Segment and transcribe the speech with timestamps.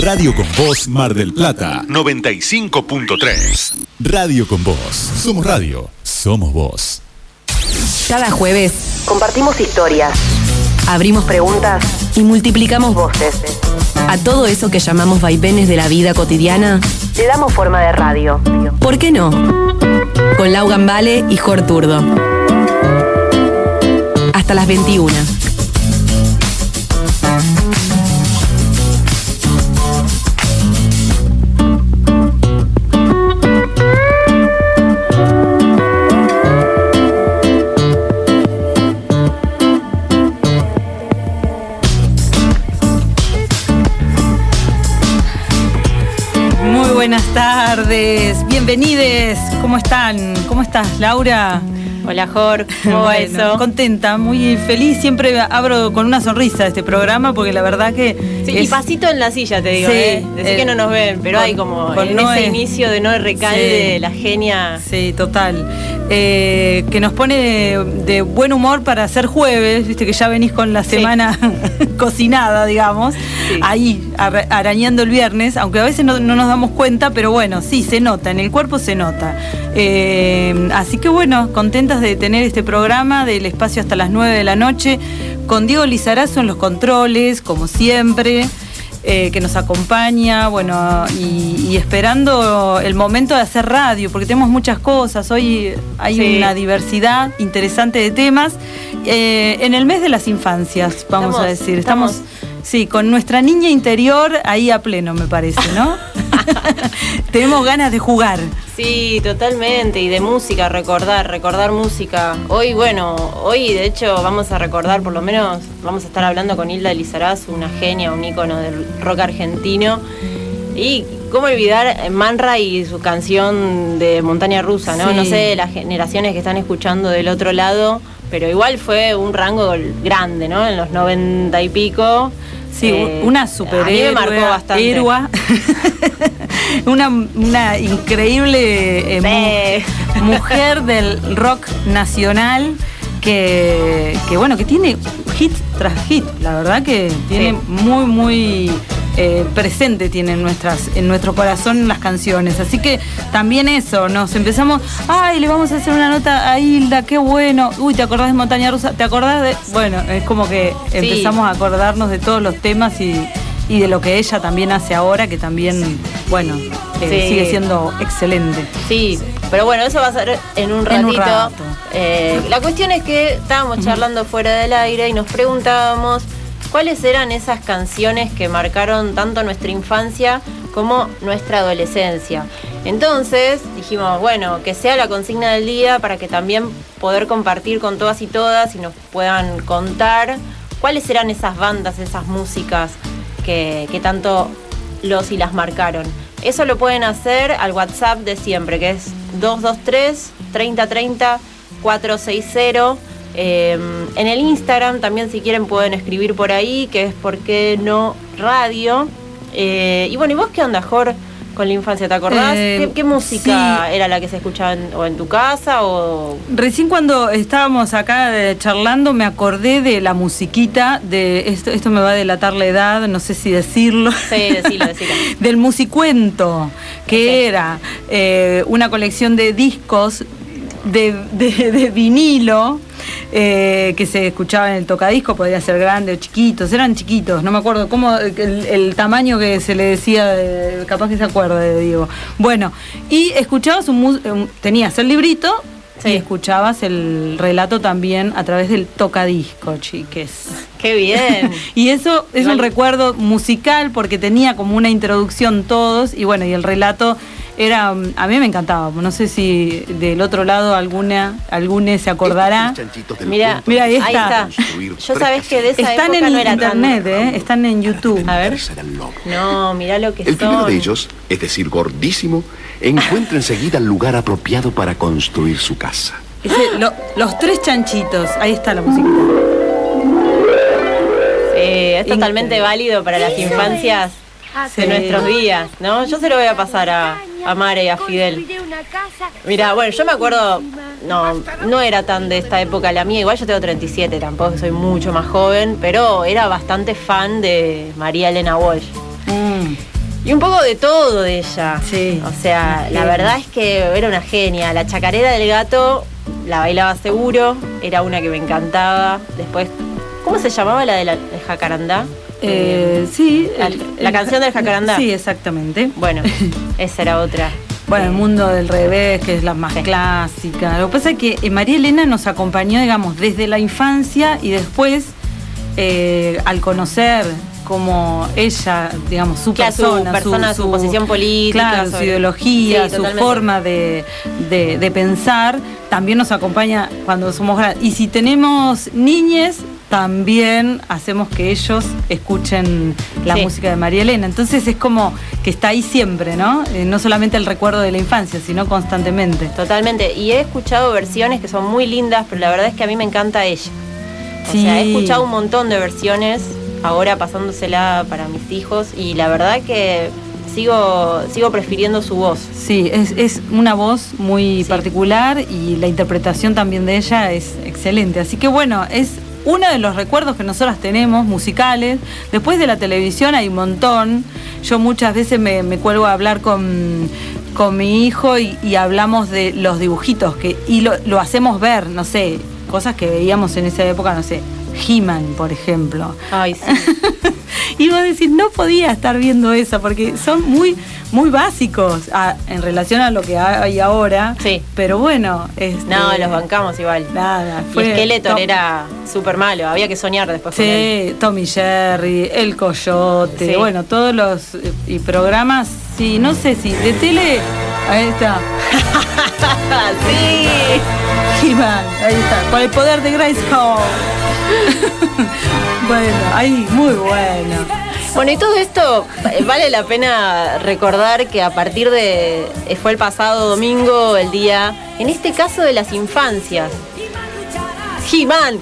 [0.00, 3.72] Radio con Voz Mar del Plata 95.3.
[4.00, 4.78] Radio con Voz.
[5.22, 5.90] Somos radio.
[6.02, 7.02] Somos voz.
[8.08, 8.72] Cada jueves
[9.04, 10.18] compartimos historias,
[10.88, 11.84] abrimos preguntas
[12.16, 13.42] y multiplicamos voces.
[14.08, 16.80] A todo eso que llamamos vaivenes de la vida cotidiana,
[17.18, 18.40] le damos forma de radio.
[18.80, 19.30] ¿Por qué no?
[20.38, 22.02] Con Lau Gambale y Jor Turdo.
[24.32, 25.39] Hasta las 21.
[48.76, 49.36] Bienvenides.
[49.60, 50.16] ¿Cómo están?
[50.46, 51.60] ¿Cómo estás, Laura?
[52.06, 52.68] Hola, Jor.
[52.84, 53.58] ¿Cómo va Bueno, eso?
[53.58, 54.98] Contenta, muy feliz.
[55.00, 58.39] Siempre abro con una sonrisa este programa porque la verdad que.
[58.58, 60.24] Y pasito en la silla, te digo, Sí, ¿eh?
[60.36, 63.00] Decí eh, que no nos ven, pero con- hay como con en ese inicio de
[63.00, 63.98] no recalde, Sí.
[64.00, 64.78] la genia.
[64.88, 65.66] Sí, total.
[66.12, 70.52] Eh, que nos pone de, de buen humor para hacer jueves, viste que ya venís
[70.52, 70.90] con la Sí.
[70.96, 71.38] semana
[71.98, 73.60] cocinada, digamos, Sí.
[73.62, 77.62] ahí ara- arañando el viernes, aunque a veces no, no nos damos cuenta, pero bueno,
[77.62, 79.36] sí, se nota, en el cuerpo se nota.
[79.74, 84.44] Eh, así que bueno, contentas de tener este programa del espacio hasta las 9 de
[84.44, 84.98] la noche,
[85.50, 88.48] con Diego Lizarazo en los controles, como siempre
[89.02, 94.48] eh, que nos acompaña, bueno, y, y esperando el momento de hacer radio, porque tenemos
[94.48, 96.36] muchas cosas, hoy hay Sí.
[96.36, 98.52] una diversidad interesante de temas.
[99.06, 102.30] Eh, en el mes de las infancias, vamos Estamos- a decir, estamos, estamos-
[102.62, 105.96] sí, con nuestra niña interior ahí a pleno, me parece, ¿no?
[107.32, 108.40] tenemos ganas de jugar.
[108.76, 110.00] Sí, totalmente.
[110.00, 112.36] Y de música, recordar, recordar música.
[112.48, 116.56] Hoy, bueno, hoy de hecho vamos a recordar, por lo menos vamos a estar hablando
[116.56, 120.00] con Hilda Lizaraz, una genia, un ícono del rock argentino.
[120.74, 125.10] Y cómo olvidar Manra y su canción de Montaña Rusa, ¿no?
[125.10, 125.14] Sí.
[125.14, 129.74] No sé las generaciones que están escuchando del otro lado, pero igual fue un rango
[130.04, 130.66] grande, ¿no?
[130.66, 132.30] En los noventa y pico.
[132.72, 134.90] Sí, Eh, una A superhéroe, mí me marcó bastante.
[134.90, 135.28] héroa.
[136.86, 140.20] una, una increíble eh, Sí.
[140.20, 142.74] mu- mujer del rock nacional
[143.20, 144.96] que, que, bueno, que tiene
[145.36, 146.24] hit tras hit.
[146.40, 147.56] La verdad que tiene Sí.
[147.66, 148.70] muy, muy
[149.16, 152.60] eh, presente tiene en, nuestras, en nuestro corazón las canciones.
[152.60, 153.00] Así que
[153.32, 157.70] también eso, nos empezamos, ay, le vamos a hacer una nota a Hilda, qué bueno.
[157.78, 158.92] Uy, ¿te acordás de Montaña Rusa?
[158.92, 159.56] ¿Te acordás de...?
[159.72, 163.28] Bueno, es como que empezamos a acordarnos de todos los temas y,
[163.68, 165.98] y de lo que ella también hace ahora, que también,
[166.28, 167.28] bueno, eh, Sí.
[167.30, 168.66] sigue siendo excelente.
[168.88, 169.18] Sí,
[169.50, 171.00] pero bueno, eso va a ser en un ratito.
[171.08, 171.64] En un rato.
[171.94, 176.22] Eh, la cuestión es que estábamos charlando fuera del aire y nos preguntábamos
[176.70, 180.40] cuáles eran esas canciones que marcaron tanto nuestra infancia
[180.72, 182.46] como nuestra adolescencia.
[182.84, 186.70] Entonces dijimos, bueno, que sea la consigna del día para que también
[187.00, 190.38] poder compartir con todas y todas y nos puedan contar
[190.80, 192.92] cuáles eran esas bandas, esas músicas
[193.44, 194.48] que, tanto
[195.02, 196.06] los y las marcaron.
[196.42, 199.08] Eso lo pueden hacer al WhatsApp de siempre, que es
[199.40, 201.40] 223 3030
[201.82, 202.96] 460.
[203.34, 203.78] Eh,
[204.16, 208.16] en el Instagram también si quieren pueden escribir por ahí, que es por qué no
[208.38, 209.08] radio.
[209.52, 211.14] Eh, y bueno, ¿y vos qué onda, Jor,
[211.54, 212.08] con la infancia?
[212.08, 212.54] ¿Te acordás?
[212.56, 213.94] Eh, ¿Qué, qué música sí.
[213.94, 218.36] era la que se escuchaba en, o en tu casa o Recién cuando estábamos acá
[218.36, 222.66] eh, charlando me acordé de la musiquita de esto, esto me va a delatar la
[222.66, 224.12] edad, no sé si decirlo.
[224.12, 225.14] Sí, decilo, decilo.
[225.40, 226.70] Del musicuento,
[227.06, 227.78] que era
[228.66, 230.24] una colección de discos
[230.84, 232.80] de, de- de vinilo
[233.32, 237.50] eh, que se escuchaba en el tocadisco, podía ser grande o chiquitos, eran chiquitos, no
[237.52, 240.34] me acuerdo cómo el, el tamaño que se le decía,
[240.86, 242.08] capaz que se acuerda de Diego.
[242.38, 242.72] Bueno,
[243.08, 245.52] y escuchabas un, tenías el librito
[246.02, 246.08] Sí.
[246.08, 250.46] y escuchabas el relato también a través del tocadisco, chiques.
[250.78, 251.50] qué bien?
[251.74, 256.46] Y eso es Igual- un recuerdo musical porque tenía como una introducción todos y bueno,
[256.46, 257.18] y el relato
[257.62, 262.08] era, mm, a mí me encantaba, no sé si del otro lado alguna, alguna se
[262.08, 262.72] acordará.
[263.26, 264.48] Mira, Mira, ahí ahí está.
[264.48, 264.62] está.
[265.06, 267.12] Yo sabés que de esa Están época en no era internet, tan...
[267.12, 267.36] ¿eh?
[267.36, 268.24] están en YouTube.
[268.26, 268.56] A ver.
[269.26, 270.70] No, mirá lo que El primero son.
[270.70, 272.42] de ellos, es decir, gordísimo,
[272.80, 276.14] encuentra enseguida el lugar apropiado para construir su casa.
[276.42, 279.10] Ese- lo- los tres chanchitos, ahí está la musiquita.
[281.52, 282.14] Sí, es Increíble.
[282.14, 284.12] totalmente válido para las infancias.
[284.76, 286.04] De nuestros días, ¿no?
[286.06, 288.46] Yo se lo voy a pasar a, a Mare y a Fidel.
[289.44, 290.62] Mira, bueno, yo me acuerdo,
[291.06, 294.70] no, no era tan de esta época la mía, igual yo tengo 37, tampoco soy
[294.70, 298.86] mucho más joven, pero era bastante fan de María Elena Walsh.
[299.26, 299.74] Mm.
[300.22, 301.80] Y un poco de todo de ella.
[301.88, 302.22] Sí.
[302.26, 304.70] O sea, la verdad es que era una genia.
[304.74, 306.04] La chacarera del gato
[306.46, 309.20] la bailaba seguro, era una que me encantaba.
[309.36, 309.68] Después,
[310.24, 311.16] ¿cómo se llamaba la de la
[311.46, 312.06] jacarandá?
[312.42, 313.48] Eh, sí.
[313.98, 314.96] La, canción del jacarandá.
[314.96, 315.90] Sí, exactamente.
[315.96, 316.22] Bueno,
[316.78, 317.50] esa era otra.
[317.86, 320.78] Bueno, el mundo del revés, que es la más clásica.
[320.78, 324.50] Lo que pasa es que eh, María Elena nos acompañó, digamos, desde la infancia y
[324.50, 325.06] después,
[325.76, 327.26] eh, al conocer
[327.64, 334.04] como ella, digamos, su persona, su, posición política, su ideología, su forma de,
[334.92, 337.82] pensar, también nos acompaña cuando somos grandes.
[337.82, 339.58] Y si tenemos niñes,
[339.90, 342.94] también hacemos que ellos escuchen
[343.24, 344.24] la música de María Elena.
[344.24, 346.62] Entonces es como que está ahí siempre, ¿no?
[346.72, 349.46] Eh, no solamente el recuerdo de la infancia, sino constantemente.
[349.48, 350.14] Totalmente.
[350.14, 352.96] Y he escuchado versiones que son muy lindas, pero la verdad es que a mí
[352.96, 353.70] me encanta ella.
[354.48, 356.42] O sea, he escuchado un montón de versiones
[356.82, 360.08] ahora pasándosela para mis hijos y la verdad que
[360.54, 362.38] sigo, sigo prefiriendo su voz.
[362.54, 368.20] Sí, es, una voz muy particular y la interpretación también de ella es excelente.
[368.20, 369.10] Así que bueno, es
[369.44, 371.98] uno de los recuerdos que nosotras tenemos musicales.
[372.32, 374.24] Después de la televisión hay un montón.
[374.62, 377.08] Yo muchas veces me, cuelgo a hablar con,
[377.54, 382.04] con mi hijo y, hablamos de los dibujitos que, y lo, lo hacemos ver, no
[382.04, 382.38] sé,
[382.70, 384.40] cosas que veíamos en esa época, no sé,
[384.86, 386.14] He-Man, por ejemplo.
[386.30, 386.60] Ay, sí.
[387.78, 390.76] y vos decís, no podía estar viendo eso, porque son muy,
[391.12, 392.10] muy básicos
[392.48, 394.36] en relación a lo que hay ahora.
[394.42, 394.62] Sí.
[394.74, 395.48] Pero bueno.
[395.56, 397.06] Este, no, los bancamos igual.
[397.14, 397.62] Nada.
[397.72, 401.16] Fue y Skeletor era súper malo, había que soñar después sí, con él.
[401.18, 404.56] Tommy Jerry, El Coyote, bueno, todos los
[404.86, 407.40] y programas, sí, no sé si de tele.
[407.88, 408.38] Ahí está.
[410.08, 411.46] sí.
[411.46, 414.19] He-Man, ahí está, con el poder de Grayskull.
[415.88, 417.56] bueno, ahí, muy bueno.
[418.14, 422.44] Bueno, y todo esto eh, vale la pena recordar que a partir de.
[422.66, 426.70] Eh, fue el pasado domingo, el día, en este caso de las infancias.
[428.12, 428.58] He-Man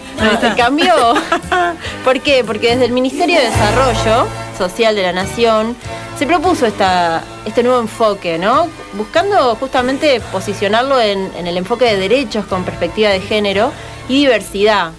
[0.56, 0.92] cambió.
[2.04, 2.44] ¿Por qué?
[2.44, 4.26] Porque desde el Ministerio de Desarrollo
[4.58, 5.74] Social de la Nación
[6.18, 8.68] se propuso esta, este nuevo enfoque, ¿no?
[8.94, 13.72] Buscando justamente posicionarlo en, en el enfoque de derechos con perspectiva de género
[14.08, 14.92] y diversidad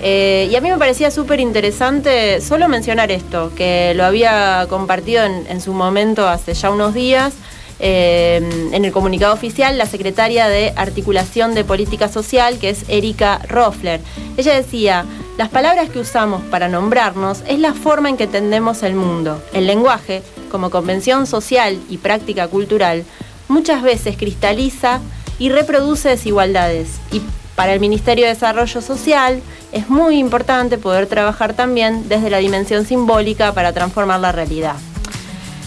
[0.00, 5.24] eh, y a mí me parecía súper interesante solo mencionar esto, que lo había compartido
[5.24, 7.34] en, su momento hace ya unos días.
[7.78, 8.40] Eh,
[8.72, 14.00] en el comunicado oficial, la secretaria de Articulación de Política Social, que es Erika Roffler.
[14.38, 15.04] Ella decía,
[15.36, 19.42] las palabras que usamos para nombrarnos es la forma en que entendemos el mundo.
[19.52, 23.04] El lenguaje, como convención social y práctica cultural,
[23.48, 25.00] muchas veces cristaliza
[25.38, 26.88] y reproduce desigualdades.
[27.12, 27.20] Y
[27.56, 29.42] para el Ministerio de Desarrollo Social,
[29.72, 34.76] es muy importante poder trabajar también desde la dimensión simbólica para transformar la realidad.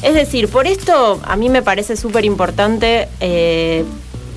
[0.01, 3.83] Es decir, por esto a mí me parece súper importante eh,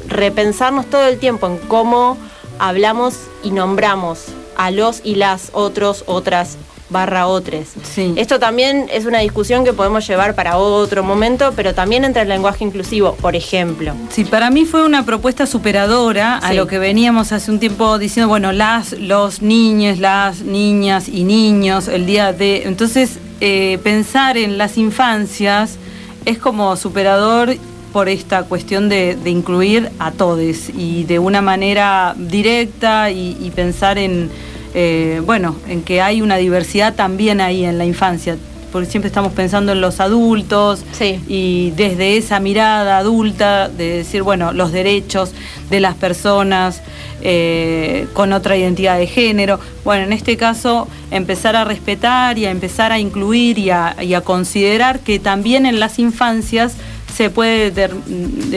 [0.08, 2.16] repensarnos todo el tiempo en cómo
[2.58, 3.14] hablamos
[3.44, 4.24] y nombramos
[4.56, 6.56] a los y las otros, otras,
[6.92, 7.68] barra otros.
[8.16, 12.28] Esto también es una discusión que podemos llevar para otro momento, pero también entre el
[12.28, 13.94] lenguaje inclusivo, por ejemplo.
[14.10, 18.28] Sí, para mí fue una propuesta superadora a lo que veníamos hace un tiempo diciendo,
[18.28, 22.64] bueno, las, los niños, las niñas y niños, el día de...
[22.64, 25.76] Entonces, eh, pensar en las infancias
[26.24, 27.56] es como superador
[27.92, 34.30] por esta cuestión de, incluir a todos y de una manera directa y pensar en
[34.74, 38.36] eh, bueno, en que hay una diversidad también ahí en la infancia,
[38.70, 40.82] porque siempre estamos pensando en los adultos
[41.28, 45.32] y desde esa mirada adulta de decir, bueno, los derechos
[45.68, 46.80] de las personas
[47.20, 49.60] eh, con otra identidad de género.
[49.84, 55.00] Bueno, en este caso, empezar a respetar y a empezar a incluir y a, considerar
[55.00, 56.74] que también en las infancias
[57.14, 57.70] se puede,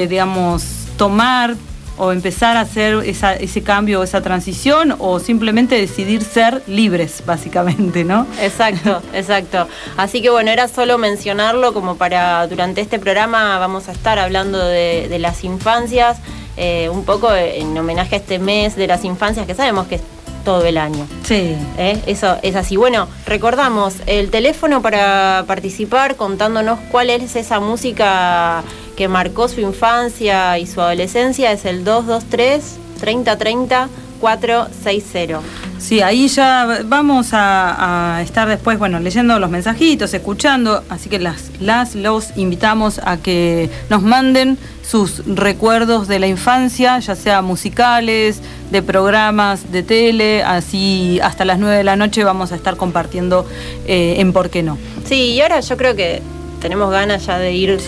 [0.07, 0.63] digamos,
[0.97, 1.55] tomar
[1.97, 8.27] o empezar a hacer ese cambio, esa transición, o simplemente decidir ser libres, básicamente, ¿no?
[8.41, 9.67] Exacto, exacto.
[9.97, 14.59] Así que bueno, era solo mencionarlo como para, durante este programa vamos a estar hablando
[14.59, 16.17] de, las infancias,
[16.57, 20.01] eh, un poco en homenaje a este mes de las infancias, que sabemos que es
[20.45, 21.05] todo el año.
[21.23, 21.57] Sí.
[21.77, 22.01] ¿Eh?
[22.05, 22.77] Eso es así.
[22.77, 28.63] Bueno, recordamos el teléfono para participar contándonos cuál es esa música
[28.95, 35.41] que marcó su infancia y su adolescencia es el 223 3030 460.
[35.77, 41.51] Sí, ahí ya vamos a, estar después, bueno, leyendo los mensajitos, escuchando, así que las,
[41.59, 48.41] las, los invitamos a que nos manden sus recuerdos de la infancia, ya sea musicales,
[48.71, 53.45] de programas de tele, así hasta las 9 de la noche vamos a estar compartiendo
[53.85, 54.77] eh, en Por qué no.
[55.05, 56.21] Sí, y ahora yo creo que
[56.65, 57.79] tenemos ganas ya de ir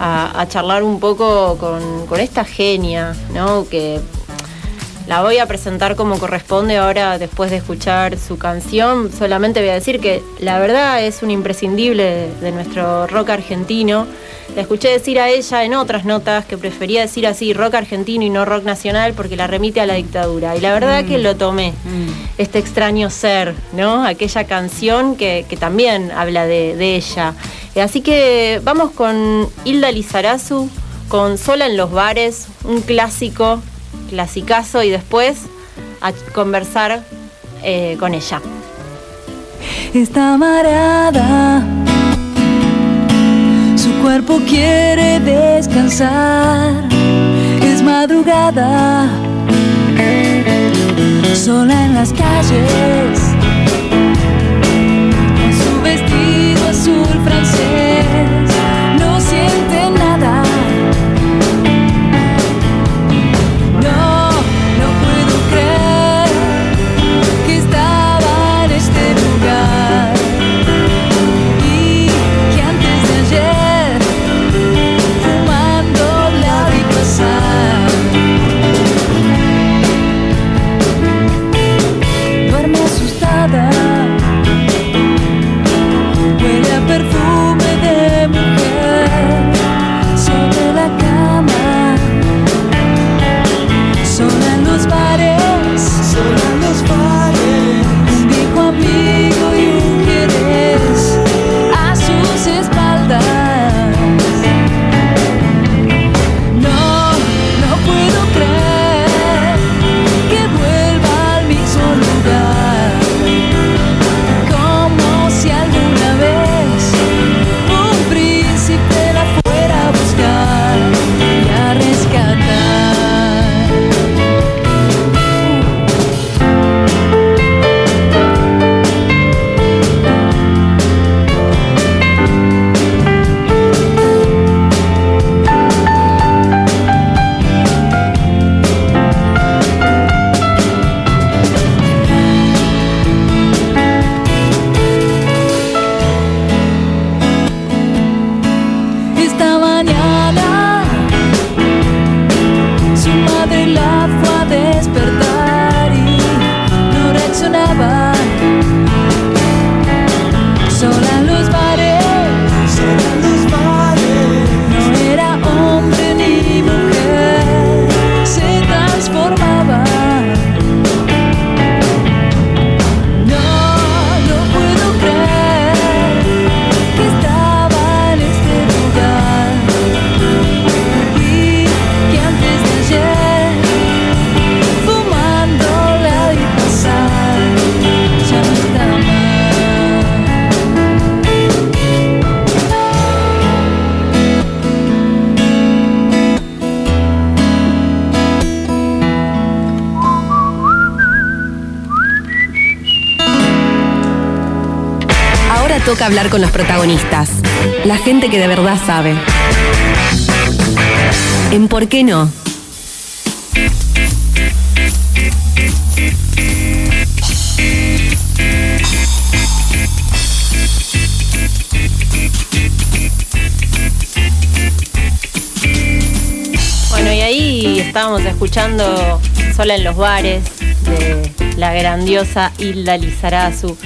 [0.00, 3.66] a, charlar un poco con, con esta genia, ¿no?
[3.66, 4.00] Que
[5.08, 9.10] la voy a presentar como corresponde ahora después de escuchar su canción.
[9.10, 14.06] Solamente voy a decir que la verdad es un imprescindible de, nuestro rock argentino.
[14.54, 18.28] La escuché decir a ella en otras notas que prefería decir así rock argentino y
[18.28, 20.54] no rock nacional porque la remite a la dictadura.
[20.56, 21.22] Y la verdad que mm.
[21.22, 22.08] lo tomé, mm.
[22.36, 24.04] este extraño ser, ¿no?
[24.04, 27.32] Aquella canción que, también habla de, de ella.
[27.76, 30.68] Así que vamos con Hilda Lizarazu,
[31.08, 33.62] con Sola en los bares, un clásico
[34.08, 35.42] clasicazo y después
[36.00, 37.02] a conversar
[37.62, 38.40] eh, con ella.
[39.94, 41.62] Está mareada,
[43.76, 46.88] su cuerpo quiere descansar,
[47.62, 49.08] es madrugada,
[51.34, 53.20] sola en las calles,
[55.38, 58.27] con su vestido azul francés.
[206.04, 207.30] Hablar con los protagonistas,
[207.84, 209.14] la gente que de verdad sabe.
[211.50, 212.30] En ¿Por qué no?
[226.90, 229.20] Bueno, y ahí estábamos escuchando
[229.56, 230.42] Sola en los bares
[230.84, 233.76] de la grandiosa Hilda Lizarazu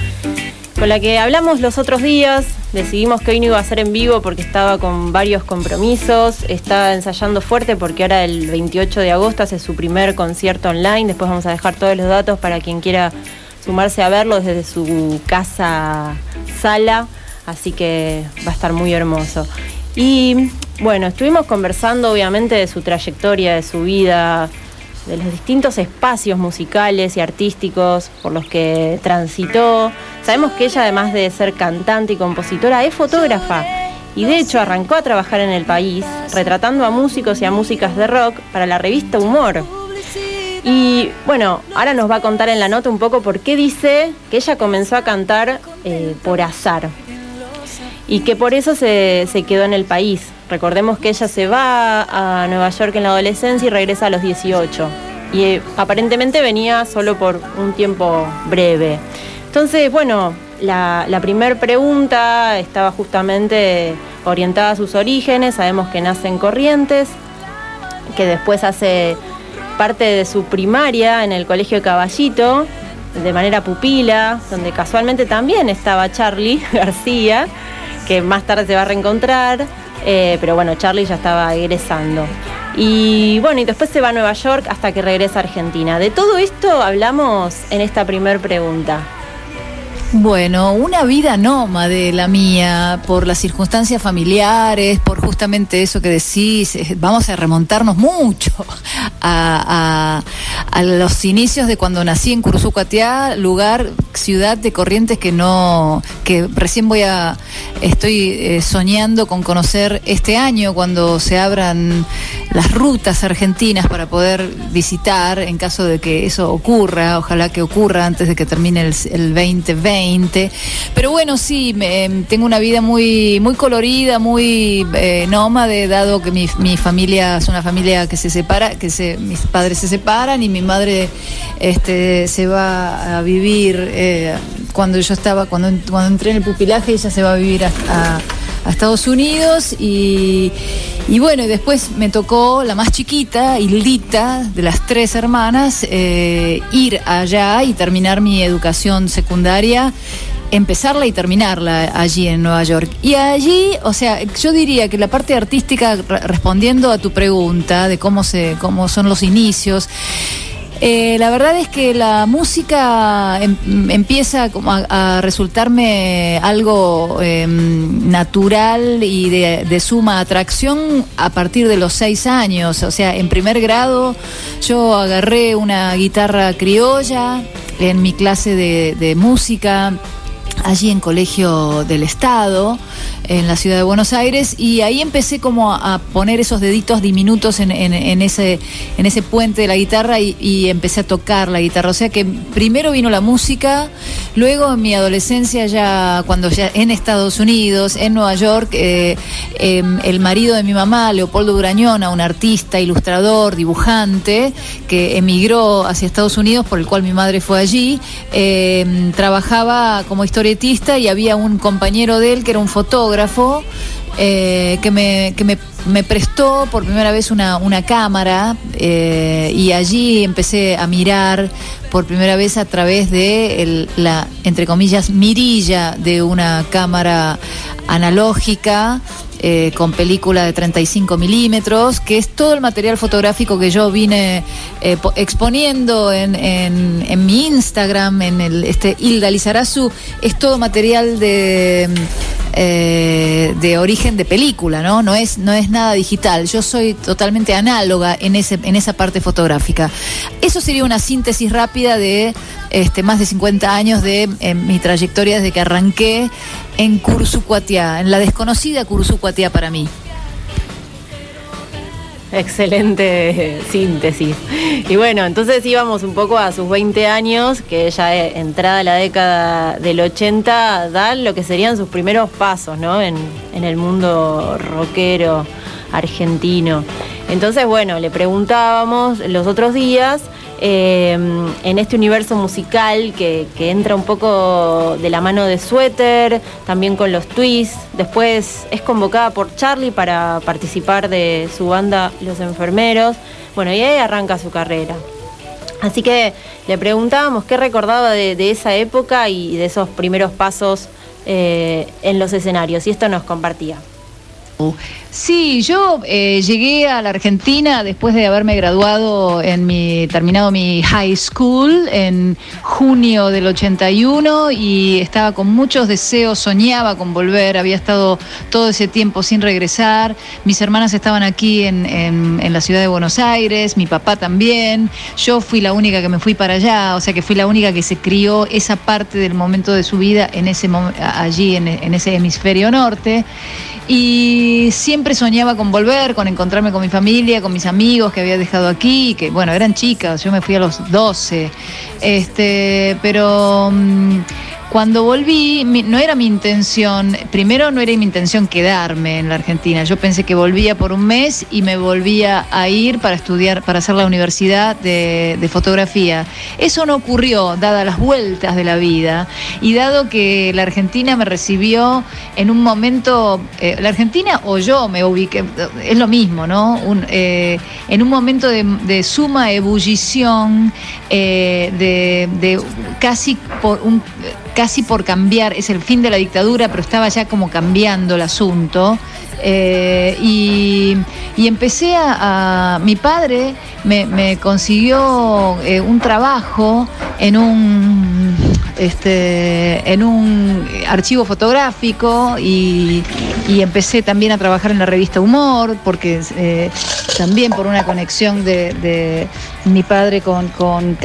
[0.83, 2.45] con la que hablamos los otros días.
[2.73, 6.43] Decidimos que hoy no iba a ser en vivo porque estaba con varios compromisos.
[6.49, 11.07] Está ensayando fuerte porque ahora el 28 de agosto hace su primer concierto online.
[11.07, 13.13] Después vamos a dejar todos los datos para quien quiera
[13.63, 16.15] sumarse a verlo desde su casa
[16.61, 17.07] sala.
[17.45, 19.47] Así que va a estar muy hermoso.
[19.95, 24.49] Y bueno, estuvimos conversando obviamente de su trayectoria, de su vida,
[25.05, 29.91] de los distintos espacios musicales y artísticos por los que transitó.
[30.23, 33.65] Sabemos que ella, además de ser cantante y compositora, es fotógrafa
[34.15, 37.95] y de hecho arrancó a trabajar en el país retratando a músicos y a músicas
[37.95, 39.63] de rock para la revista Humor.
[40.63, 44.13] Y bueno, ahora nos va a contar en la nota un poco por qué dice
[44.31, 46.89] que ella comenzó a cantar eh, por azar
[48.07, 50.21] y que por eso se, se quedó en el país.
[50.49, 54.21] Recordemos que ella se va a Nueva York en la adolescencia y regresa a los
[54.21, 54.89] 18.
[55.33, 58.99] Y eh, aparentemente venía solo por un tiempo breve.
[59.47, 63.95] Entonces, bueno, la, primera pregunta estaba justamente
[64.25, 67.09] orientada a sus orígenes, sabemos que nace en Corrientes,
[68.15, 69.17] que después hace
[69.77, 72.65] parte de su primaria en el Colegio Caballito,
[73.21, 77.47] de manera pupila, donde casualmente también estaba Charlie García,
[78.07, 79.65] que más tarde se va a reencontrar,
[80.05, 82.25] eh, pero bueno, Charlie ya estaba egresando.
[82.75, 85.99] Y bueno, y después se va a Nueva York hasta que regresa a Argentina.
[85.99, 89.01] De todo esto hablamos en esta primer pregunta.
[90.15, 96.75] Bueno, una vida nómade la mía, por las circunstancias familiares, por justamente eso que decís,
[96.75, 98.51] eh, vamos a remontarnos mucho
[99.21, 100.21] a,
[100.83, 106.87] los inicios de cuando nací en Cursucuatiá, lugar, ciudad de Corrientes que no, que recién
[106.87, 107.35] voy a,
[107.81, 112.05] estoy eh, soñando con conocer este año cuando se abran
[112.51, 118.05] las rutas argentinas para poder visitar, en caso de que eso ocurra, ojalá que ocurra
[118.05, 120.02] antes de que termine el, el 2020
[120.93, 121.75] pero bueno, sí,
[122.27, 127.61] tengo una vida muy, muy colorida, muy eh, nómade, dado que mi, familia es una
[127.61, 131.09] familia que se separa, que mis padres se separan y mi madre
[131.59, 134.35] este, se va a vivir eh,
[134.73, 137.71] cuando yo estaba, cuando, cuando entré en el pupilaje, ella se va a vivir a,
[138.69, 140.51] Estados Unidos y,
[141.07, 147.01] y bueno, después me tocó la más chiquita, Hildita, de las tres hermanas, eh, ir
[147.05, 149.93] allá y terminar mi educación secundaria
[150.53, 152.87] empezarla y terminarla allí en Nueva York.
[153.01, 157.97] Y allí, o sea, yo diría que la parte artística, respondiendo a tu pregunta de
[157.97, 159.89] cómo, se, cómo son los inicios,
[160.81, 163.55] eh, la verdad es que la música em,
[163.89, 164.49] empieza
[164.89, 172.83] a, resultarme algo em, natural y de, suma atracción a partir de los seis años.
[172.83, 174.15] O sea, en primer grado
[174.61, 177.41] yo agarré una guitarra criolla
[177.79, 179.93] en mi clase de música
[180.63, 182.77] allí en Colegio del Estado
[183.27, 187.59] en la ciudad de Buenos Aires y ahí empecé como a, poner esos deditos diminutos
[187.59, 188.59] en, ese,
[188.97, 191.89] en ese puente de la guitarra y, empecé a tocar la guitarra.
[191.89, 193.89] O sea que primero vino la música,
[194.35, 199.17] luego en mi adolescencia ya cuando ya en Estados Unidos, en Nueva York, eh,
[199.55, 204.53] em, el marido de mi mamá, Leopoldo Durañona, un artista, ilustrador, dibujante,
[204.87, 207.99] que emigró hacia Estados Unidos, por el cual mi madre fue allí,
[208.31, 213.12] em, trabajaba como historietista y había un compañero de él que era un fotógrafo
[214.17, 220.23] eh, que, me, que me, prestó por primera vez una, una cámara eh, y allí
[220.23, 221.49] empecé a mirar
[221.89, 227.39] por primera vez a través de la, entre comillas, mirilla de una cámara
[227.87, 229.01] analógica
[229.39, 234.43] eh, con película de 35 milímetros, que es todo el material fotográfico que yo vine
[235.15, 241.89] exponiendo en, en, mi Instagram, en el este Hilda Lizarazu, es todo material de,
[242.53, 245.01] eh, de origen de película, ¿no?
[245.01, 246.47] No es, no es nada digital.
[246.47, 249.89] Yo soy totalmente análoga en, ese, en esa parte fotográfica.
[250.41, 252.33] Eso sería una síntesis rápida de
[252.69, 256.29] este, más de 50 años de mi trayectoria desde que arranqué
[256.77, 259.87] en Cursucuatiá, en la desconocida Cursucuatiá para mí.
[262.33, 264.35] Excelente síntesis.
[264.89, 269.77] Y bueno, entonces íbamos un poco a sus 20 años, que ya entrada la década
[269.77, 273.01] del 80, dan lo que serían sus primeros pasos, ¿no?
[273.01, 273.15] En,
[273.53, 275.45] en el mundo rockero
[275.91, 276.83] argentino.
[277.29, 280.23] Entonces, bueno, le preguntábamos los otros días
[280.65, 286.95] eh, en este universo musical que, entra un poco de la mano de Suéter, también
[286.95, 287.77] con los twists.
[287.97, 293.17] Después es convocada por Charlie para participar de su banda Los Enfermeros.
[293.55, 294.95] Bueno, y ahí arranca su carrera.
[295.81, 296.31] Así que
[296.69, 300.87] le preguntábamos qué recordaba de, esa época y de esos primeros pasos
[301.25, 302.87] eh, en los escenarios.
[302.87, 303.79] Y esto nos compartía.
[305.13, 310.81] Sí, yo eh, llegué a la Argentina después de haberme graduado en mi terminado mi
[310.81, 317.75] high school en junio del 81 y estaba con muchos deseos, soñaba con volver, había
[317.75, 318.17] estado
[318.49, 320.15] todo ese tiempo sin regresar.
[320.45, 324.89] Mis hermanas estaban aquí en, en la ciudad de Buenos Aires, mi papá también.
[325.15, 327.71] Yo fui la única que me fui para allá, o sea que fui la única
[327.71, 330.67] que se crió esa parte del momento de su vida en ese
[330.99, 333.23] allí en, en ese hemisferio norte
[333.87, 338.37] y siempre soñaba con volver, con encontrarme con mi familia, con mis amigos que había
[338.37, 341.51] dejado aquí, que bueno, eran chicas, yo me fui a los 12,
[342.01, 344.19] este, pero mm,
[344.73, 349.83] Cuando volví, no era mi intención, primero no era mi intención quedarme en la Argentina.
[349.83, 353.77] Yo pensé que volvía por un mes y me volvía a ir para estudiar, para
[353.77, 356.25] hacer la universidad de, fotografía.
[356.57, 359.27] Eso no ocurrió, dadas las vueltas de la vida
[359.61, 362.03] y dado que la Argentina me recibió
[362.35, 365.43] en un momento, eh, la Argentina o yo me ubiqué,
[365.83, 366.81] es lo mismo, ¿no?
[367.09, 367.59] Eh,
[367.89, 370.73] en un momento de, suma ebullición,
[371.11, 372.59] eh, de,
[372.99, 374.01] casi por un
[374.53, 378.21] casi por cambiar, es el fin de la dictadura, pero estaba ya como cambiando el
[378.21, 378.97] asunto.
[379.45, 380.97] Eh, y,
[381.37, 386.87] empecé a, Mi padre me, consiguió eh, un trabajo
[387.19, 388.22] en un,
[388.77, 393.03] este, en un archivo fotográfico y,
[393.47, 396.69] empecé también a trabajar en la revista Humor, porque eh,
[397.17, 399.27] también por una conexión de,
[399.65, 400.97] mi padre con, con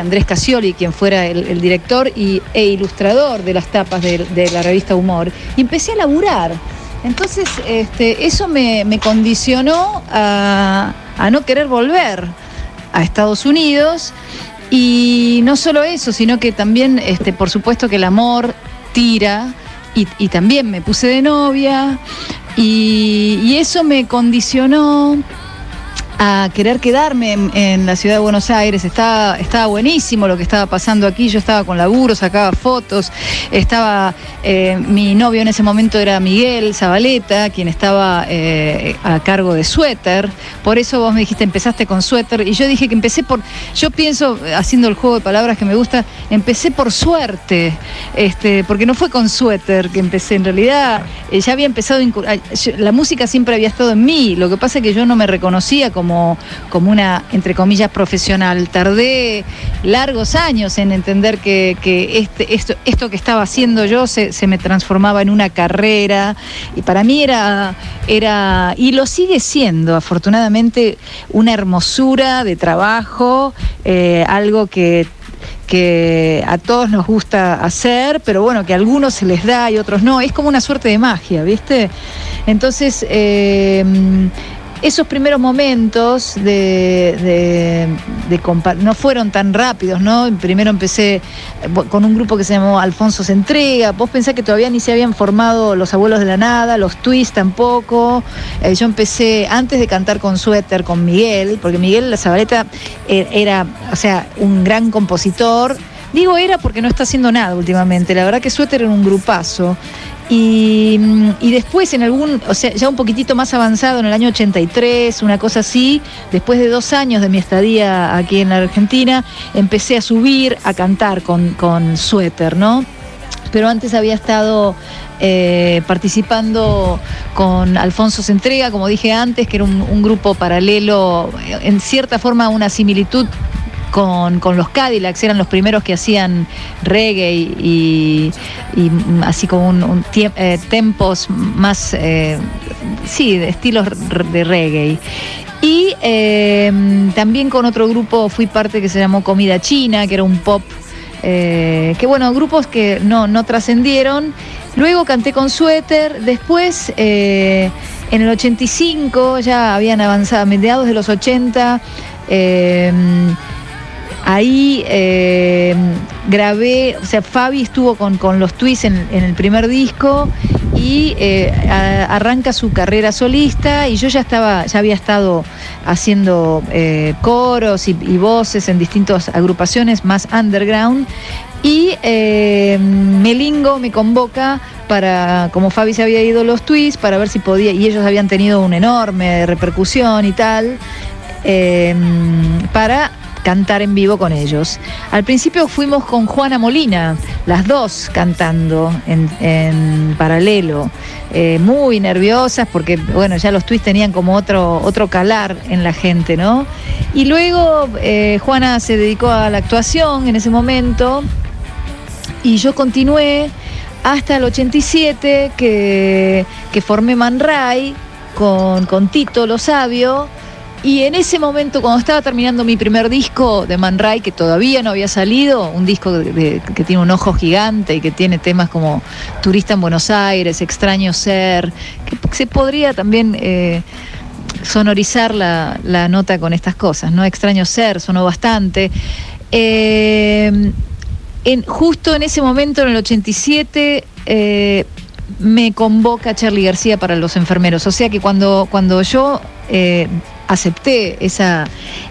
[0.00, 4.62] Andrés Casioli, quien fuera el, director y, e ilustrador de las tapas de, de la
[4.62, 5.30] revista Humor.
[5.56, 6.52] Y empecé a laburar.
[7.06, 10.92] Entonces, este, eso me, condicionó a,
[11.30, 12.26] no querer volver
[12.92, 14.12] a Estados Unidos.
[14.70, 18.54] Y no solo eso, sino que también, este, por supuesto, que el amor
[18.92, 19.54] tira.
[19.94, 21.98] Y, también me puse de novia.
[22.56, 25.16] y eso me condicionó
[26.18, 28.84] a querer quedarme en, la ciudad de Buenos Aires.
[28.84, 31.28] Estaba, estaba buenísimo lo que estaba pasando aquí.
[31.28, 33.12] Yo estaba con laburo, sacaba fotos.
[33.50, 39.52] Estaba, eh, mi novio en ese momento era Miguel Zabaleta, quien estaba eh, a cargo
[39.54, 40.30] de Suéter.
[40.64, 42.46] Por eso vos me dijiste, empezaste con Suéter.
[42.46, 43.40] Y yo dije que empecé por,
[43.74, 47.72] yo pienso, haciendo el juego de palabras que me gusta, empecé por suerte.
[48.14, 50.36] Este, porque no fue con Suéter que empecé.
[50.36, 52.00] En realidad, eh, ya había empezado,
[52.78, 54.34] la música siempre había estado en mí.
[54.36, 58.68] Lo que pasa es que yo no me reconocía como como, una, entre comillas, profesional.
[58.68, 59.44] Tardé
[59.82, 61.76] largos años en entender que,
[62.14, 66.36] este, esto, esto que estaba haciendo yo se, me transformaba en una carrera
[66.76, 67.74] y para mí era,
[68.06, 70.98] era, y lo sigue siendo, afortunadamente,
[71.30, 73.52] una hermosura de trabajo,
[73.84, 75.06] eh, algo que
[75.66, 79.78] que a todos nos gusta hacer, pero bueno, que a algunos se les da y
[79.78, 80.20] otros no.
[80.20, 81.90] Es como una suerte de magia, ¿viste?
[82.46, 83.84] Entonces, eh,
[84.82, 87.88] esos primeros momentos de,
[88.80, 90.30] no fueron tan rápidos, ¿no?
[90.40, 91.22] Primero empecé eh,
[91.88, 93.92] con un grupo que se llamó Alfonso se entrega.
[93.92, 97.34] Vos pensás que todavía ni se habían formado los abuelos de la nada, los twists
[97.34, 98.22] tampoco.
[98.62, 102.66] Eh, yo empecé antes de cantar con Suéter, con Miguel, porque Miguel La Zabaleta
[103.08, 105.76] eh, era, o sea, un gran compositor.
[106.12, 108.14] Digo era porque no está haciendo nada últimamente.
[108.14, 109.76] La verdad que Suéter era un grupazo.
[110.28, 110.98] Y,
[111.40, 115.38] después en algún, o sea, ya un poquitito más avanzado, en el año 83, una
[115.38, 120.00] cosa así, después de dos años de mi estadía aquí en la Argentina, empecé a
[120.00, 122.84] subir a cantar con, con suéter, ¿no?
[123.52, 124.74] Pero antes había estado
[125.20, 127.00] eh, participando
[127.34, 131.30] con Alfonso Centrega, como dije antes, que era un, grupo paralelo,
[131.62, 133.26] en cierta forma una similitud
[133.96, 136.46] con, los Cadillacs, eran los primeros que hacían
[136.82, 138.30] reggae y,
[139.22, 142.36] así como un, eh, tempos más, eh,
[143.06, 143.88] sí, de estilos
[144.30, 144.98] de reggae.
[145.62, 150.24] Y em, también con otro grupo fui parte que se llamó Comida China, que era
[150.24, 150.62] un pop,
[151.22, 154.34] eh, que bueno, grupos que no, no trascendieron.
[154.76, 157.72] Luego canté con Suéter, después en
[158.10, 161.80] el 85 ya habían avanzado, mediados de los 80,
[164.28, 165.76] Ahí eh,
[166.28, 170.28] grabé, o sea, Fabi estuvo con, los twists en, el primer disco
[170.74, 171.52] y eh,
[172.08, 175.44] arranca su carrera solista y yo ya estaba, ya había estado
[175.84, 181.06] haciendo eh, coros y, voces en distintas agrupaciones más underground
[181.62, 187.38] y Melingo me convoca para, como Fabi se había ido los twists, para ver si
[187.38, 190.78] podía, y ellos habían tenido una enorme repercusión y tal,
[192.72, 193.12] para
[193.46, 194.80] cantar en vivo con ellos.
[195.12, 200.90] Al principio fuimos con Juana Molina, las dos cantando en, paralelo,
[201.32, 205.92] eh, muy nerviosas porque, bueno, ya los twists tenían como otro, otro calar en la
[205.92, 206.66] gente, ¿no?
[207.14, 211.22] Y luego eh, Juana se dedicó a la actuación en ese momento
[212.42, 213.48] y yo continué
[214.02, 217.94] hasta el 87 que, que formé Man Ray
[218.34, 220.26] con, con Tito Lo Sabio
[220.82, 224.82] y en ese momento, cuando estaba terminando mi primer disco de Man Ray, que todavía
[224.82, 229.02] no había salido, un disco que tiene un ojo gigante y que tiene temas como
[229.42, 231.72] Turista en Buenos Aires, Extraño Ser,
[232.04, 233.82] que se podría también eh,
[234.62, 237.24] sonorizar la, nota con estas cosas, ¿no?
[237.24, 238.90] Extraño Ser, sonó bastante.
[239.50, 240.72] Eh,
[241.66, 244.84] justo en ese momento, en el 87, eh,
[245.38, 247.86] me convoca Charlie García para los enfermeros.
[247.86, 249.40] O sea que cuando, cuando yo
[250.48, 251.64] acepté esa,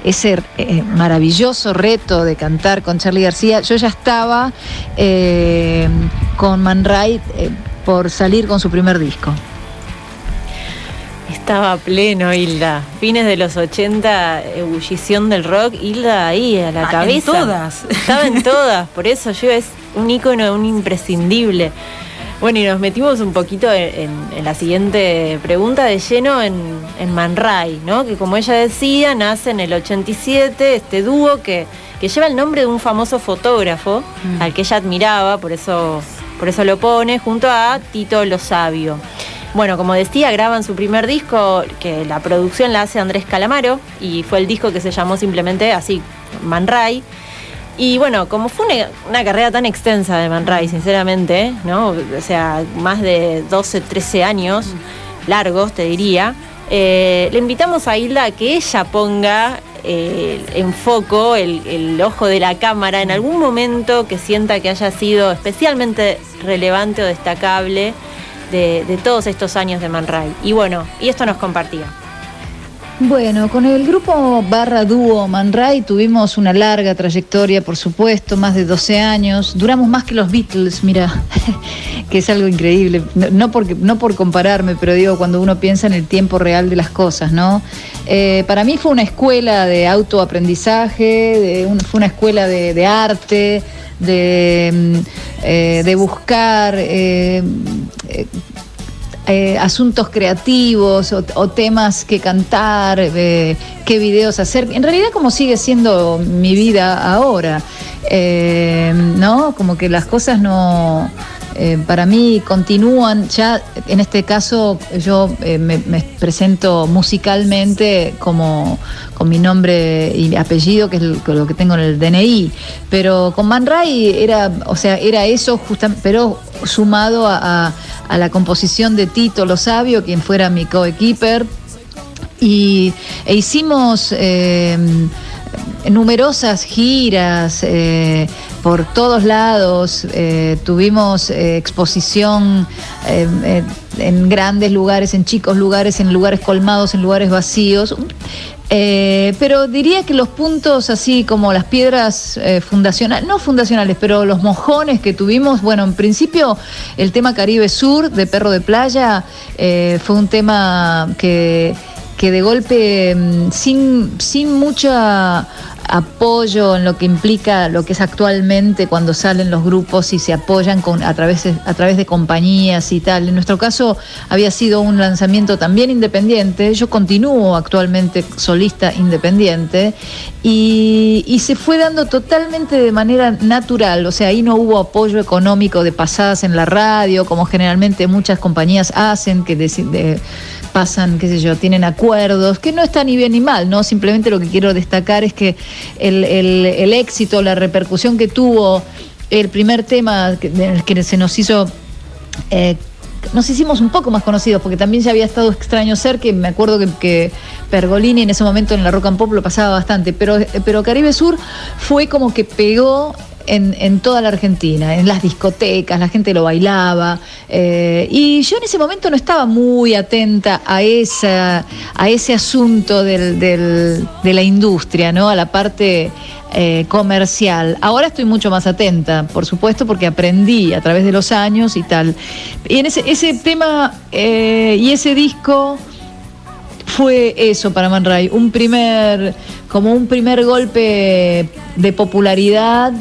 [0.04, 4.52] ese eh, maravilloso reto de cantar con Charlie García, yo ya estaba
[4.98, 5.88] eh,
[6.38, 7.50] con Man Ray eh,
[7.86, 9.32] por salir con su primer disco.
[11.32, 12.82] Estaba pleno, Hilda.
[13.00, 17.32] Fines de los 80, ebullición del rock, Hilda ahí a la Ah, cabeza.
[17.32, 17.86] en todas.
[17.90, 21.72] Estaba en todas, por eso yo es un ícono, un imprescindible.
[22.42, 24.10] Bueno, y nos metimos un poquito en,
[24.44, 26.54] la siguiente pregunta de lleno en,
[27.00, 28.06] en Man Ray, ¿no?
[28.06, 31.66] Que como ella decía, nace en el 87 este dúo que,
[32.00, 34.42] que lleva el nombre de un famoso fotógrafo Mm.
[34.42, 36.02] al que ella admiraba, por eso,
[36.38, 38.98] por eso lo pone, junto a Tito Lo Sabio.
[39.54, 44.24] Bueno, como decía, graban su primer disco, que la producción la hace Andrés Calamaro, y
[44.24, 46.02] fue el disco que se llamó simplemente así,
[46.44, 47.02] Man Ray.
[47.78, 51.90] Y bueno, como fue una, carrera tan extensa de Man Ray, sinceramente, ¿no?
[51.90, 54.68] O sea, más de 12, 13 años
[55.28, 56.36] largos, te diría,
[56.70, 62.28] eh, le invitamos a Hilda a que ella ponga eh, en foco el, el ojo
[62.28, 67.94] de la cámara en algún momento que sienta que haya sido especialmente relevante o destacable
[68.52, 70.34] de, de todos estos años de Man Ray.
[70.44, 71.88] Y bueno, y esto nos compartía.
[72.98, 78.56] Bueno, con el grupo barra dúo Man Ray tuvimos una larga trayectoria, por supuesto, más
[78.56, 79.58] de 12 años.
[79.58, 81.24] Duramos más que los Beatles, mira,
[82.10, 83.04] que es algo increíble.
[83.34, 86.78] No, porque, no por compararme, pero digo, cuando uno piensa en el tiempo real de
[86.78, 87.62] las cosas, ¿no?
[88.06, 93.62] Eh, para mí fue una escuela de autoaprendizaje, fue una escuela de, arte,
[94.00, 95.00] de, mm,
[95.44, 96.76] eh, buscar...
[96.78, 97.44] eh,
[99.28, 104.68] eh, asuntos creativos o, o temas que cantar, eh, qué videos hacer.
[104.72, 107.62] En realidad como sigue siendo mi vida ahora,
[108.10, 109.54] eh, ¿no?
[109.56, 111.10] Como que las cosas no...
[111.56, 115.80] eh, para mí continúan, ya en este caso yo eh, me,
[116.20, 118.78] presento musicalmente como
[119.14, 122.52] con mi nombre y apellido, que es lo, que tengo en el DNI,
[122.90, 127.72] pero con Man Ray era, o sea, era eso justamente, pero sumado a
[128.10, 131.46] la composición de Tito Lo Sabio, quien fuera mi coequiper,
[132.40, 132.94] y
[133.26, 134.78] e hicimos eh,
[135.90, 138.28] numerosas giras eh,
[138.64, 142.68] por todos lados, eh, tuvimos eh, exposición
[143.08, 147.96] en grandes lugares, en chicos lugares, en lugares colmados, en lugares vacíos.
[148.68, 155.00] Pero diría que los puntos así como las piedras fundacionales, no fundacionales, pero los mojones
[155.00, 156.58] que tuvimos, bueno, en principio
[156.98, 159.24] el tema Caribe Sur de Perro de Playa
[159.56, 161.76] fue un tema que,
[162.18, 165.48] que de golpe, mm, sin, sin mucha
[165.88, 170.34] apoyo en lo que implica lo que es actualmente cuando salen los grupos y se
[170.34, 173.28] apoyan con, a, través a través de compañías y tal.
[173.28, 173.98] En nuestro caso
[174.30, 176.74] había sido un lanzamiento también independiente.
[176.74, 179.94] Yo continúo actualmente solista independiente
[180.42, 184.06] y, se fue dando totalmente de manera natural.
[184.08, 188.40] O sea, ahí no hubo apoyo económico de pasadas en la radio, como generalmente muchas
[188.40, 190.20] compañías hacen, que de-
[190.76, 193.82] pasan, qué sé yo, tienen acuerdos, que no está ni bien ni mal, ¿no?
[193.82, 195.56] Simplemente lo que quiero destacar es que
[196.00, 198.84] el, el- éxito, la repercusión que tuvo
[199.30, 200.52] el primer tema que,
[200.86, 201.66] que se nos hizo.
[202.52, 202.76] eh,
[203.34, 206.50] nos hicimos un poco más conocidos porque también ya había estado extraño ser que me
[206.50, 207.32] acuerdo que, que
[207.72, 211.12] Pergolini en ese momento en la rock and pop lo pasaba bastante pero, pero Caribe
[211.14, 211.36] Sur
[211.80, 213.16] fue como que pegó
[213.48, 217.20] en, en toda la Argentina, en las discotecas, la gente lo bailaba.
[217.50, 223.04] eh, y yo en ese momento no estaba muy atenta a, esa, a ese asunto
[223.04, 225.30] del- de la industria, ¿no?
[225.30, 226.12] a la parte
[226.58, 227.78] eh, comercial.
[227.82, 231.84] Ahora estoy mucho más atenta, por supuesto, porque aprendí a través de los años y
[231.84, 232.16] tal.
[232.70, 235.78] Y en ese, ese tema eh, y ese disco
[236.86, 239.34] fue eso para Man Ray, un primer,
[239.68, 242.94] como un primer golpe de popularidad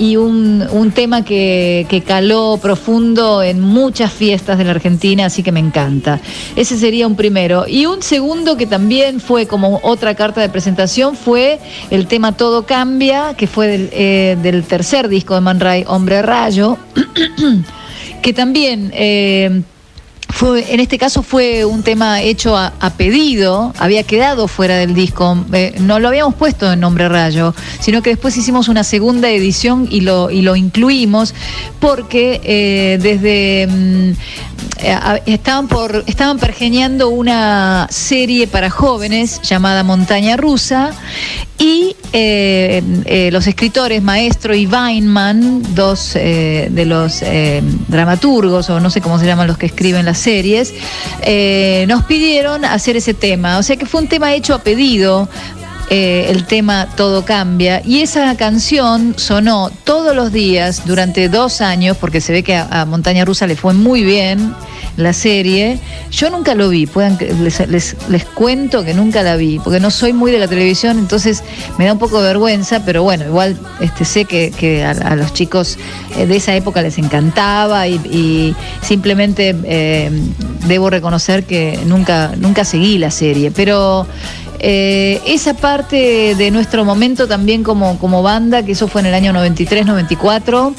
[0.00, 5.42] y un, un tema que, que caló profundo en muchas fiestas de la Argentina, así
[5.42, 6.20] que me encanta.
[6.56, 7.66] Ese sería un primero.
[7.68, 11.58] Y un segundo que también fue como otra carta de presentación fue
[11.90, 16.78] el tema Todo Cambia, que fue del, eh, tercer disco de Man Ray, Hombre Rayo,
[18.22, 18.90] que también...
[18.94, 19.62] eh,
[20.42, 25.74] en este caso fue un tema hecho a, pedido, había quedado fuera del disco, eh,
[25.80, 30.00] no lo habíamos puesto en nombre rayo, sino que después hicimos una segunda edición y
[30.00, 31.34] lo, incluimos
[31.78, 34.12] porque eh, desde, mm,
[35.26, 40.92] estaban, por, estaban pergeñando una serie para jóvenes llamada Montaña Rusa
[41.58, 47.22] y eh, los escritores Maestro y Weinman, dos de los
[47.88, 50.72] dramaturgos, o no sé cómo se llaman los que escriben las series,
[51.88, 53.58] nos pidieron hacer ese tema.
[53.58, 55.28] O sea que fue un tema hecho a pedido
[55.92, 57.82] eh, el tema Todo Cambia.
[57.84, 62.84] Y esa canción sonó todos los días durante dos años, porque se ve que a,
[62.84, 64.54] Montaña Rusa le fue muy bien
[64.96, 65.78] la serie.
[66.10, 70.12] Yo nunca lo vi, puedan, les, les, cuento que nunca la vi, porque no soy
[70.12, 71.42] muy de la televisión, entonces
[71.78, 75.78] me da un poco de vergüenza, pero bueno, igual este, sé que, a, los chicos
[76.16, 80.10] eh, de esa época les encantaba y, simplemente eh,
[80.66, 83.50] debo reconocer que nunca, nunca seguí la serie.
[83.50, 84.06] Pero
[84.58, 89.14] eh, esa parte de nuestro momento también como, como banda, que eso fue en el
[89.14, 90.74] año 93-94,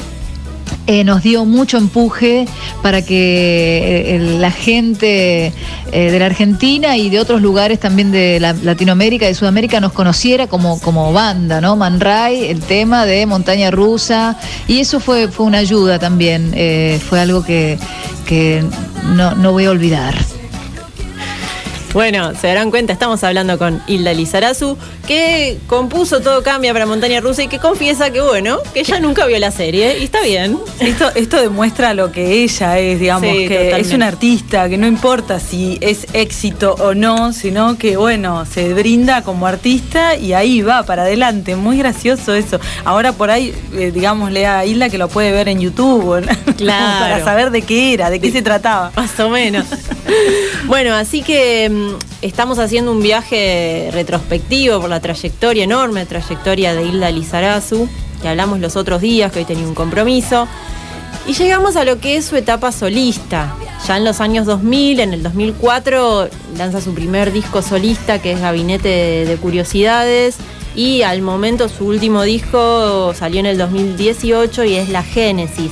[0.88, 2.48] eh, nos dio mucho empuje
[2.82, 5.54] para que eh, la gente
[5.92, 10.80] de la Argentina y de otros lugares también de Latinoamérica, de Sudamérica, nos conociera como,
[10.80, 11.76] como banda, ¿no?
[11.76, 16.54] Man Ray, el tema de Montaña Rusa, y eso fue, fue una ayuda también,
[17.10, 17.78] fue algo que,
[19.16, 20.16] no, no voy a olvidar.
[21.94, 27.20] Bueno, se darán cuenta, estamos hablando con Hilda Lizarazu, que compuso Todo Cambia para Montaña
[27.20, 30.58] Rusa y que confiesa que, bueno, que ella nunca vio la serie y está bien.
[30.80, 35.42] Esto, esto demuestra lo que ella es, digamos, que es una artista, que no importa
[35.42, 40.84] si es éxito o no, sino que, bueno, se brinda como artista y ahí va
[40.84, 41.58] para adelante.
[41.58, 42.58] Muy gracioso eso.
[42.86, 46.26] Ahora por ahí, eh, digámosle a Hilda que lo puede ver en YouTube,
[46.58, 47.00] claro.
[47.02, 48.94] para saber de qué era, de qué se trataba.
[48.96, 49.66] Más o menos.
[50.68, 51.81] bueno, así que mm,
[52.22, 57.88] estamos haciendo un viaje retrospectivo por la trayectoria, enorme trayectoria de Hilda Lizarazu,
[58.22, 60.48] que hablamos los otros días, que hoy tenía un compromiso.
[61.28, 63.56] Y llegamos a lo que es su etapa solista.
[63.88, 68.42] Ya en los años 2000, en el 2004, lanza su primer disco solista, que es
[68.42, 70.38] Gabinete de Curiosidades.
[70.76, 75.72] Y al momento su último disco salió en el 2018 y es La Génesis.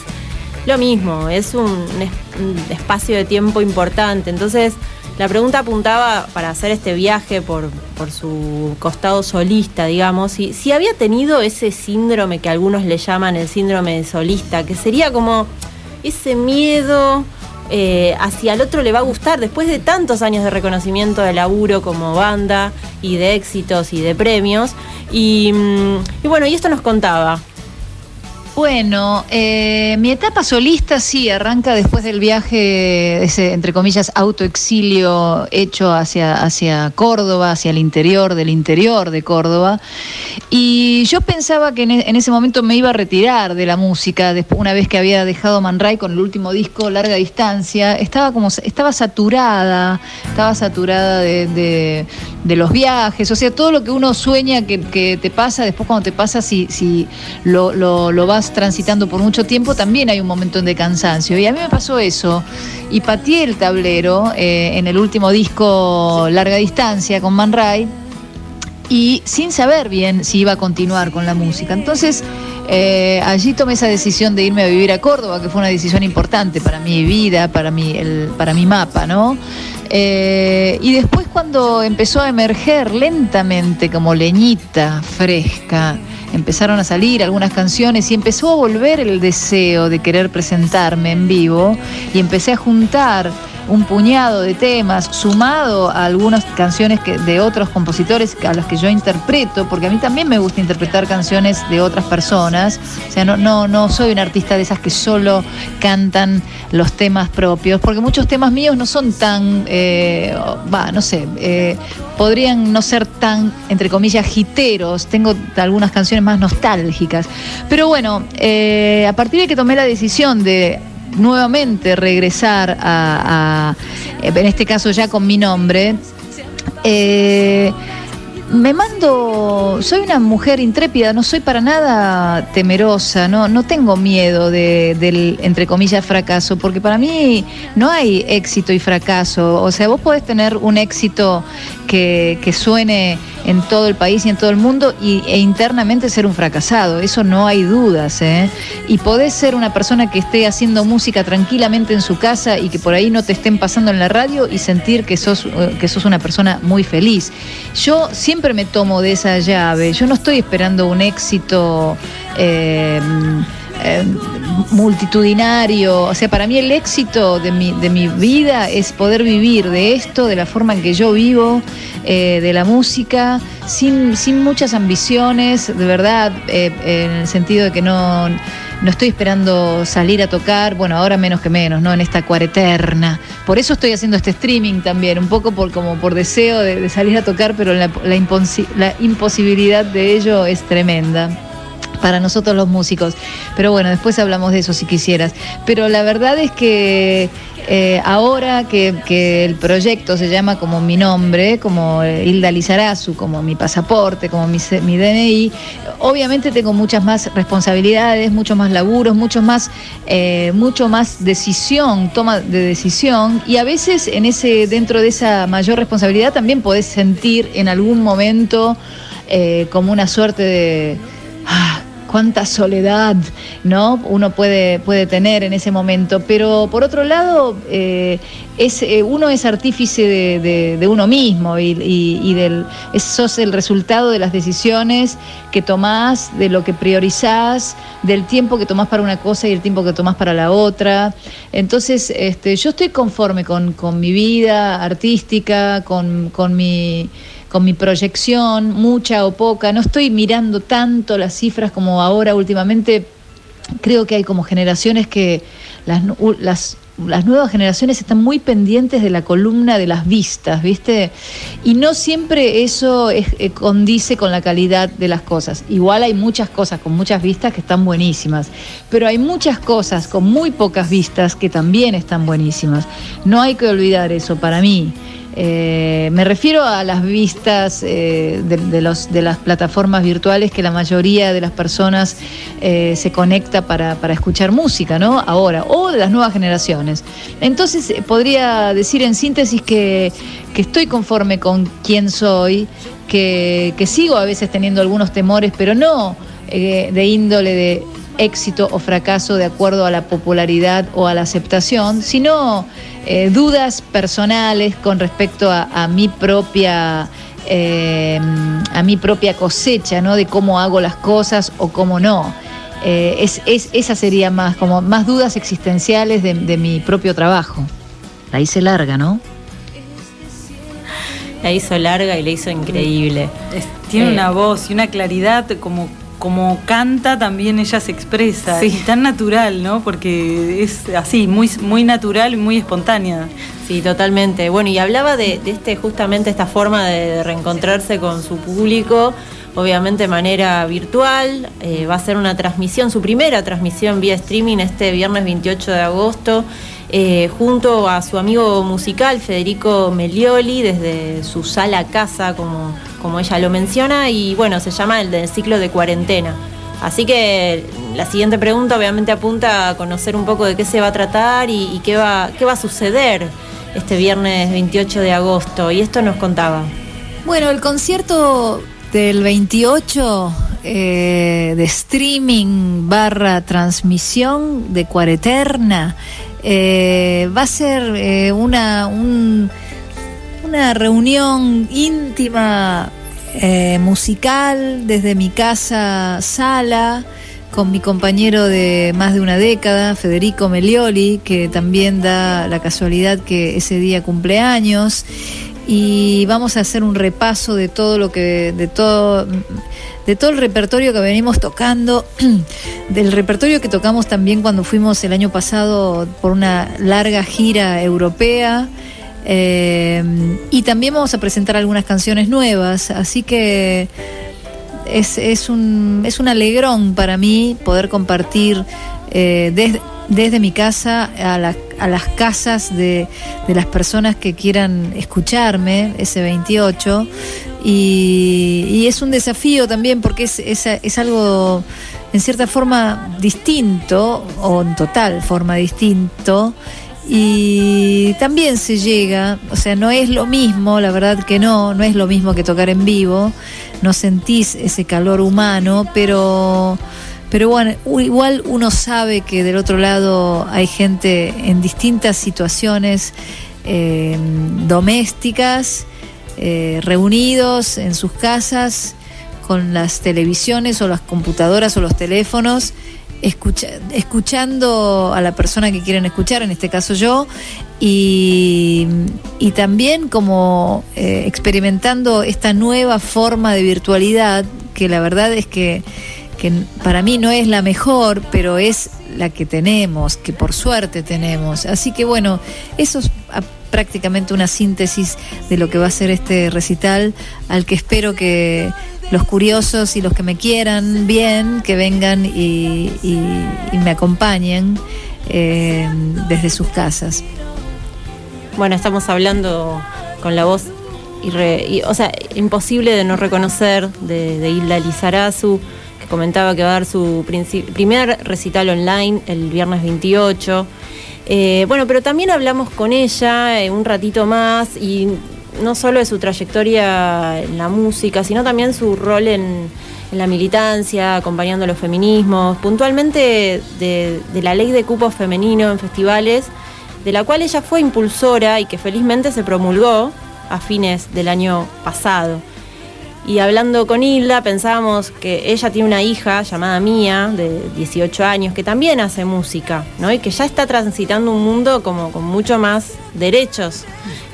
[0.65, 4.29] Lo mismo, es un, un espacio de tiempo importante.
[4.29, 4.73] Entonces,
[5.19, 7.69] la pregunta apuntaba para hacer este viaje por,
[8.09, 13.49] su costado solista, digamos, si, si había tenido ese síndrome que algunos le llaman el
[13.49, 15.45] síndrome de solista, que sería como
[16.03, 17.25] ese miedo
[17.69, 21.33] eh, hacia el otro le va a gustar después de tantos años de reconocimiento de
[21.33, 24.71] laburo como banda y de éxitos y de premios.
[25.11, 27.41] Y, mm, y bueno, y esto nos contaba.
[28.59, 35.93] Bueno, eh, mi etapa solista sí arranca después del viaje, ese, entre comillas, autoexilio hecho
[35.93, 39.79] hacia, hacia Córdoba, hacia el interior del interior de Córdoba.
[40.49, 44.33] Y yo pensaba que en, e, ese momento me iba a retirar de la música,
[44.33, 47.95] después, una vez que había dejado Man Ray con el último disco, Larga Distancia.
[47.95, 52.05] Estaba como, estaba saturada, estaba saturada de,
[52.43, 56.11] los viajes, o sea, todo lo que uno sueña que, te pasa, después cuando te
[56.11, 57.07] pasa, si, si
[57.45, 61.37] lo, lo, lo vas transitando por mucho tiempo, también hay un momento de cansancio.
[61.37, 62.43] Y a mí me pasó eso.
[62.89, 67.87] Y pateé el tablero eh, en el último disco Larga Distancia con Man Ray
[68.89, 71.73] y sin saber bien si iba a continuar con la música.
[71.73, 72.23] Entonces,
[72.67, 76.03] eh, allí tomé esa decisión de irme a vivir a Córdoba, que fue una decisión
[76.03, 79.37] importante para mi vida, para mi, el, para mi mapa, ¿no?
[79.91, 85.97] Eh, y después cuando empezó a emerger lentamente como leñita fresca,
[86.33, 91.27] empezaron a salir algunas canciones y empezó a volver el deseo de querer presentarme en
[91.27, 91.77] vivo
[92.13, 93.31] y empecé a juntar
[93.69, 98.77] un puñado de temas, sumado a algunas canciones que, de otros compositores a los que
[98.77, 102.79] yo interpreto, porque a mí también me gusta interpretar canciones de otras personas.
[103.07, 105.43] O sea, no, no, no soy una artista de esas que solo
[105.79, 110.35] cantan los temas propios, porque muchos temas míos no son tan, eh,
[110.93, 111.77] no sé, eh,
[112.17, 115.07] podrían no ser tan, entre comillas, jiteros.
[115.07, 117.27] Tengo algunas canciones más nostálgicas.
[117.69, 120.79] Pero bueno, eh, a partir de que tomé la decisión de
[121.17, 123.75] nuevamente regresar a,
[124.21, 125.95] en este caso ya con mi nombre,
[126.83, 127.71] eh,
[128.51, 134.49] me mando, soy una mujer intrépida, no soy para nada temerosa, no, no tengo miedo
[134.49, 137.45] del, entre comillas, fracaso, porque para mí
[137.75, 139.61] no hay éxito y fracaso.
[139.61, 141.43] O sea, vos podés tener un éxito
[141.85, 146.09] que, que suene en todo el país y en todo el mundo y, e internamente
[146.09, 148.21] ser un fracasado, eso no hay dudas.
[148.21, 148.49] ¿eh?
[148.87, 152.79] Y podés ser una persona que esté haciendo música tranquilamente en su casa y que
[152.79, 155.87] por ahí no te estén pasando en la radio y sentir que sos, eh, que
[155.87, 157.31] sos una persona muy feliz.
[157.75, 161.97] Yo siempre me tomo de esa llave, yo no estoy esperando un éxito.
[162.37, 162.99] Eh,
[164.71, 166.03] multitudinario.
[166.03, 169.93] O sea, para mí el éxito de mi, de mi vida es poder vivir de
[169.93, 171.61] esto, de la forma en que yo vivo,
[172.03, 177.71] eh, de la música, sin, sin muchas ambiciones, de verdad, eh, en el sentido de
[177.71, 178.29] que no
[178.81, 181.91] no estoy esperando salir a tocar, bueno, ahora menos que menos, ¿no?
[181.91, 183.19] En esta cuareterna.
[183.45, 187.17] Por eso estoy haciendo este streaming también, un poco por, como por deseo de, salir
[187.17, 191.29] a tocar, pero la, la imposibilidad de ello es tremenda
[192.01, 193.15] para nosotros los músicos.
[193.55, 195.33] Pero bueno, después hablamos de eso si quisieras.
[195.65, 197.29] Pero la verdad es que
[197.71, 203.55] eh, ahora que, el proyecto se llama como mi nombre, como Hilda Lizarazu, como mi
[203.55, 205.51] pasaporte, como mi, DNI,
[205.99, 209.69] obviamente tengo muchas más responsabilidades, muchos más laburos, mucho más,
[210.07, 215.45] eh, mucho más decisión, toma de decisión, y a veces en ese, dentro de esa
[215.45, 218.77] mayor responsabilidad también podés sentir en algún momento
[219.27, 220.97] eh, como una suerte de
[221.45, 221.78] ah,
[222.09, 223.15] cuánta soledad
[223.63, 223.99] ¿no?
[224.05, 226.21] uno puede, puede tener en ese momento.
[226.21, 228.19] Pero por otro lado, eh,
[228.57, 232.65] es, eh, uno es artífice de, uno mismo y, del,
[232.97, 235.17] sos el resultado de las decisiones
[235.51, 239.61] que tomás, de lo que priorizás, del tiempo que tomás para una cosa y el
[239.61, 241.13] tiempo que tomás para la otra.
[241.51, 247.09] Entonces, este, yo estoy conforme con, mi vida artística, con, con mi
[247.49, 249.73] con mi proyección, mucha o poca.
[249.73, 253.05] No estoy mirando tanto las cifras como ahora últimamente.
[253.81, 255.43] Creo que hay como generaciones que
[255.85, 256.03] las,
[257.25, 261.11] nuevas generaciones están muy pendientes de la columna de las vistas, ¿viste?
[261.63, 265.63] Y no siempre eso es, eh, condice con la calidad de las cosas.
[265.69, 268.47] Igual hay muchas cosas con muchas vistas que están buenísimas,
[268.89, 272.85] pero hay muchas cosas con muy pocas vistas que también están buenísimas.
[273.25, 274.93] No hay que olvidar eso para mí.
[275.35, 281.41] Eh, me refiero a las vistas eh, de, las plataformas virtuales que la mayoría de
[281.41, 282.17] las personas
[282.61, 285.19] eh, se conecta para, escuchar música, ¿no?
[285.19, 287.03] Ahora, o de las nuevas generaciones.
[287.41, 290.11] Entonces, podría decir en síntesis que,
[290.55, 292.67] estoy conforme con quién soy,
[293.07, 296.17] que, sigo a veces teniendo algunos temores, pero no
[296.49, 297.83] de índole de
[298.17, 302.65] éxito o fracaso de acuerdo a la popularidad o a la aceptación, sino
[303.11, 307.09] eh, dudas personales con respecto a, mi propia
[307.47, 308.19] eh,
[308.71, 310.15] a mi propia cosecha, ¿no?
[310.15, 312.31] De cómo hago las cosas o cómo no.
[312.85, 313.41] Eh, es,
[313.73, 317.65] esa sería más, como más dudas existenciales de, de mi propio trabajo.
[318.31, 319.19] La hice larga, ¿no?
[321.41, 323.27] La hizo larga y la hizo increíble.
[323.89, 325.89] tiene una voz y una claridad como
[326.19, 328.63] como canta también ella se expresa.
[328.63, 329.81] Y tan natural, ¿no?
[329.81, 333.27] Porque es así, muy, muy natural y muy espontánea.
[333.67, 334.49] Sí, totalmente.
[334.49, 339.13] Bueno, y hablaba de, este, justamente esta forma de reencontrarse con su público,
[339.55, 341.49] obviamente de manera virtual.
[341.61, 345.81] Eh, va a ser una transmisión, su primera transmisión vía streaming este viernes 28 de
[345.81, 346.43] agosto.
[346.91, 353.37] Eh, junto a su amigo musical Federico Melioli desde su sala casa, como, como ella
[353.37, 356.33] lo menciona, y bueno, se llama el del ciclo de cuarentena.
[356.81, 360.87] Así que la siguiente pregunta obviamente apunta a conocer un poco de qué se va
[360.87, 363.27] a tratar y, qué, va, qué va a suceder
[363.75, 365.71] este viernes 28 de agosto.
[365.71, 366.63] Y esto nos contaba.
[367.25, 370.33] Bueno, el concierto del 28
[370.63, 375.95] eh, de streaming barra transmisión de Cuareterna
[376.43, 382.91] eh, va a ser eh, una, una reunión íntima
[383.79, 387.05] musical desde mi casa sala
[387.51, 393.19] con mi compañero de más de una década, Federico Melioli, que también da la casualidad
[393.19, 395.05] que ese día cumpleaños
[395.71, 399.27] y vamos a hacer un repaso de todo lo que de todo
[400.07, 402.03] de todo el repertorio que venimos tocando,
[402.89, 408.67] del repertorio que tocamos también cuando fuimos el año pasado por una larga gira europea.
[409.25, 410.03] Eh,
[410.49, 413.87] y también vamos a presentar algunas canciones nuevas, así que
[414.87, 418.65] es, un, es un alegrón para mí poder compartir
[419.11, 419.79] eh, desde,
[420.09, 423.07] desde mi casa a, a las casas de,
[423.47, 427.07] de, las personas que quieran escucharme ese 28
[427.63, 431.63] y, es un desafío también porque es, es, algo
[432.11, 436.53] en cierta forma distinto o en total forma distinto
[437.07, 441.83] y también se llega, o sea, no es lo mismo, la verdad que no, no
[441.83, 443.31] es lo mismo que tocar en vivo,
[443.81, 446.77] no sentís ese calor humano, pero,
[447.29, 453.13] pero bueno, igual uno sabe que del otro lado hay gente en distintas situaciones
[453.65, 454.17] eh,
[454.67, 455.85] domésticas
[456.37, 458.95] eh, reunidos en sus casas
[459.45, 462.73] con las televisiones o las computadoras o los teléfonos
[463.21, 467.27] escuchando a la persona que quieren escuchar, en este caso yo,
[467.79, 468.87] y,
[469.55, 475.83] también como eh, experimentando esta nueva forma de virtualidad, que la verdad es que,
[476.39, 476.51] que
[476.83, 481.65] para mí no es la mejor, pero es la que tenemos, que por suerte tenemos.
[481.65, 482.39] Así que bueno,
[482.77, 483.11] eso es
[483.69, 485.17] prácticamente una síntesis
[485.49, 487.13] de lo que va a ser este recital,
[487.47, 488.71] al que espero que
[489.11, 492.91] los curiosos y los que me quieran bien, que vengan y,
[493.73, 494.79] me acompañen
[495.29, 495.87] eh,
[496.27, 497.23] desde sus casas.
[498.57, 499.81] Bueno, estamos hablando
[500.21, 500.65] con la voz,
[501.85, 505.59] o sea, imposible de no reconocer de, de Hilda Lizarazu,
[506.09, 507.25] comentaba que va a dar su
[507.73, 510.67] primer recital online el viernes 28.
[511.27, 515.07] Eh, bueno, pero también hablamos con ella eh, un ratito más y
[515.61, 519.69] no solo de su trayectoria en la música, sino también su rol en,
[520.11, 526.45] la militancia, acompañando los feminismos, puntualmente de, la ley de cupo femenino en festivales,
[527.05, 530.11] de la cual ella fue impulsora y que felizmente se promulgó
[530.49, 532.41] a fines del año pasado.
[533.29, 538.55] Y hablando con Hilda, pensábamos que ella tiene una hija llamada Mía, de 18 años,
[538.55, 540.11] que también hace música, ¿no?
[540.11, 543.85] Y que ya está transitando un mundo como con mucho más derechos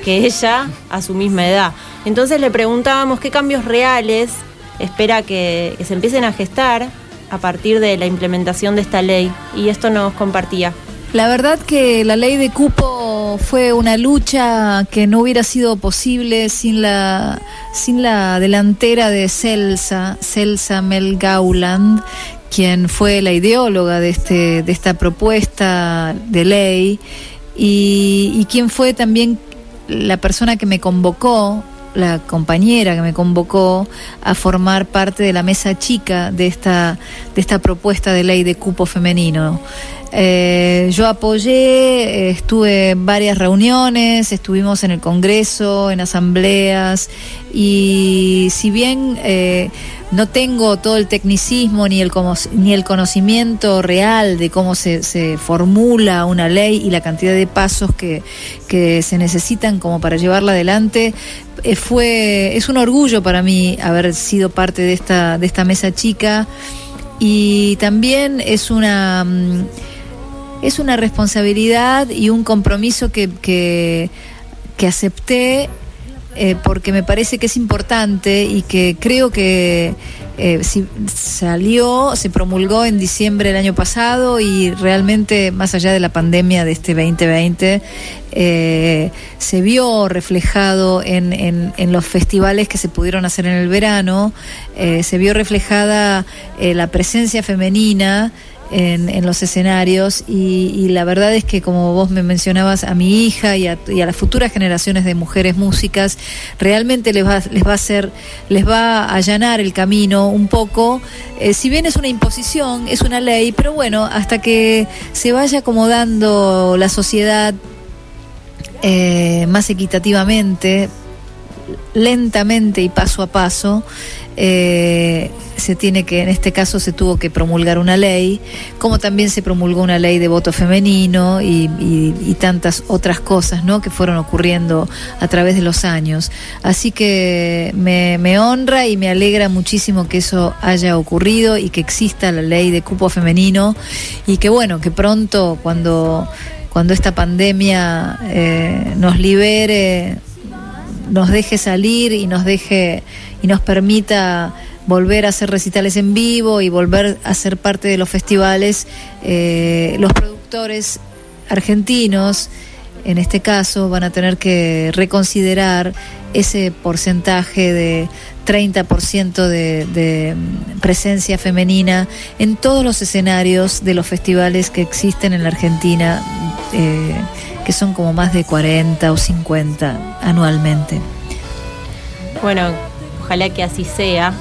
[0.02, 1.72] que ella a su misma edad.
[2.06, 4.30] Entonces le preguntábamos qué cambios reales
[4.78, 6.88] espera que, que se empiecen a gestar
[7.28, 9.30] a partir de la implementación de esta ley.
[9.54, 10.72] Y esto nos compartía.
[11.12, 16.48] La verdad que la ley de cupo fue una lucha que no hubiera sido posible
[16.48, 17.40] sin la,
[17.72, 22.02] sin la delantera de Celsa, Celsa Mel Gauland,
[22.50, 27.00] quien fue la ideóloga de, este, de esta propuesta de ley
[27.56, 29.38] y, y quien fue también
[29.88, 31.62] la persona que me convocó
[31.96, 33.88] la compañera que me convocó
[34.22, 36.98] a formar parte de la mesa chica de esta,
[37.34, 39.60] de esta propuesta de ley de cupo femenino.
[40.12, 47.10] Eh, yo apoyé, estuve en varias reuniones, estuvimos en el Congreso, en asambleas,
[47.52, 49.70] y si bien eh,
[50.12, 52.12] no tengo todo el tecnicismo ni el,
[52.52, 57.94] ni el conocimiento real de cómo se, formula una ley y la cantidad de pasos
[57.94, 58.22] que,
[58.68, 61.12] que se necesitan como para llevarla adelante, eh,
[61.76, 66.46] fue, es un orgullo para mí haber sido parte de esta, de esta mesa chica.
[67.18, 69.24] Y también es una...
[69.24, 69.64] Mm,
[70.62, 74.10] es una responsabilidad y un compromiso que, que,
[74.86, 75.68] acepté
[76.34, 79.94] eh, porque me parece que es importante y que creo que
[80.38, 80.60] eh,
[81.12, 86.64] salió, se promulgó en diciembre del año pasado y realmente más allá de la pandemia
[86.64, 87.82] de este 2020,
[88.32, 94.32] eh, se vio reflejado en, en, los festivales que se pudieron hacer en el verano,
[94.76, 96.26] se vio reflejada
[96.60, 98.32] la presencia femenina
[98.70, 103.56] en, los escenarios y, la verdad es que como vos me mencionabas a mi hija
[103.56, 106.18] y a, las futuras generaciones de mujeres músicas
[106.58, 108.10] realmente les va, les va a hacer
[108.48, 111.00] les va a allanar el camino un poco.
[111.40, 115.58] Eh, si bien es una imposición es una ley pero bueno hasta que se vaya
[115.58, 117.54] acomodando la sociedad
[118.82, 120.88] eh, más equitativamente
[121.94, 123.82] lentamente y paso a paso
[124.36, 128.40] eh, se tiene que, en este caso se tuvo que promulgar una ley,
[128.78, 131.66] como también se promulgó una ley de voto femenino y,
[132.38, 133.80] tantas otras cosas ¿no?
[133.80, 134.88] que fueron ocurriendo
[135.20, 136.30] a través de los años.
[136.62, 142.30] Así que me, honra y me alegra muchísimo que eso haya ocurrido y que exista
[142.30, 143.74] la ley de cupo femenino
[144.26, 146.28] y que bueno, que pronto cuando,
[146.70, 150.18] cuando esta pandemia eh, nos libere,
[151.10, 153.02] nos deje salir y nos deje
[153.42, 154.54] y nos permita
[154.86, 158.86] volver a hacer recitales en vivo y volver a ser parte de los festivales,
[159.22, 161.00] eh, los productores
[161.48, 162.48] argentinos,
[163.04, 165.92] en este caso, van a tener que reconsiderar
[166.34, 168.08] ese porcentaje de
[168.46, 170.34] 30% de, de
[170.80, 172.08] presencia femenina
[172.38, 176.22] en todos los escenarios de los festivales que existen en la Argentina,
[176.72, 177.14] eh,
[177.64, 181.00] que son como más de 40 o 50 anualmente.
[182.42, 182.72] Bueno,
[183.26, 184.32] ojalá que así sea.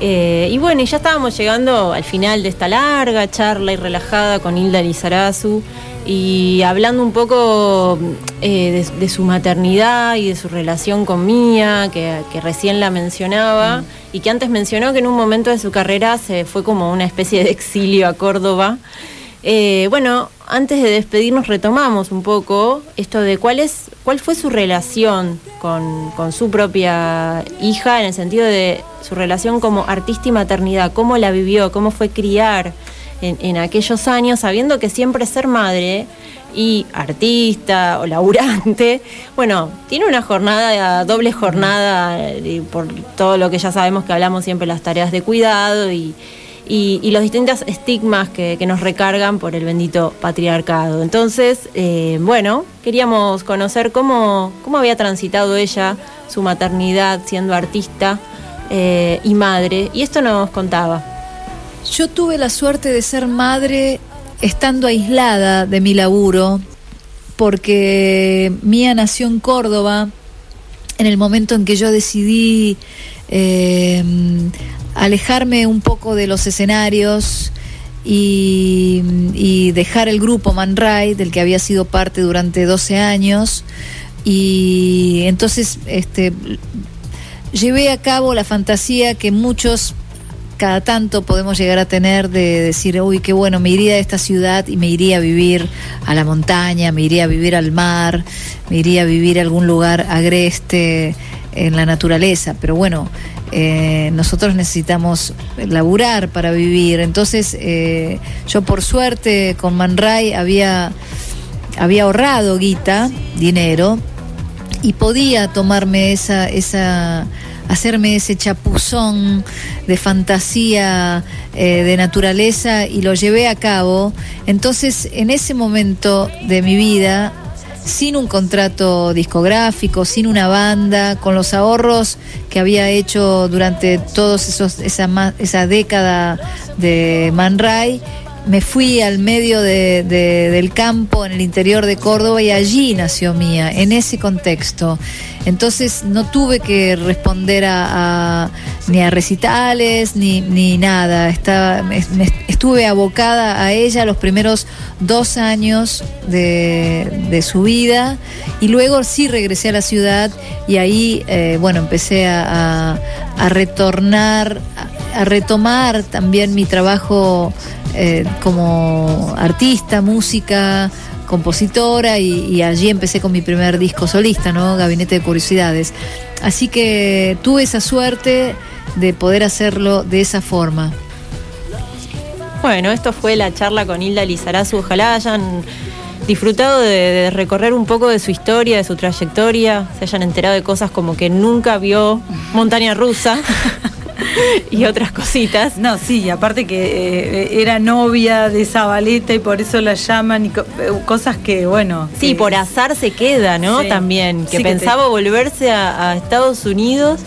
[0.00, 4.58] Eh, y bueno, ya estábamos llegando al final de esta larga charla y relajada con
[4.58, 5.62] Hilda Lizarazu
[6.04, 7.98] y hablando un poco
[8.40, 13.84] eh, de, su maternidad y de su relación con Mía, que, recién la mencionaba, mm.
[14.12, 17.04] y que antes mencionó que en un momento de su carrera se fue como una
[17.04, 18.78] especie de exilio a Córdoba.
[19.44, 24.50] Eh, bueno, antes de despedirnos retomamos un poco esto de cuál es, cuál fue su
[24.50, 30.32] relación con, con, su propia hija, en el sentido de su relación como artista y
[30.32, 32.72] maternidad, cómo la vivió, cómo fue criar
[33.20, 36.06] en, en aquellos años, sabiendo que siempre ser madre
[36.54, 39.00] y artista o laburante,
[39.36, 42.86] bueno, tiene una jornada, doble jornada, eh, por
[43.16, 46.14] todo lo que ya sabemos que hablamos siempre las tareas de cuidado y,
[46.68, 51.02] y, los distintos estigmas que, nos recargan por el bendito patriarcado.
[51.02, 55.96] Entonces, eh, bueno, queríamos conocer cómo, cómo había transitado ella
[56.28, 58.18] su maternidad siendo artista
[58.70, 61.04] eh, y madre, y esto nos contaba.
[61.90, 64.00] Yo tuve la suerte de ser madre
[64.40, 66.60] estando aislada de mi laburo,
[67.36, 70.08] porque Mía nació en Córdoba
[70.98, 72.76] en el momento en que yo decidí
[73.28, 74.04] eh,
[74.94, 77.52] alejarme un poco de los escenarios
[78.04, 83.64] y, dejar el grupo Man Ray, del que había sido parte durante 12 años.
[84.24, 86.32] Y entonces este,
[87.52, 89.94] llevé a cabo la fantasía que muchos
[90.58, 94.18] cada tanto podemos llegar a tener de decir, uy, qué bueno, me iría de esta
[94.18, 95.68] ciudad y me iría a vivir
[96.06, 98.24] a la montaña, me iría a vivir al mar,
[98.70, 101.16] me iría a vivir a algún lugar agreste
[101.52, 102.54] en la naturaleza.
[102.60, 103.08] Pero bueno,
[103.50, 107.00] eh, nosotros necesitamos laburar para vivir.
[107.00, 110.92] Entonces, eh, yo por suerte con Man Ray había,
[111.78, 113.98] había ahorrado guita, dinero,
[114.82, 117.26] y podía tomarme esa, esa
[117.68, 119.44] hacerme ese chapuzón
[119.86, 121.24] de fantasía
[121.54, 124.12] eh, de naturaleza y lo llevé a cabo.
[124.46, 127.32] Entonces, en ese momento de mi vida,
[127.84, 132.18] sin un contrato discográfico, sin una banda, con los ahorros
[132.48, 133.98] que había hecho durante
[134.48, 136.38] esos esa, esa década
[136.76, 138.00] de Man Ray,
[138.46, 143.70] me fui al medio del campo en el interior de Córdoba y allí nació Mía,
[143.70, 144.98] en ese contexto.
[145.44, 148.50] Entonces no tuve que responder a,
[148.88, 151.28] ni a recitales ni, ni nada.
[151.28, 151.82] Estaba,
[152.48, 154.66] estuve abocada a ella los primeros
[155.00, 158.18] dos años de, su vida
[158.60, 160.30] y luego sí regresé a la ciudad
[160.68, 162.98] y ahí, eh, bueno, empecé a,
[163.36, 164.60] a retornar,
[165.14, 167.52] a retomar también mi trabajo
[167.94, 170.90] eh, como artista, música,
[171.26, 174.76] compositora y, allí empecé con mi primer disco solista, ¿no?
[174.76, 175.94] Gabinete de Curiosidades.
[176.42, 178.54] Así que tuve esa suerte
[178.96, 180.92] de poder hacerlo de esa forma.
[182.60, 184.78] Bueno, esto fue la charla con Hilda Lizarazu.
[184.78, 185.64] Ojalá hayan
[186.26, 190.62] disfrutado de, recorrer un poco de su historia, de su trayectoria, se hayan enterado de
[190.62, 192.20] cosas como que nunca vio
[192.52, 193.38] montaña rusa.
[194.70, 195.78] y otras cositas.
[195.78, 200.48] No, sí, aparte que eh, era novia de Zabaleta y por eso la llaman y
[200.48, 202.08] eh, cosas que, bueno.
[202.18, 203.84] Sí, por azar se queda, ¿no?
[203.84, 207.20] También, que pensaba volverse a, Estados Unidos.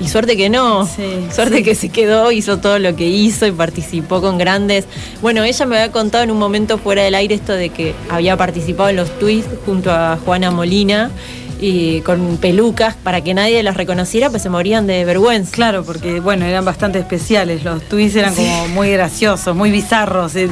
[0.00, 0.88] Y suerte que no,
[1.32, 4.84] suerte que se quedó, hizo todo lo que hizo y participó con grandes.
[5.20, 8.36] Bueno, ella me había contado en un momento fuera del aire esto de que había
[8.36, 11.12] participado en los tweets junto a Juana Molina
[11.62, 15.52] y con pelucas para que nadie las reconociera, pues se morían de vergüenza.
[15.52, 20.48] Claro, porque bueno, eran bastante especiales, los tweets eran como muy graciosos, muy bizarros, eh,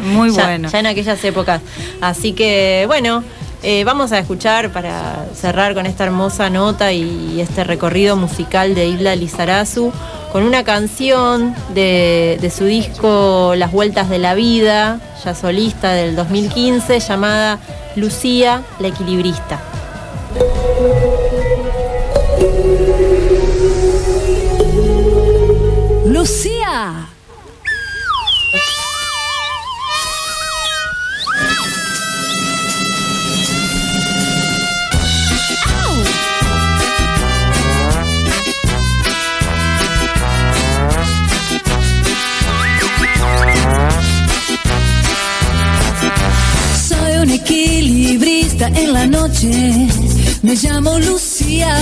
[0.00, 0.72] muy buenos.
[0.72, 1.60] Ya en aquellas épocas.
[2.00, 3.22] Así que bueno,
[3.62, 8.86] eh, vamos a escuchar para cerrar con esta hermosa nota y este recorrido musical de
[8.86, 9.92] Isla Lizarazu
[10.32, 16.16] con una canción de, de, su disco Las Vueltas de la Vida, ya solista del
[16.16, 17.58] 2015, llamada
[17.96, 19.60] Lucía la Equilibrista.
[26.06, 27.08] Lucía.
[46.88, 49.88] Soy un equilibrista en la noche
[50.42, 51.74] me llamo Lucía.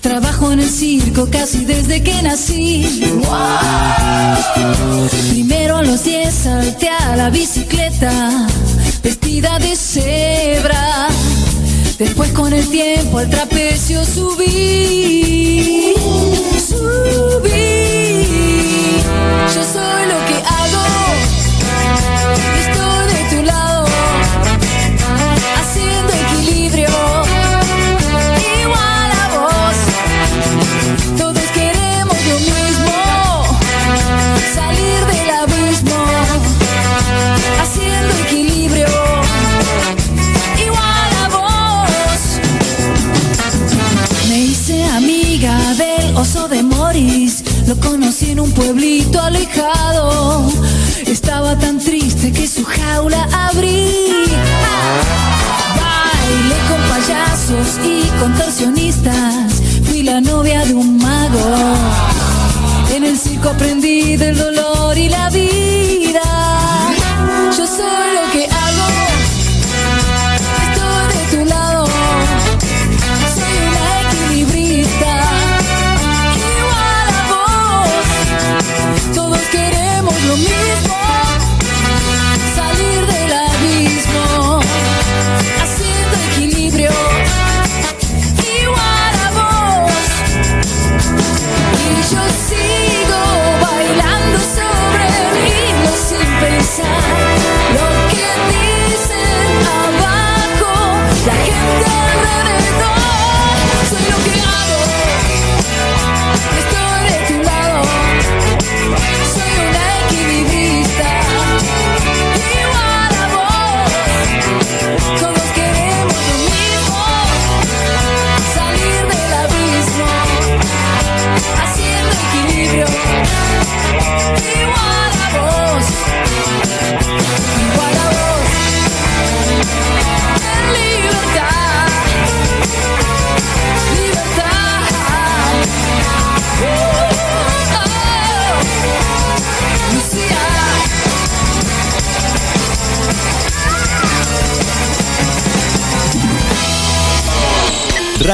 [0.00, 3.02] Trabajo en el circo casi desde que nací.
[5.30, 8.46] Primero a los 10 salté a la bicicleta,
[9.02, 11.08] vestida de cebra.
[11.98, 14.46] Después con el tiempo al trapecio subí.
[14.46, 15.85] Subí.
[51.04, 53.90] Estaba tan triste que su jaula abrí.
[55.80, 59.52] Bailé con payasos y contorsionistas.
[59.84, 61.74] Fui la novia de un mago.
[62.94, 65.75] En el circo aprendí del dolor y la vida.
[80.26, 80.55] Lo mismo.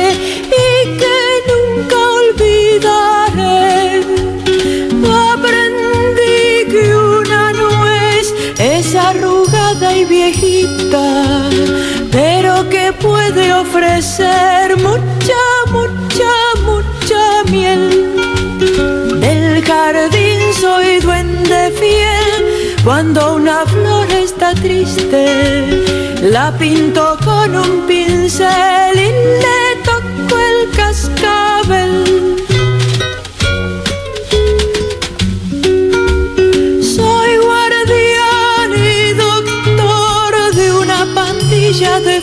[0.63, 0.65] y
[1.01, 1.19] que
[1.49, 4.31] nunca olvidaré.
[12.12, 16.34] Pero que puede ofrecer mucha, mucha,
[16.66, 18.14] mucha miel.
[19.20, 28.96] Del jardín soy duende fiel, cuando una flor está triste, la pinto con un pincel
[28.96, 29.12] y
[29.44, 32.31] le toco el cascabel.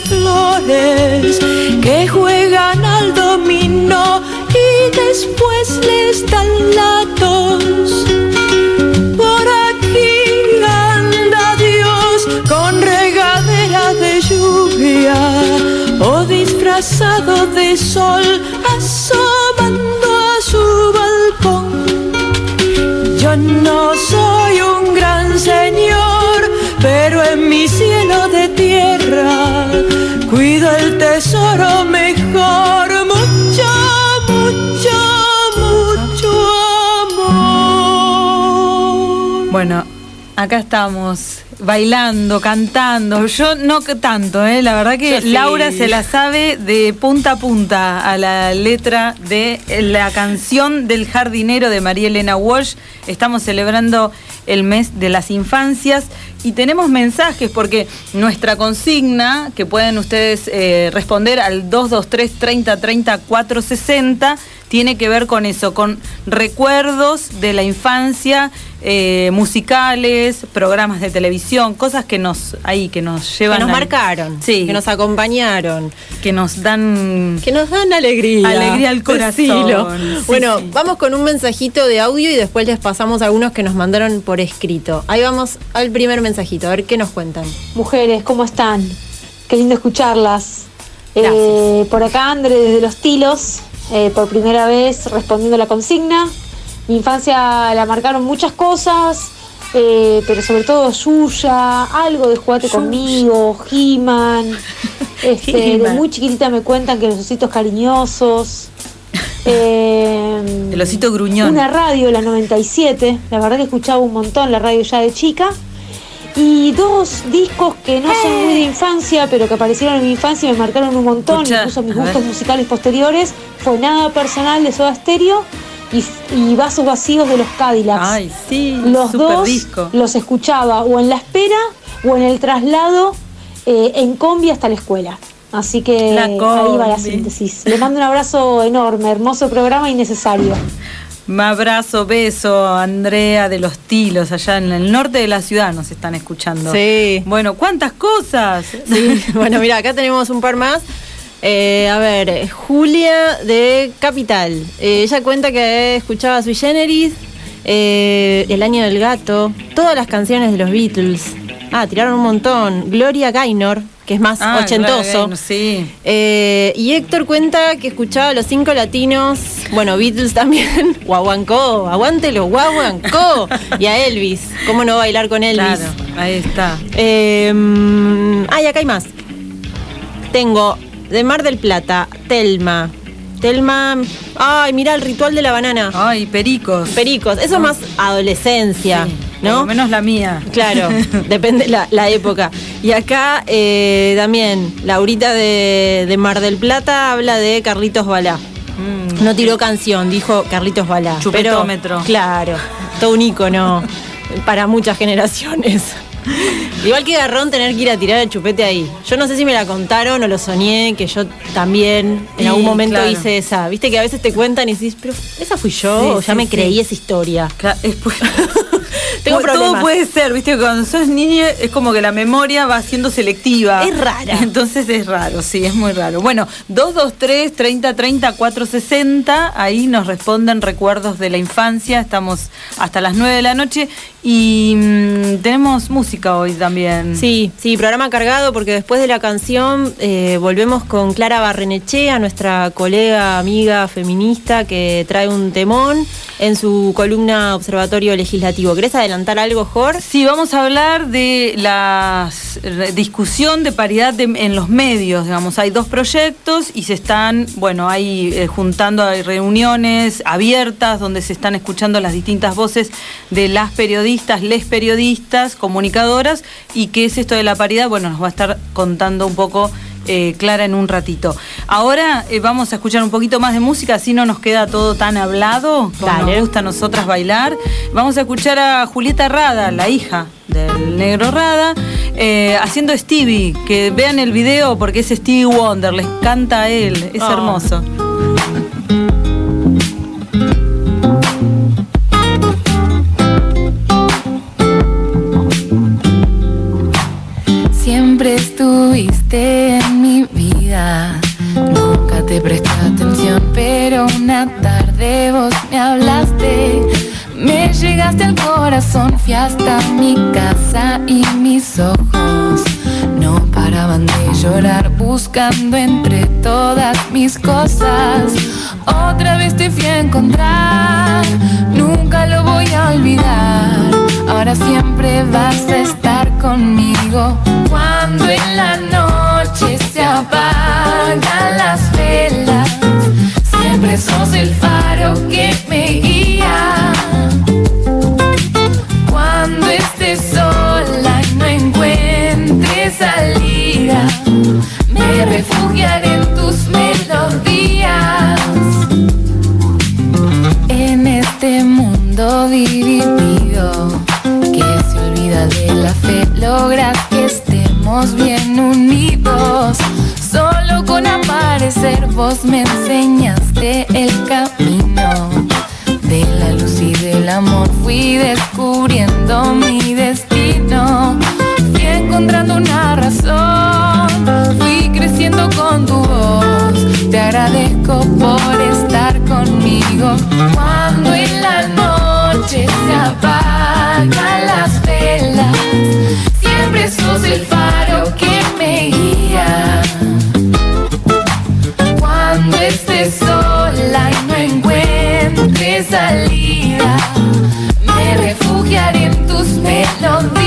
[0.07, 1.39] Flores
[1.81, 8.05] que juegan al dominó y después les dan la tos.
[9.17, 10.11] Por aquí
[10.65, 15.19] anda Dios con regadera de lluvia
[15.99, 18.25] o disfrazado de sol
[18.75, 20.65] asomando a su
[20.99, 21.67] balcón.
[23.19, 23.93] Yo no
[30.99, 33.71] tesoro mejor, mucho,
[34.27, 34.97] mucho,
[35.57, 36.31] mucho
[38.21, 39.51] amor.
[39.51, 39.85] Bueno,
[40.35, 43.25] acá estamos bailando, cantando.
[43.27, 44.61] Yo no que tanto, ¿eh?
[44.61, 45.31] la verdad que sí.
[45.31, 51.07] Laura se la sabe de punta a punta a la letra de la canción del
[51.07, 52.75] jardinero de María Elena Walsh.
[53.07, 54.11] Estamos celebrando
[54.47, 56.05] el mes de las infancias
[56.43, 63.17] y tenemos mensajes porque nuestra consigna, que pueden ustedes eh, responder al 223 30 30
[63.19, 64.37] 460,
[64.69, 68.51] tiene que ver con eso, con recuerdos de la infancia,
[68.81, 73.79] eh, musicales, programas de televisión, cosas que nos ahí que nos llevan Que nos al-
[73.79, 75.91] marcaron, sí, que nos acompañaron.
[76.23, 78.47] que nos dan Que nos dan alegría.
[78.47, 79.33] Alegría al corazón.
[79.35, 80.65] Sí, bueno, sí.
[80.71, 84.39] vamos con un mensajito de audio y después les pasamos algunos que nos mandaron por
[84.39, 85.03] escrito.
[85.07, 87.45] Ahí vamos al primer mensajito, a ver qué nos cuentan.
[87.75, 88.87] Mujeres, ¿cómo están?
[89.47, 90.63] Qué lindo escucharlas.
[91.15, 93.59] Eh, por acá André desde Los Tilos,
[93.91, 96.27] eh, por primera vez respondiendo a la consigna.
[96.87, 99.29] Mi infancia la marcaron muchas cosas,
[99.73, 104.57] eh, pero sobre todo Yuya, algo de Jugate conmigo, He-Man.
[105.21, 105.97] Este, de He-Man.
[105.97, 108.69] muy chiquitita me cuentan que los ositos cariñosos.
[109.45, 111.49] eh, El osito gruñón.
[111.49, 113.19] una radio, la 97.
[113.29, 115.49] La verdad que escuchaba un montón la radio ya de chica.
[116.35, 120.49] Y dos discos que no son muy de infancia, pero que aparecieron en mi infancia
[120.49, 122.05] y me marcaron un montón, incluso mis ver.
[122.05, 123.33] gustos musicales posteriores.
[123.57, 125.43] Fue Nada Personal de Soda Stereo
[125.91, 126.03] y,
[126.35, 128.05] y Vasos Vacíos de los Cadillacs.
[128.05, 129.89] Ay, sí, Los dos disco.
[129.91, 131.57] los escuchaba o en la espera
[132.05, 133.13] o en el traslado
[133.65, 135.17] eh, en combi hasta la escuela.
[135.51, 137.65] Así que ahí va la síntesis.
[137.65, 140.53] Le mando un abrazo enorme, hermoso programa y necesario.
[141.29, 145.91] Un abrazo, beso, Andrea de los Tilos, allá en el norte de la ciudad nos
[145.91, 146.73] están escuchando.
[146.73, 147.21] Sí.
[147.23, 148.65] Bueno, ¿cuántas cosas?
[148.65, 150.81] Sí, bueno, mira, acá tenemos un par más.
[151.43, 154.53] Eh, a ver, eh, Julia de Capital.
[154.79, 157.13] Eh, ella cuenta que escuchaba Sui Generis,
[157.63, 161.35] eh, El Año del Gato, todas las canciones de los Beatles.
[161.71, 162.89] Ah, tiraron un montón.
[162.89, 165.11] Gloria Gaynor, que es más Ah, ochentoso.
[165.27, 165.85] claro, sí.
[166.03, 169.37] Eh, y Héctor cuenta que escuchaba a los cinco latinos,
[169.69, 173.47] bueno, Beatles también, Guaguancó, aguántelo, Guaguancó,
[173.77, 175.63] y a Elvis, ¿cómo no bailar con Elvis?
[175.77, 176.79] Claro, ahí está.
[176.95, 179.05] Eh, mm, ay, acá hay más.
[180.31, 180.75] Tengo
[181.11, 182.89] de Mar del Plata, Telma.
[183.41, 183.95] Telma,
[184.37, 185.91] ay, mira el ritual de la banana.
[185.93, 186.89] Ay, pericos.
[186.89, 189.07] Pericos, eso es más adolescencia,
[189.41, 189.59] ¿no?
[189.61, 190.41] lo menos la mía.
[190.51, 190.89] Claro,
[191.27, 192.51] depende la, la época.
[192.83, 198.37] Y acá eh, también, Laurita de, de Mar del Plata habla de Carlitos Balá.
[198.37, 199.23] Mm.
[199.23, 201.17] No tiró canción, dijo Carlitos Balá.
[201.19, 201.97] Chupetómetro.
[201.97, 202.57] Pero, claro,
[202.99, 203.83] todo un ícono
[204.45, 205.83] para muchas generaciones.
[206.85, 208.89] Igual que garrón tener que ir a tirar el chupete ahí.
[209.05, 212.63] Yo no sé si me la contaron o lo soñé, que yo también en algún
[212.63, 213.09] momento claro.
[213.09, 213.67] hice esa.
[213.67, 216.33] Viste que a veces te cuentan y dices, pero esa fui yo, Sí, o ya
[216.33, 217.47] sí, me creí esa historia.
[219.23, 223.09] Tengo Todo puede ser, viste, cuando sos niña es como que la memoria va siendo
[223.09, 223.83] selectiva.
[223.83, 224.37] Es rara.
[224.41, 226.21] Entonces es raro, sí, es muy raro.
[226.21, 233.15] Bueno, 223 30 30 460, ahí nos responden recuerdos de la infancia, estamos hasta las
[233.15, 233.89] 9 de la noche
[234.23, 237.15] y mm, tenemos música hoy también.
[237.15, 242.71] Sí, sí, programa cargado porque después de la canción eh, volvemos con Clara Barrenechea, nuestra
[242.71, 246.05] colega, amiga feminista que trae un temón
[246.39, 248.75] en su columna Observatorio Legislativo.
[248.75, 249.67] ¿Querés adelantar algo?
[249.99, 252.29] Sí, vamos a hablar de la
[252.93, 255.25] discusión de paridad en los medios.
[255.25, 261.21] Digamos, hay dos proyectos y se están, bueno, ahí eh, juntando, hay reuniones abiertas donde
[261.21, 262.91] se están escuchando las distintas voces
[263.31, 266.43] de las periodistas, les periodistas, comunicadoras
[266.73, 267.89] y qué es esto de la paridad.
[267.89, 269.71] Bueno, nos va a estar contando un poco.
[270.09, 271.35] Eh, Clara en un ratito.
[271.67, 274.95] Ahora eh, vamos a escuchar un poquito más de música, así no nos queda todo
[274.95, 276.31] tan hablado, como Dale.
[276.33, 277.55] nos gusta a nosotras bailar.
[277.93, 281.75] Vamos a escuchar a Julieta Rada, la hija del negro Rada,
[282.15, 283.53] eh, haciendo Stevie.
[283.67, 287.31] Que vean el video porque es Stevie Wonder, les canta a él, es Oh.
[287.31, 287.83] hermoso.
[297.71, 299.78] Siempre estuviste
[301.55, 306.81] Nunca te presté atención, pero una tarde vos me hablaste.
[307.35, 312.63] Me llegaste al corazón, fui hasta mi casa y mis ojos
[313.19, 318.33] no paraban de llorar buscando entre todas mis cosas.
[318.85, 321.25] Otra vez te fui a encontrar,
[321.73, 323.91] nunca lo voy a olvidar.
[324.29, 327.37] Ahora siempre vas a estar conmigo
[327.69, 329.08] cuando en la noche
[330.01, 332.69] apagan las velas.
[333.51, 336.93] Siempre sos el faro que me guía.
[339.09, 344.07] Cuando estés sola y no encuentres salida,
[344.91, 348.39] me refugiaré en tus melodías.
[350.69, 354.01] En este mundo dividido
[354.53, 356.97] que se olvida de la fe, logras
[358.07, 359.77] bien unidos.
[360.31, 365.29] Solo con aparecer vos me enseñaste el camino
[366.03, 367.69] de la luz y del amor.
[367.83, 371.17] Fui descubriendo mi destino,
[371.73, 374.07] fui encontrando una razón,
[374.59, 377.09] fui creciendo con tu voz.
[377.11, 380.15] Te agradezco por estar conmigo
[380.53, 384.09] cuando en la noche se apagan
[384.45, 385.57] las velas.
[386.39, 387.88] Siempre sos el faro
[395.83, 396.97] salida.
[397.85, 400.38] Me refugiaré en tus melodías.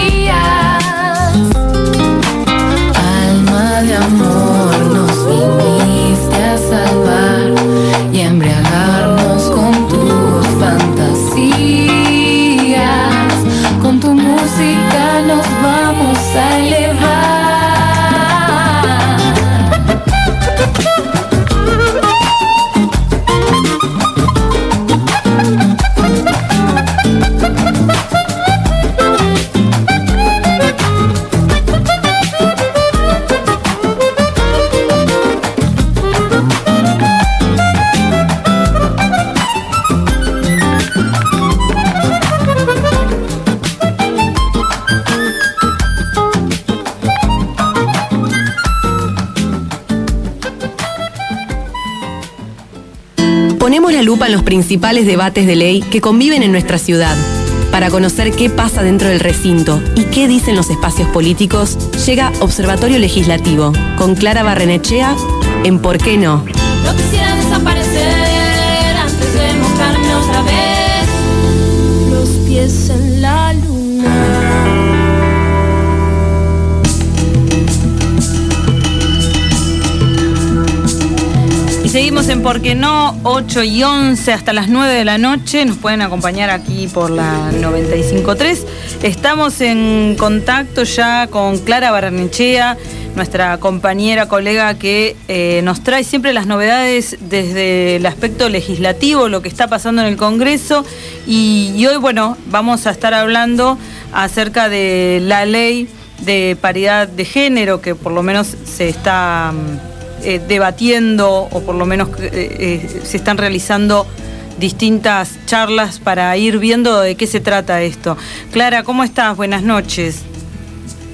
[54.31, 57.17] Los principales debates de ley que conviven en nuestra ciudad.
[57.71, 62.99] Para conocer qué pasa dentro del recinto y qué dicen los espacios políticos, llega Observatorio
[62.99, 65.17] Legislativo con Clara Barrenechea
[65.65, 66.45] en ¿Por qué no?
[81.93, 83.15] Seguimos en ¿Por qué no?
[83.23, 85.63] 8 y 11 hasta las 9 de la noche.
[85.67, 88.65] Nos pueden acompañar aquí por la 95.3.
[89.03, 92.79] Estamos en contacto ya con Clara Barnechea,
[93.15, 99.43] nuestra compañera, colega que eh, nos trae siempre las novedades desde el aspecto legislativo, lo
[99.43, 100.87] que está pasando en el Congreso.
[101.27, 103.77] Y, hoy, bueno, vamos a estar hablando
[104.15, 105.89] acerca de la ley
[106.23, 109.92] de paridad de género que por lo menos se está mm,
[110.25, 114.07] eh, debatiendo o por lo menos eh, eh, se están realizando
[114.59, 118.17] distintas charlas para ir viendo de qué se trata esto.
[118.53, 119.37] Clara, ¿cómo estás?
[119.37, 120.23] Buenas noches.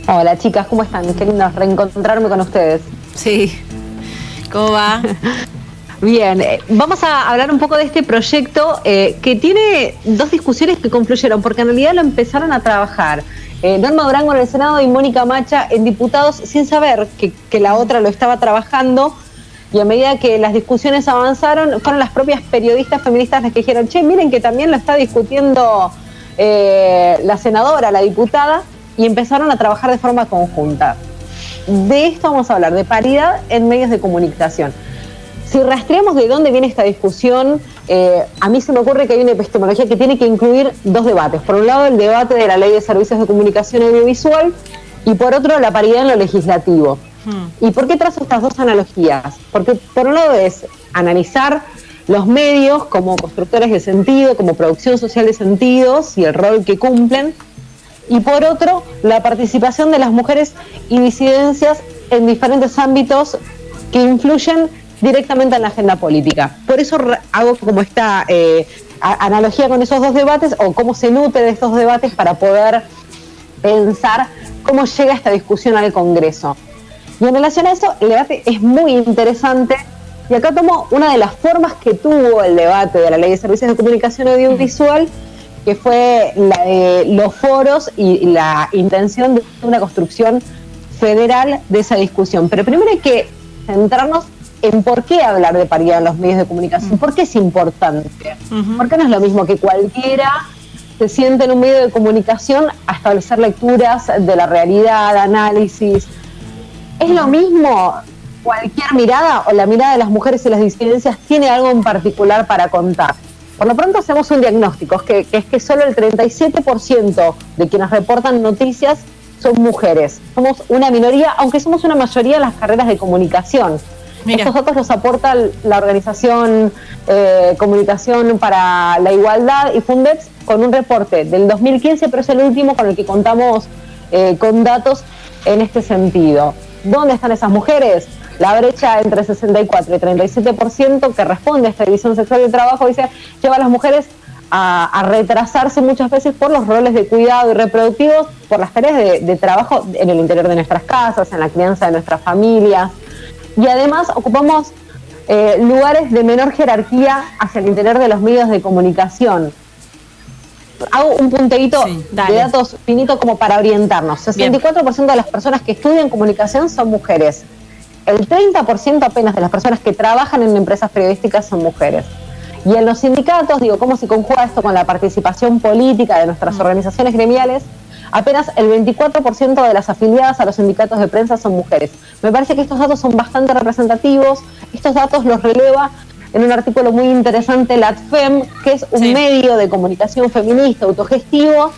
[0.06, 1.12] Hola chicas, ¿cómo están?
[1.14, 2.82] Qué lindo reencontrarme con ustedes.
[3.14, 3.52] Sí.
[4.50, 5.02] ¿Cómo va?
[6.00, 10.90] Bien, vamos a hablar un poco de este proyecto eh, que tiene dos discusiones que
[10.90, 13.24] confluyeron, porque en realidad lo empezaron a trabajar
[13.62, 17.74] eh, Norma Durango en el Senado y Mónica Macha en diputados sin saber que, la
[17.74, 19.14] otra lo estaba trabajando.
[19.72, 23.88] Y a medida que las discusiones avanzaron, fueron las propias periodistas feministas las que dijeron,
[23.88, 25.90] che, miren que también lo está discutiendo
[26.38, 28.62] eh, la senadora, la diputada,
[28.96, 30.96] y empezaron a trabajar de forma conjunta.
[31.66, 34.72] De esto vamos a hablar, de paridad en medios de comunicación.
[35.50, 39.22] Si rastreamos de dónde viene esta discusión, eh, a mí se me ocurre que hay
[39.22, 41.40] una epistemología que tiene que incluir dos debates.
[41.40, 44.52] Por un lado, el debate de la ley de servicios de comunicación audiovisual
[45.06, 46.98] y por otro, la paridad en lo legislativo.
[47.60, 49.36] ¿Y por qué trazo estas dos analogías?
[49.50, 51.62] Porque por un lado es analizar
[52.06, 56.78] los medios como constructores de sentido, como producción social de sentidos y el rol que
[56.78, 57.34] cumplen,
[58.08, 60.54] y por otro, la participación de las mujeres
[60.88, 61.80] y disidencias
[62.10, 63.36] en diferentes ámbitos
[63.92, 64.70] que influyen
[65.00, 66.56] directamente en la agenda política.
[66.66, 66.98] Por eso
[67.32, 68.66] hago como esta eh,
[69.00, 72.82] analogía con esos dos debates o cómo se nutre de estos debates para poder
[73.62, 74.28] pensar
[74.62, 76.56] cómo llega esta discusión al Congreso.
[77.20, 79.76] Y en relación a eso, el debate es muy interesante.
[80.30, 83.36] Y acá tomo una de las formas que tuvo el debate de la Ley de
[83.36, 85.08] Servicios de Comunicación Audiovisual,
[85.64, 90.42] que fue la de los foros y la intención de una construcción
[91.00, 92.48] federal de esa discusión.
[92.48, 93.28] Pero primero hay que
[93.66, 94.26] centrarnos
[94.62, 98.10] en por qué hablar de paridad en los medios de comunicación, por qué es importante.
[98.76, 100.32] ¿Por qué no es lo mismo que cualquiera
[100.98, 106.06] se siente en un medio de comunicación a establecer lecturas de la realidad, análisis?
[106.98, 107.94] ¿Es lo mismo
[108.42, 112.46] cualquier mirada o la mirada de las mujeres y las disidencias tiene algo en particular
[112.46, 113.14] para contar?
[113.56, 117.90] Por lo pronto hacemos un diagnóstico, que, que es que solo el 37% de quienes
[117.90, 119.00] reportan noticias
[119.40, 120.20] son mujeres.
[120.34, 123.78] Somos una minoría, aunque somos una mayoría en las carreras de comunicación.
[124.26, 126.72] Estos datos los aporta la organización
[127.06, 132.40] eh, Comunicación para la Igualdad y Fundex con un reporte del 2015, pero es el
[132.40, 133.66] último con el que contamos
[134.10, 135.04] eh, con datos
[135.44, 136.54] en este sentido.
[136.84, 138.08] ¿Dónde están esas mujeres?
[138.38, 143.08] La brecha entre 64 y 37% que responde a esta división sexual del trabajo dice
[143.42, 144.06] lleva a las mujeres
[144.50, 149.20] a, retrasarse muchas veces por los roles de cuidado y reproductivos, por las tareas de,
[149.20, 152.90] de trabajo en el interior de nuestras casas, en la crianza de nuestras familias.
[153.58, 154.68] Y además ocupamos
[155.26, 159.52] eh, lugares de menor jerarquía hacia el interior de los medios de comunicación.
[160.92, 164.26] Hago un punteíto de datos finito como para orientarnos.
[164.26, 167.42] 64% de las personas que estudian comunicación son mujeres.
[168.06, 172.04] El 30% apenas de las personas que trabajan en empresas periodísticas son mujeres.
[172.64, 176.60] Y en los sindicatos, digo, ¿cómo se conjuga esto con la participación política de nuestras
[176.60, 177.64] organizaciones gremiales?
[178.12, 181.90] Apenas el 24% de las afiliadas a los sindicatos de prensa son mujeres.
[182.22, 184.40] Me parece que estos datos son bastante representativos.
[184.72, 185.90] Estos datos los releva
[186.32, 191.72] en un artículo muy interesante la ATFEM, que es un medio de comunicación feminista autogestivo,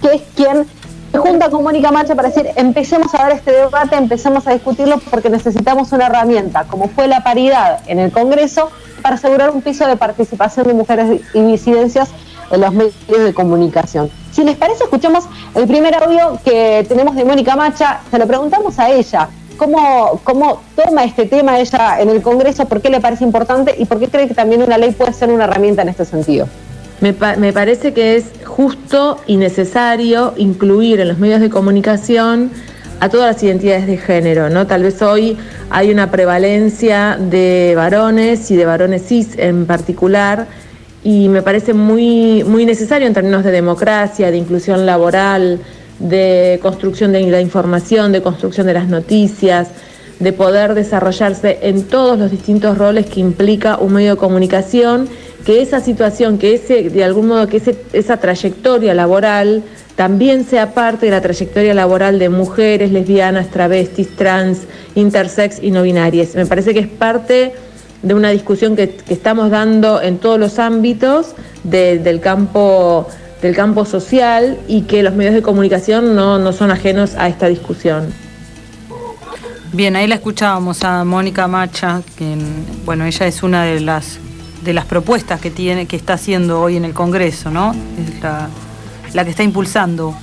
[0.00, 0.66] que es quien
[1.12, 4.98] se junta con Mónica Macha para decir, empecemos a dar este debate, empecemos a discutirlo
[5.10, 8.70] porque necesitamos una herramienta, como fue la paridad en el Congreso,
[9.02, 12.08] para asegurar un piso de participación de mujeres y disidencias
[12.52, 14.10] en los medios de comunicación.
[14.30, 15.24] Si les parece, escuchamos
[15.54, 20.60] el primer audio que tenemos de Mónica Macha, se lo preguntamos a ella, ¿cómo, cómo
[20.76, 24.08] toma este tema ella en el Congreso, por qué le parece importante y por qué
[24.08, 26.46] cree que también una ley puede ser una herramienta en este sentido.
[27.00, 32.52] Me, me, parece que es justo y necesario incluir en los medios de comunicación
[33.00, 34.68] a todas las identidades de género, ¿no?
[34.68, 35.36] Tal vez hoy
[35.70, 40.46] hay una prevalencia de varones y de varones cis en particular
[41.04, 45.58] y me parece muy, muy necesario en términos de democracia, de inclusión laboral,
[45.98, 49.68] de construcción de la información, de construcción de las noticias,
[50.20, 55.08] de poder desarrollarse en todos los distintos roles que implica un medio de comunicación,
[55.44, 59.64] que esa situación, que ese, de algún modo, que ese, esa trayectoria laboral
[59.96, 64.60] también sea parte de la trayectoria laboral de mujeres, lesbianas, travestis, trans,
[64.94, 66.36] intersex y no binarias.
[66.36, 67.52] Me parece que es parte
[68.02, 71.34] de una discusión que, estamos dando en todos los ámbitos
[71.64, 73.08] del, campo,
[73.40, 77.48] del campo social y que los medios de comunicación no, no son ajenos a esta
[77.48, 78.12] discusión.
[79.72, 82.36] Bien, ahí la escuchábamos a Mónica Macha, que
[82.84, 84.18] bueno, ella es una de las
[84.62, 87.72] de las propuestas que tiene, que está haciendo hoy en el Congreso, ¿no?
[87.72, 90.14] Es la, que está impulsando.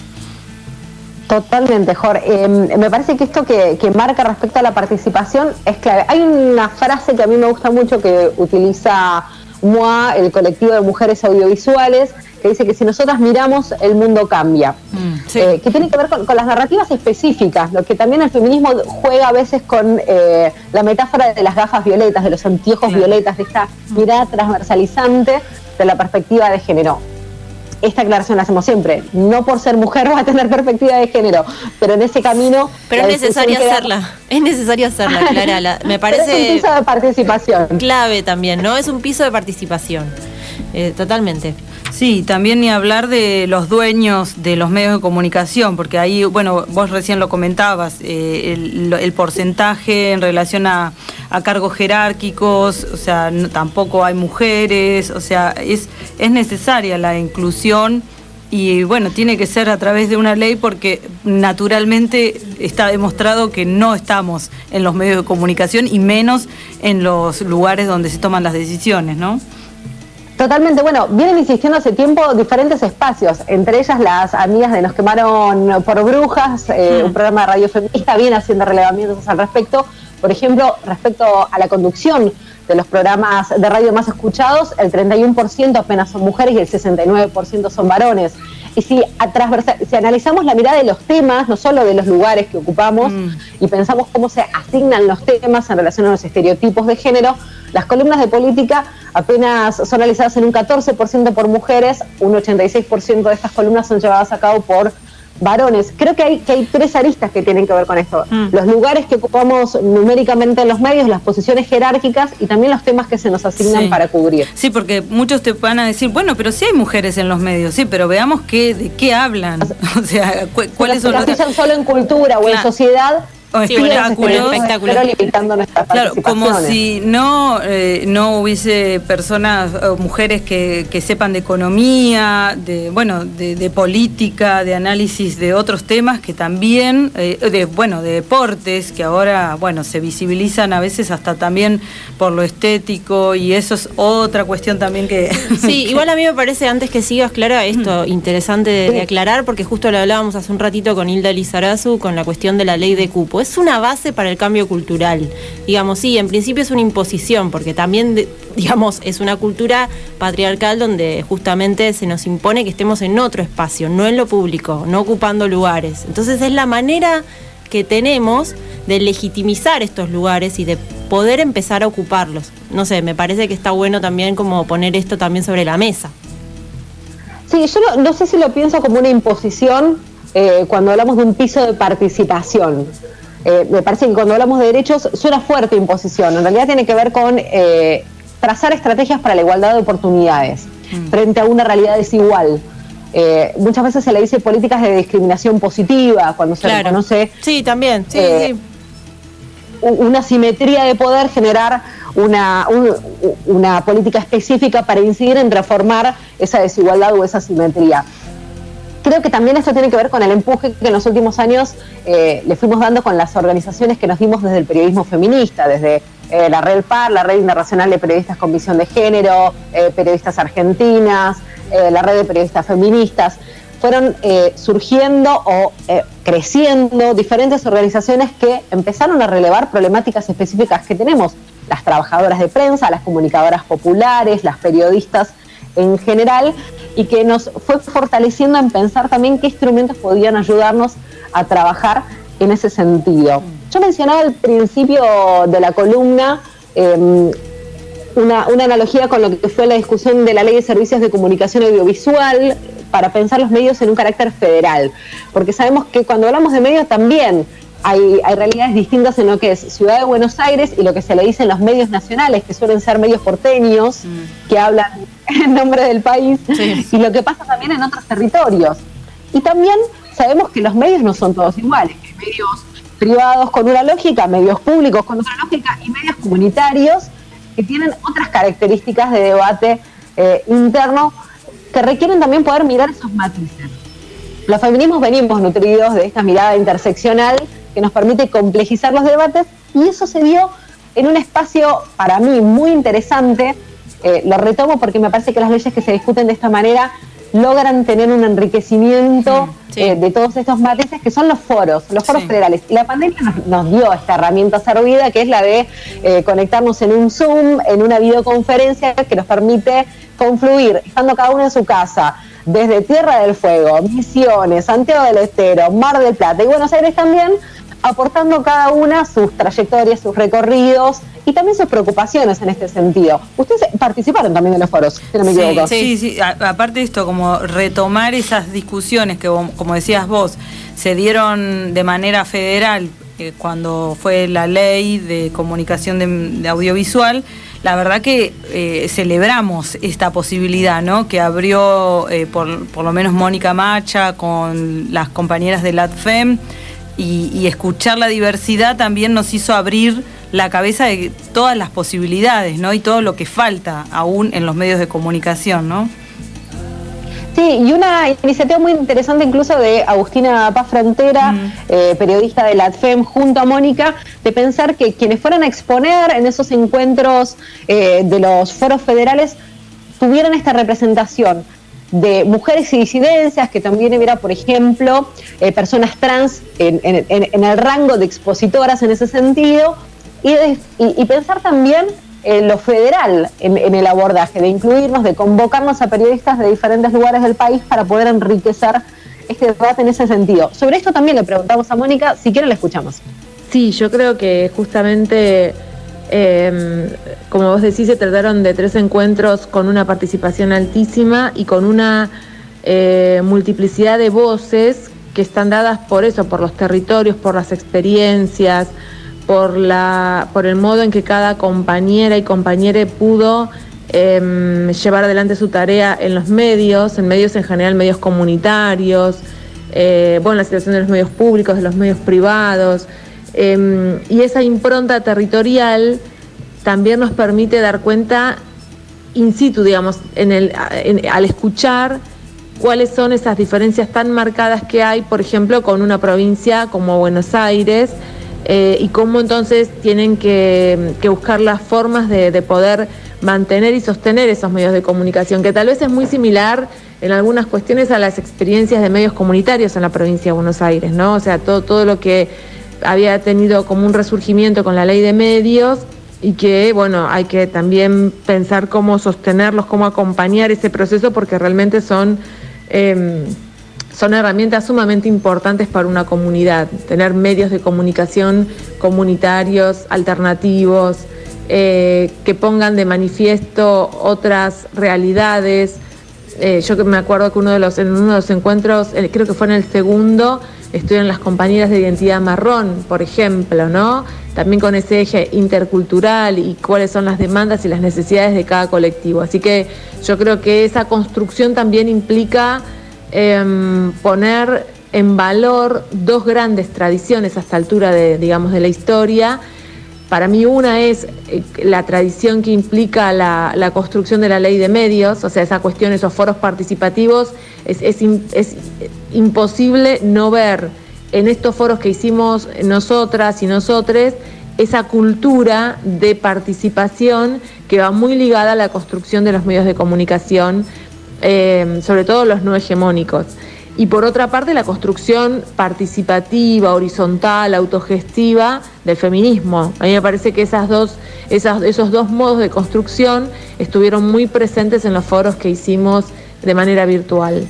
[1.29, 2.43] Totalmente, Jorge.
[2.43, 6.03] Em, me parece que esto que, que, marca respecto a la participación es clave.
[6.07, 9.23] Hay una frase que a mí me gusta mucho que utiliza
[9.61, 14.73] MOA, el colectivo de mujeres audiovisuales, que dice que si nosotras miramos, el mundo cambia.
[14.91, 18.71] Mm, eh, que tiene que ver con, las narrativas específicas, lo que también el feminismo
[19.03, 23.37] juega a veces con eh, la metáfora de las gafas violetas, de los anteojos violetas,
[23.37, 25.41] de esta mirada transversalizante
[25.77, 27.18] de la perspectiva de género.
[27.81, 29.03] Esta aclaración la hacemos siempre.
[29.13, 31.45] No por ser mujer va a tener perspectiva de género,
[31.79, 32.69] pero en ese camino.
[32.89, 34.13] Pero es necesario hacerla.
[34.29, 35.79] Es necesario hacerla, Clara.
[35.85, 36.23] me parece.
[36.23, 37.67] es un piso de participación.
[37.77, 38.75] Clave también, ¿no?
[38.75, 40.05] Es un piso de participación.
[40.73, 41.53] Eh, totalmente.
[41.91, 46.65] Sí, también ni hablar de los dueños de los medios de comunicación, porque ahí, bueno,
[46.69, 50.93] vos recién lo comentabas, eh, el, porcentaje en relación a,
[51.43, 58.03] cargos jerárquicos, o sea, tampoco hay mujeres, o sea, es, es necesaria la inclusión
[58.51, 63.65] y bueno, tiene que ser a través de una ley porque naturalmente está demostrado que
[63.65, 66.47] no estamos en los medios de comunicación y menos
[66.81, 69.39] en los lugares donde se toman las decisiones, ¿no?
[70.39, 75.83] Totalmente, bueno, vienen insistiendo hace tiempo diferentes espacios, entre ellas las amigas de Nos quemaron
[75.83, 79.85] por brujas, eh, un programa de radio feminista, viene haciendo relevamientos al respecto.
[80.21, 82.31] Por ejemplo, respecto a la conducción
[82.69, 87.69] de los programas de radio más escuchados, el 31% apenas son mujeres y el 69%
[87.69, 88.35] son varones.
[88.75, 89.01] Y si,
[89.89, 93.27] si analizamos la mirada de los temas, no solo de los lugares que ocupamos, mm.
[93.59, 97.35] y pensamos cómo se asignan los temas en relación a los estereotipos de género,
[97.73, 103.33] las columnas de política apenas son realizadas en un 14% por mujeres, un 86% de
[103.33, 104.91] estas columnas son llevadas a cabo por
[105.39, 105.93] varones.
[105.95, 108.25] Creo que hay, que hay tres aristas que tienen que ver con esto.
[108.29, 108.47] Mm.
[108.51, 113.07] Los lugares que ocupamos numéricamente en los medios, las posiciones jerárquicas y también los temas
[113.07, 114.47] que se nos asignan para cubrir.
[114.53, 117.73] Sí, porque muchos te van a decir, bueno, pero sí hay mujeres en los medios,
[117.73, 119.59] sí, pero veamos qué, de qué hablan.
[119.99, 120.47] O sea,
[120.77, 121.55] cuáles son los...
[121.55, 124.55] solo en cultura o en sociedad o espectáculos,
[125.87, 132.55] claro, como si no eh, no hubiese personas o mujeres que, que, sepan de economía,
[132.55, 138.11] de bueno, de, política, de análisis de otros temas que también, eh, de bueno, de
[138.13, 141.81] deportes que ahora bueno se visibilizan a veces hasta también
[142.17, 145.31] por lo estético y eso es otra cuestión también que
[145.61, 148.11] sí, igual a mí me parece antes que sigas Clara esto mm.
[148.11, 152.23] interesante de, aclarar porque justo lo hablábamos hace un ratito con Hilda Lizarazu con la
[152.23, 155.29] cuestión de la ley de cupo es una base para el cambio cultural.
[155.65, 161.23] Digamos, sí, en principio es una imposición, porque también, digamos, es una cultura patriarcal donde
[161.27, 165.47] justamente se nos impone que estemos en otro espacio, no en lo público, no ocupando
[165.47, 166.05] lugares.
[166.07, 167.23] Entonces es la manera
[167.69, 168.55] que tenemos
[168.87, 170.77] de legitimizar estos lugares y de
[171.09, 172.51] poder empezar a ocuparlos.
[172.71, 176.09] No sé, me parece que está bueno también como poner esto también sobre la mesa.
[177.49, 179.97] Sí, yo no, sé si lo pienso como una imposición
[180.33, 182.87] eh, cuando hablamos de un piso de participación.
[183.45, 186.93] Eh, me parece que cuando hablamos de derechos suena fuerte imposición, en realidad tiene que
[186.93, 188.03] ver con eh,
[188.41, 190.63] trazar estrategias para la igualdad de oportunidades
[191.09, 192.59] frente a una realidad desigual.
[193.13, 196.83] Eh, muchas veces se le dice políticas de discriminación positiva cuando se Claro.
[196.83, 198.05] reconoce Sí, también.
[198.09, 198.59] Sí, eh, sí.
[199.81, 201.81] una simetría de poder, generar
[202.15, 202.93] una, un-
[203.45, 208.03] una política específica para incidir en reformar esa desigualdad o esa simetría.
[209.09, 211.73] Creo que también esto tiene que ver con el empuje que en los últimos años
[212.05, 216.03] eh, le fuimos dando con las organizaciones que nos dimos desde el periodismo feminista, desde
[216.29, 220.37] eh, la Red PAR, la Red Internacional de Periodistas con Visión de Género, eh, Periodistas
[220.37, 221.37] Argentinas,
[221.71, 223.37] la Red de Periodistas Feministas.
[223.81, 224.15] Fueron
[224.55, 225.71] surgiendo o
[226.23, 231.33] creciendo diferentes organizaciones que empezaron a relevar problemáticas específicas que tenemos.
[231.67, 235.33] Las trabajadoras de prensa, las comunicadoras populares, las periodistas
[235.79, 236.53] en general
[236.95, 240.93] y que nos fue fortaleciendo en pensar también qué instrumentos podían ayudarnos
[241.33, 242.03] a trabajar
[242.39, 243.41] en ese sentido.
[243.71, 245.03] Yo mencionaba al principio
[245.47, 246.41] de la columna
[246.75, 247.31] eh,
[248.15, 251.09] una, una analogía con lo que fue la discusión de la ley de servicios de
[251.09, 252.57] comunicación audiovisual
[252.91, 254.91] para pensar los medios en un carácter federal,
[255.31, 257.45] porque sabemos que cuando hablamos de medios también
[257.83, 261.01] hay, hay realidades distintas en lo que es Ciudad de Buenos Aires y lo que
[261.01, 264.01] se le dice en los medios nacionales, que suelen ser medios porteños,
[264.49, 264.91] que hablan
[265.43, 266.39] en nombre del país,
[266.91, 268.77] y lo que pasa también en otros territorios.
[269.33, 269.75] Y también
[270.15, 272.65] sabemos que los medios no son todos iguales, que hay medios
[272.97, 277.05] privados con una lógica, medios públicos con otra lógica y medios comunitarios
[277.55, 279.79] que tienen otras características de debate
[280.17, 281.13] eh, interno
[281.73, 283.69] que requieren también poder mirar esos matices.
[284.47, 287.37] Los feminismos venimos nutridos de esta mirada interseccional
[287.73, 290.49] que nos permite complejizar los debates y eso se dio
[290.95, 293.55] en un espacio para mí muy interesante.
[294.03, 296.91] Eh, lo retomo porque me parece que las leyes que se discuten de esta manera
[297.33, 302.23] logran tener un enriquecimiento eh, de todos estos matices que son los foros, los foros
[302.23, 302.61] federales.
[302.69, 305.67] Y la pandemia nos, nos dio esta herramienta servida que es la de
[306.03, 309.85] eh, conectarnos en un Zoom, en una videoconferencia que nos permite
[310.17, 312.15] confluir, estando cada uno en su casa,
[312.45, 317.31] desde Tierra del Fuego, Misiones, Santiago del Estero, Mar del Plata y Buenos Aires también,
[317.83, 323.21] aportando cada una sus trayectorias, sus recorridos y también sus preocupaciones en este sentido.
[323.37, 325.67] Ustedes participaron también de los foros, si no me equivoco.
[325.67, 330.33] Sí, sí, a- aparte de esto, como retomar esas discusiones que, como decías vos,
[330.75, 332.89] se dieron de manera federal
[333.19, 337.23] eh, cuando fue la ley de comunicación de, de audiovisual,
[337.63, 341.09] la verdad que eh, celebramos esta posibilidad, ¿no?
[341.09, 346.37] Que abrió eh, por, por lo menos Mónica Macha con las compañeras de LATFEM
[346.95, 352.59] y, y escuchar la diversidad también nos hizo abrir la cabeza de todas las posibilidades,
[352.59, 352.73] ¿no?
[352.73, 355.89] Y todo lo que falta aún en los medios de comunicación, ¿no?
[357.35, 361.33] Sí, y una iniciativa muy interesante incluso de Agustina Paz Frontera,
[361.69, 366.11] eh, periodista de la ADFEM, junto a Mónica, de pensar que quienes fueran a exponer
[366.15, 367.37] en esos encuentros
[367.67, 369.35] eh, de los foros federales
[369.99, 371.43] tuvieran esta representación
[371.91, 375.07] de mujeres y disidencias, que también hubiera, por ejemplo,
[375.39, 379.75] eh, personas trans en, en- en- en el rango de expositoras en ese sentido,
[380.23, 381.85] y, pensar también
[382.43, 387.35] lo federal en, el abordaje, de incluirnos, de convocarnos a periodistas de diferentes lugares del
[387.35, 388.75] país para poder enriquecer
[389.29, 390.51] este debate en ese sentido.
[390.53, 392.97] Sobre esto también le preguntamos a Mónica, si quieren la escuchamos.
[393.51, 395.53] Sí, yo creo que justamente,
[396.11, 396.95] eh,
[397.29, 402.09] como vos decís, se trataron de tres encuentros con una participación altísima y con una
[402.63, 408.67] eh, multiplicidad de voces que están dadas por eso, por los territorios, por las experiencias,
[409.29, 413.51] por, la, por el modo en que cada compañera y compañere pudo
[413.89, 419.19] em, llevar adelante su tarea en los medios, en medios en general, medios comunitarios,
[419.71, 422.87] eh, bueno, la situación de los medios públicos, de los medios privados,
[423.33, 425.99] em, y esa impronta territorial
[426.63, 428.37] también nos permite dar cuenta
[429.13, 429.99] in situ, digamos,
[431.11, 431.99] al escuchar
[432.59, 437.35] cuáles son esas diferencias tan marcadas que hay, por ejemplo, con una provincia como Buenos
[437.35, 437.91] Aires,
[438.51, 442.87] eh, y cómo entonces tienen que, buscar las formas de, de poder
[443.21, 446.67] mantener y sostener esos medios de comunicación, que tal vez es muy similar
[446.99, 450.91] en algunas cuestiones a las experiencias de medios comunitarios en la provincia de Buenos Aires,
[450.91, 451.13] ¿no?
[451.13, 452.27] O sea, todo, todo lo que
[452.83, 455.81] había tenido como un resurgimiento con la ley de medios
[456.19, 461.81] y que, bueno, hay que también pensar cómo sostenerlos, cómo acompañar ese proceso, porque realmente
[461.81, 462.17] son,
[462.69, 463.25] eh,
[463.93, 466.67] son herramientas sumamente importantes para una comunidad.
[466.87, 468.47] Tener medios de comunicación
[468.79, 470.97] comunitarios, alternativos,
[471.49, 475.77] eh, que pongan de manifiesto otras realidades.
[476.39, 479.25] Eh, yo me acuerdo que uno de los, en uno de los encuentros, eh, creo
[479.25, 480.39] que fue en el segundo,
[480.71, 484.05] estuvieron las compañeras de identidad marrón, por ejemplo, ¿no?
[484.39, 488.69] también con ese eje intercultural y cuáles son las demandas y las necesidades de cada
[488.69, 489.19] colectivo.
[489.19, 489.67] Así que
[490.03, 492.61] yo creo que esa construcción también implica
[493.11, 499.39] em, poner en valor dos grandes tradiciones a esta altura de, digamos, de la historia.
[500.09, 504.69] Para mí una es eh, la tradición que implica la, construcción de la ley de
[504.69, 507.33] medios, o sea, esa cuestión, esos foros participativos,
[507.65, 508.01] es, es,
[508.33, 508.55] es
[509.13, 510.69] imposible no ver
[511.11, 514.15] en estos foros que hicimos nosotras y nosotres
[514.59, 519.73] esa cultura de participación que va muy ligada a la construcción de los medios de
[519.73, 520.65] comunicación,
[521.21, 523.25] eh, sobre todo los no hegemónicos.
[523.77, 529.71] Y por otra parte, la construcción participativa, horizontal, autogestiva del feminismo.
[529.79, 530.95] A mí me parece que esas dos,
[531.29, 536.05] esas, esos dos modos de construcción estuvieron muy presentes en los foros que hicimos
[536.41, 537.47] de manera virtual.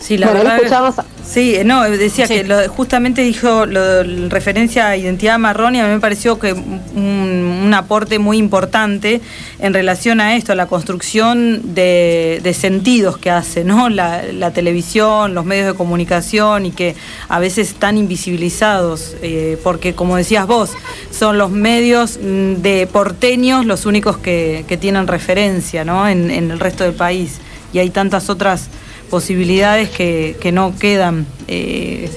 [0.00, 1.04] Sí, la verdad.
[1.28, 6.00] Sí, no, decía que justamente dijo lo, referencia a identidad marrón y a mí me
[6.00, 9.20] pareció que un, aporte muy importante
[9.58, 13.90] en relación a esto, a la construcción de, sentidos que hace, ¿no?
[13.90, 16.96] La, televisión, los medios de comunicación y que
[17.28, 20.70] a veces están invisibilizados, eh, porque como decías vos,
[21.10, 26.08] son los medios mm, de porteños los únicos que, tienen referencia, ¿no?
[26.08, 27.38] En, en el resto del país.
[27.74, 28.70] Y hay tantas otras
[29.10, 32.10] posibilidades que, no quedan eh,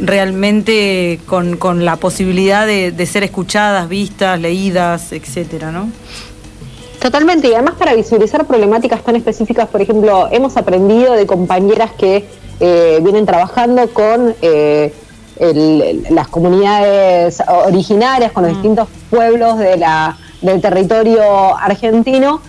[0.00, 5.90] realmente con, la posibilidad de, ser escuchadas, vistas, leídas, etcétera, ¿no?
[7.00, 12.24] Totalmente, y además para visibilizar problemáticas tan específicas, por ejemplo, hemos aprendido de compañeras que
[12.58, 14.92] eh, vienen trabajando con eh,
[16.10, 18.54] las comunidades originarias, con los mm.
[18.54, 22.40] distintos pueblos de la, del territorio argentino,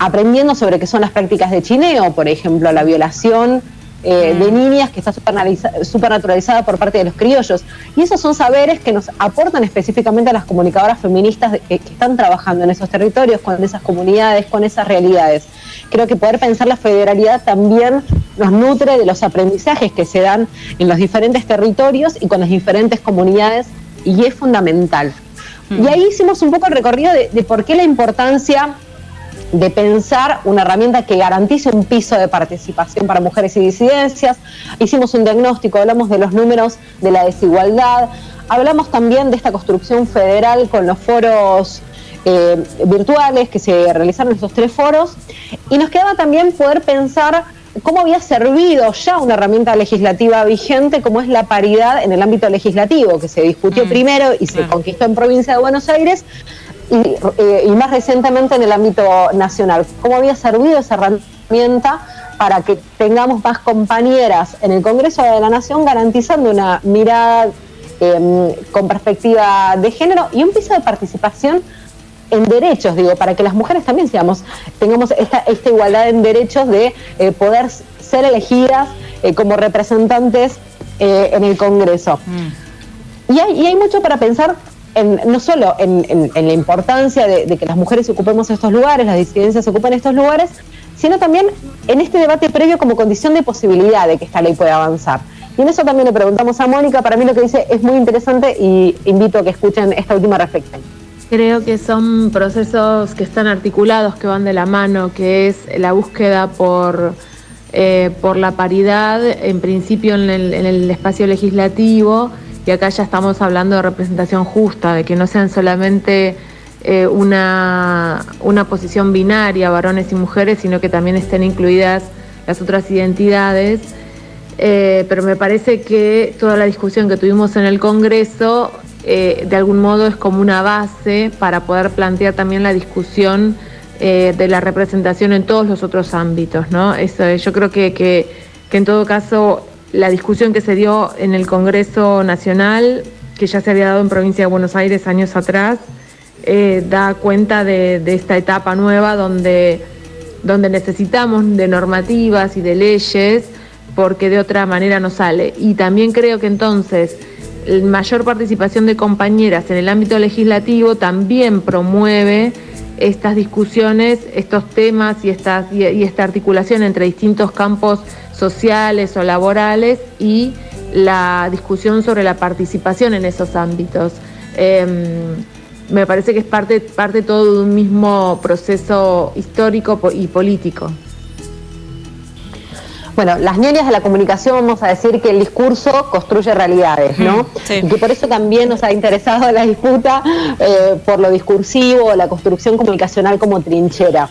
[0.00, 3.62] aprendiendo sobre qué son las prácticas de chineo, por ejemplo, la violación
[4.02, 4.54] eh, de mm.
[4.54, 7.62] niñas que está supernaturalizada por parte de los criollos.
[7.94, 12.64] Y esos son saberes que nos aportan específicamente a las comunicadoras feministas que, están trabajando
[12.64, 15.44] en esos territorios, con esas comunidades, con esas realidades.
[15.90, 18.02] Creo que poder pensar la federalidad también
[18.38, 20.48] nos nutre de los aprendizajes que se dan
[20.78, 23.66] en los diferentes territorios y con las diferentes comunidades
[24.06, 25.12] y es fundamental.
[25.68, 25.84] Mm.
[25.84, 28.76] Y ahí hicimos un poco el recorrido de por qué la importancia
[29.52, 34.36] de pensar una herramienta que garantice un piso de participación para mujeres y disidencias.
[34.78, 38.10] Hicimos un diagnóstico, hablamos de los números de la desigualdad,
[38.48, 41.82] hablamos también de esta construcción federal con los foros
[42.24, 45.14] eh, virtuales que se realizaron estos tres foros
[45.70, 47.44] y nos quedaba también poder pensar
[47.82, 52.48] cómo había servido ya una herramienta legislativa vigente como es la paridad en el ámbito
[52.48, 53.88] legislativo, que se discutió mm.
[53.88, 56.24] primero y se conquistó en provincia de Buenos Aires,
[56.90, 59.86] eh, y, más recientemente en el ámbito nacional.
[60.02, 62.00] ¿Cómo había servido esa herramienta
[62.36, 67.50] para que tengamos más compañeras en el Congreso de la Nación garantizando una mirada
[68.00, 71.62] em, con perspectiva de género y un piso de participación
[72.32, 74.42] en derechos, digo, para que las mujeres también seamos,
[74.80, 77.68] tengamos esta, esta igualdad en derechos de eh, poder
[78.00, 78.88] ser elegidas
[79.22, 80.58] eh, como representantes
[80.98, 82.18] en el Congreso.
[82.26, 83.32] Mm.
[83.32, 84.56] Y, hay, y hay mucho para pensar
[85.26, 89.92] no solo en, la importancia de, que las mujeres ocupemos estos lugares, las disidencias ocupen
[89.92, 90.50] estos lugares,
[90.96, 91.46] sino también
[91.86, 95.20] en este debate previo como condición de posibilidad de que esta ley pueda avanzar.
[95.56, 97.96] Y en eso también le preguntamos a Mónica, para mí lo que dice es muy
[97.96, 100.80] interesante y invito a que escuchen esta última reflexión.
[101.28, 105.92] Creo que son procesos que están articulados, que van de la mano, que es la
[105.92, 107.14] búsqueda por,
[107.72, 112.32] eh, por la paridad, en principio en el espacio legislativo,
[112.66, 116.36] y acá ya estamos hablando de representación justa, de que no sean solamente
[116.82, 122.04] eh, una, una posición binaria, varones y mujeres, sino que también estén incluidas
[122.46, 123.80] las otras identidades.
[124.58, 128.72] Eh, pero me parece que toda la discusión que tuvimos en el Congreso
[129.04, 133.56] eh, de algún modo es como una base para poder plantear también la discusión
[134.00, 136.70] de la representación en todos los otros ámbitos.
[136.70, 136.94] ¿no?
[136.94, 138.30] Eso, yo creo que, que,
[138.70, 143.02] que en todo caso la discusión que se dio en el Congreso Nacional,
[143.38, 145.78] que ya se había dado en provincia de Buenos Aires años atrás,
[146.42, 149.80] eh, da cuenta de, esta etapa nueva donde,
[150.42, 153.44] donde necesitamos de normativas y de leyes
[153.94, 155.52] porque de otra manera no sale.
[155.58, 157.16] Y también creo que entonces
[157.82, 162.52] mayor participación de compañeras en el ámbito legislativo también promueve
[163.00, 168.00] estas discusiones, estos temas y, estas, y esta articulación entre distintos campos
[168.32, 170.52] sociales o laborales y
[170.92, 174.12] la discusión sobre la participación en esos ámbitos.
[174.56, 175.34] Em,
[175.90, 180.90] me parece que es parte, parte todo de un mismo proceso histórico y político.
[183.22, 187.44] Bueno, las ñoñas de la comunicación vamos a decir que el discurso construye realidades, ¿no?
[187.68, 190.22] Y que por eso también nos ha interesado la disputa
[190.58, 194.30] eh, por lo discursivo, la construcción comunicacional como trinchera.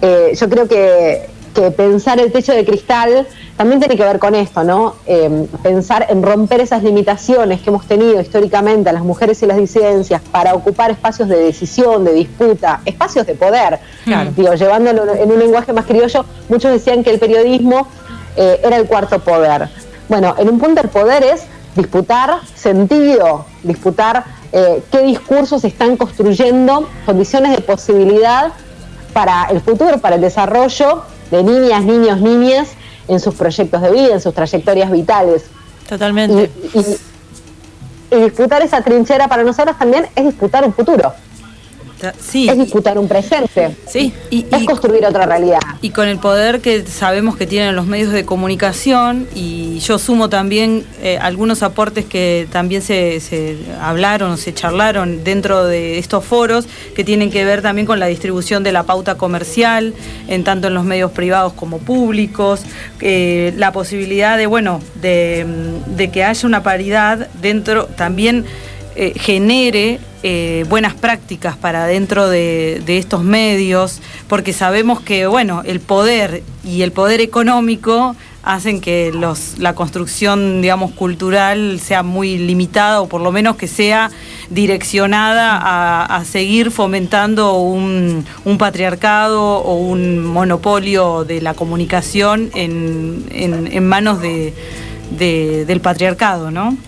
[0.00, 3.26] Eh, yo creo que, que pensar el techo de cristal
[3.58, 4.94] también tiene que ver con esto, ¿no?
[5.06, 9.58] Eh, pensar en romper esas limitaciones que hemos tenido históricamente a las mujeres y las
[9.58, 13.80] disidencias para ocupar espacios de decisión, de disputa, espacios de poder.
[14.34, 17.86] Digo, llevándolo en un lenguaje más criollo, muchos decían que el periodismo
[18.36, 19.68] eh, era el cuarto poder.
[20.08, 21.42] Bueno, en un punto el poder es
[21.76, 28.52] disputar sentido, disputar eh, qué discursos están construyendo condiciones de posibilidad
[29.12, 32.68] para el futuro, para el desarrollo de niñas, niños, niñas
[33.08, 35.44] en sus proyectos de vida, en sus trayectorias vitales.
[35.88, 36.50] Totalmente.
[36.74, 41.12] Y, disputar esa trinchera para nosotros también es disputar un futuro.
[42.20, 42.48] Sí.
[42.48, 43.76] Es disputar un presente.
[43.86, 44.12] Sí.
[44.30, 45.60] Y, es construir otra realidad.
[45.80, 50.28] Y con el poder que sabemos que tienen los medios de comunicación, y yo sumo
[50.28, 56.24] también eh, algunos aportes que también se, se hablaron o se charlaron dentro de estos
[56.24, 59.94] foros, que tienen que ver también con la distribución de la pauta comercial,
[60.28, 62.62] en tanto en los medios privados como públicos,
[63.00, 65.46] eh, la posibilidad de, bueno, de,
[65.86, 68.44] de que haya una paridad dentro también
[68.96, 75.80] eh, genere eh, buenas prácticas para dentro de, estos medios, porque sabemos que, bueno, el
[75.80, 79.12] poder y el poder económico hacen que
[79.58, 84.10] la construcción, digamos, cultural sea muy limitada o por lo menos que sea
[84.48, 88.24] direccionada a, seguir fomentando un,
[88.58, 94.54] patriarcado o un monopolio de la comunicación en, manos de,
[95.66, 96.78] del patriarcado, ¿no?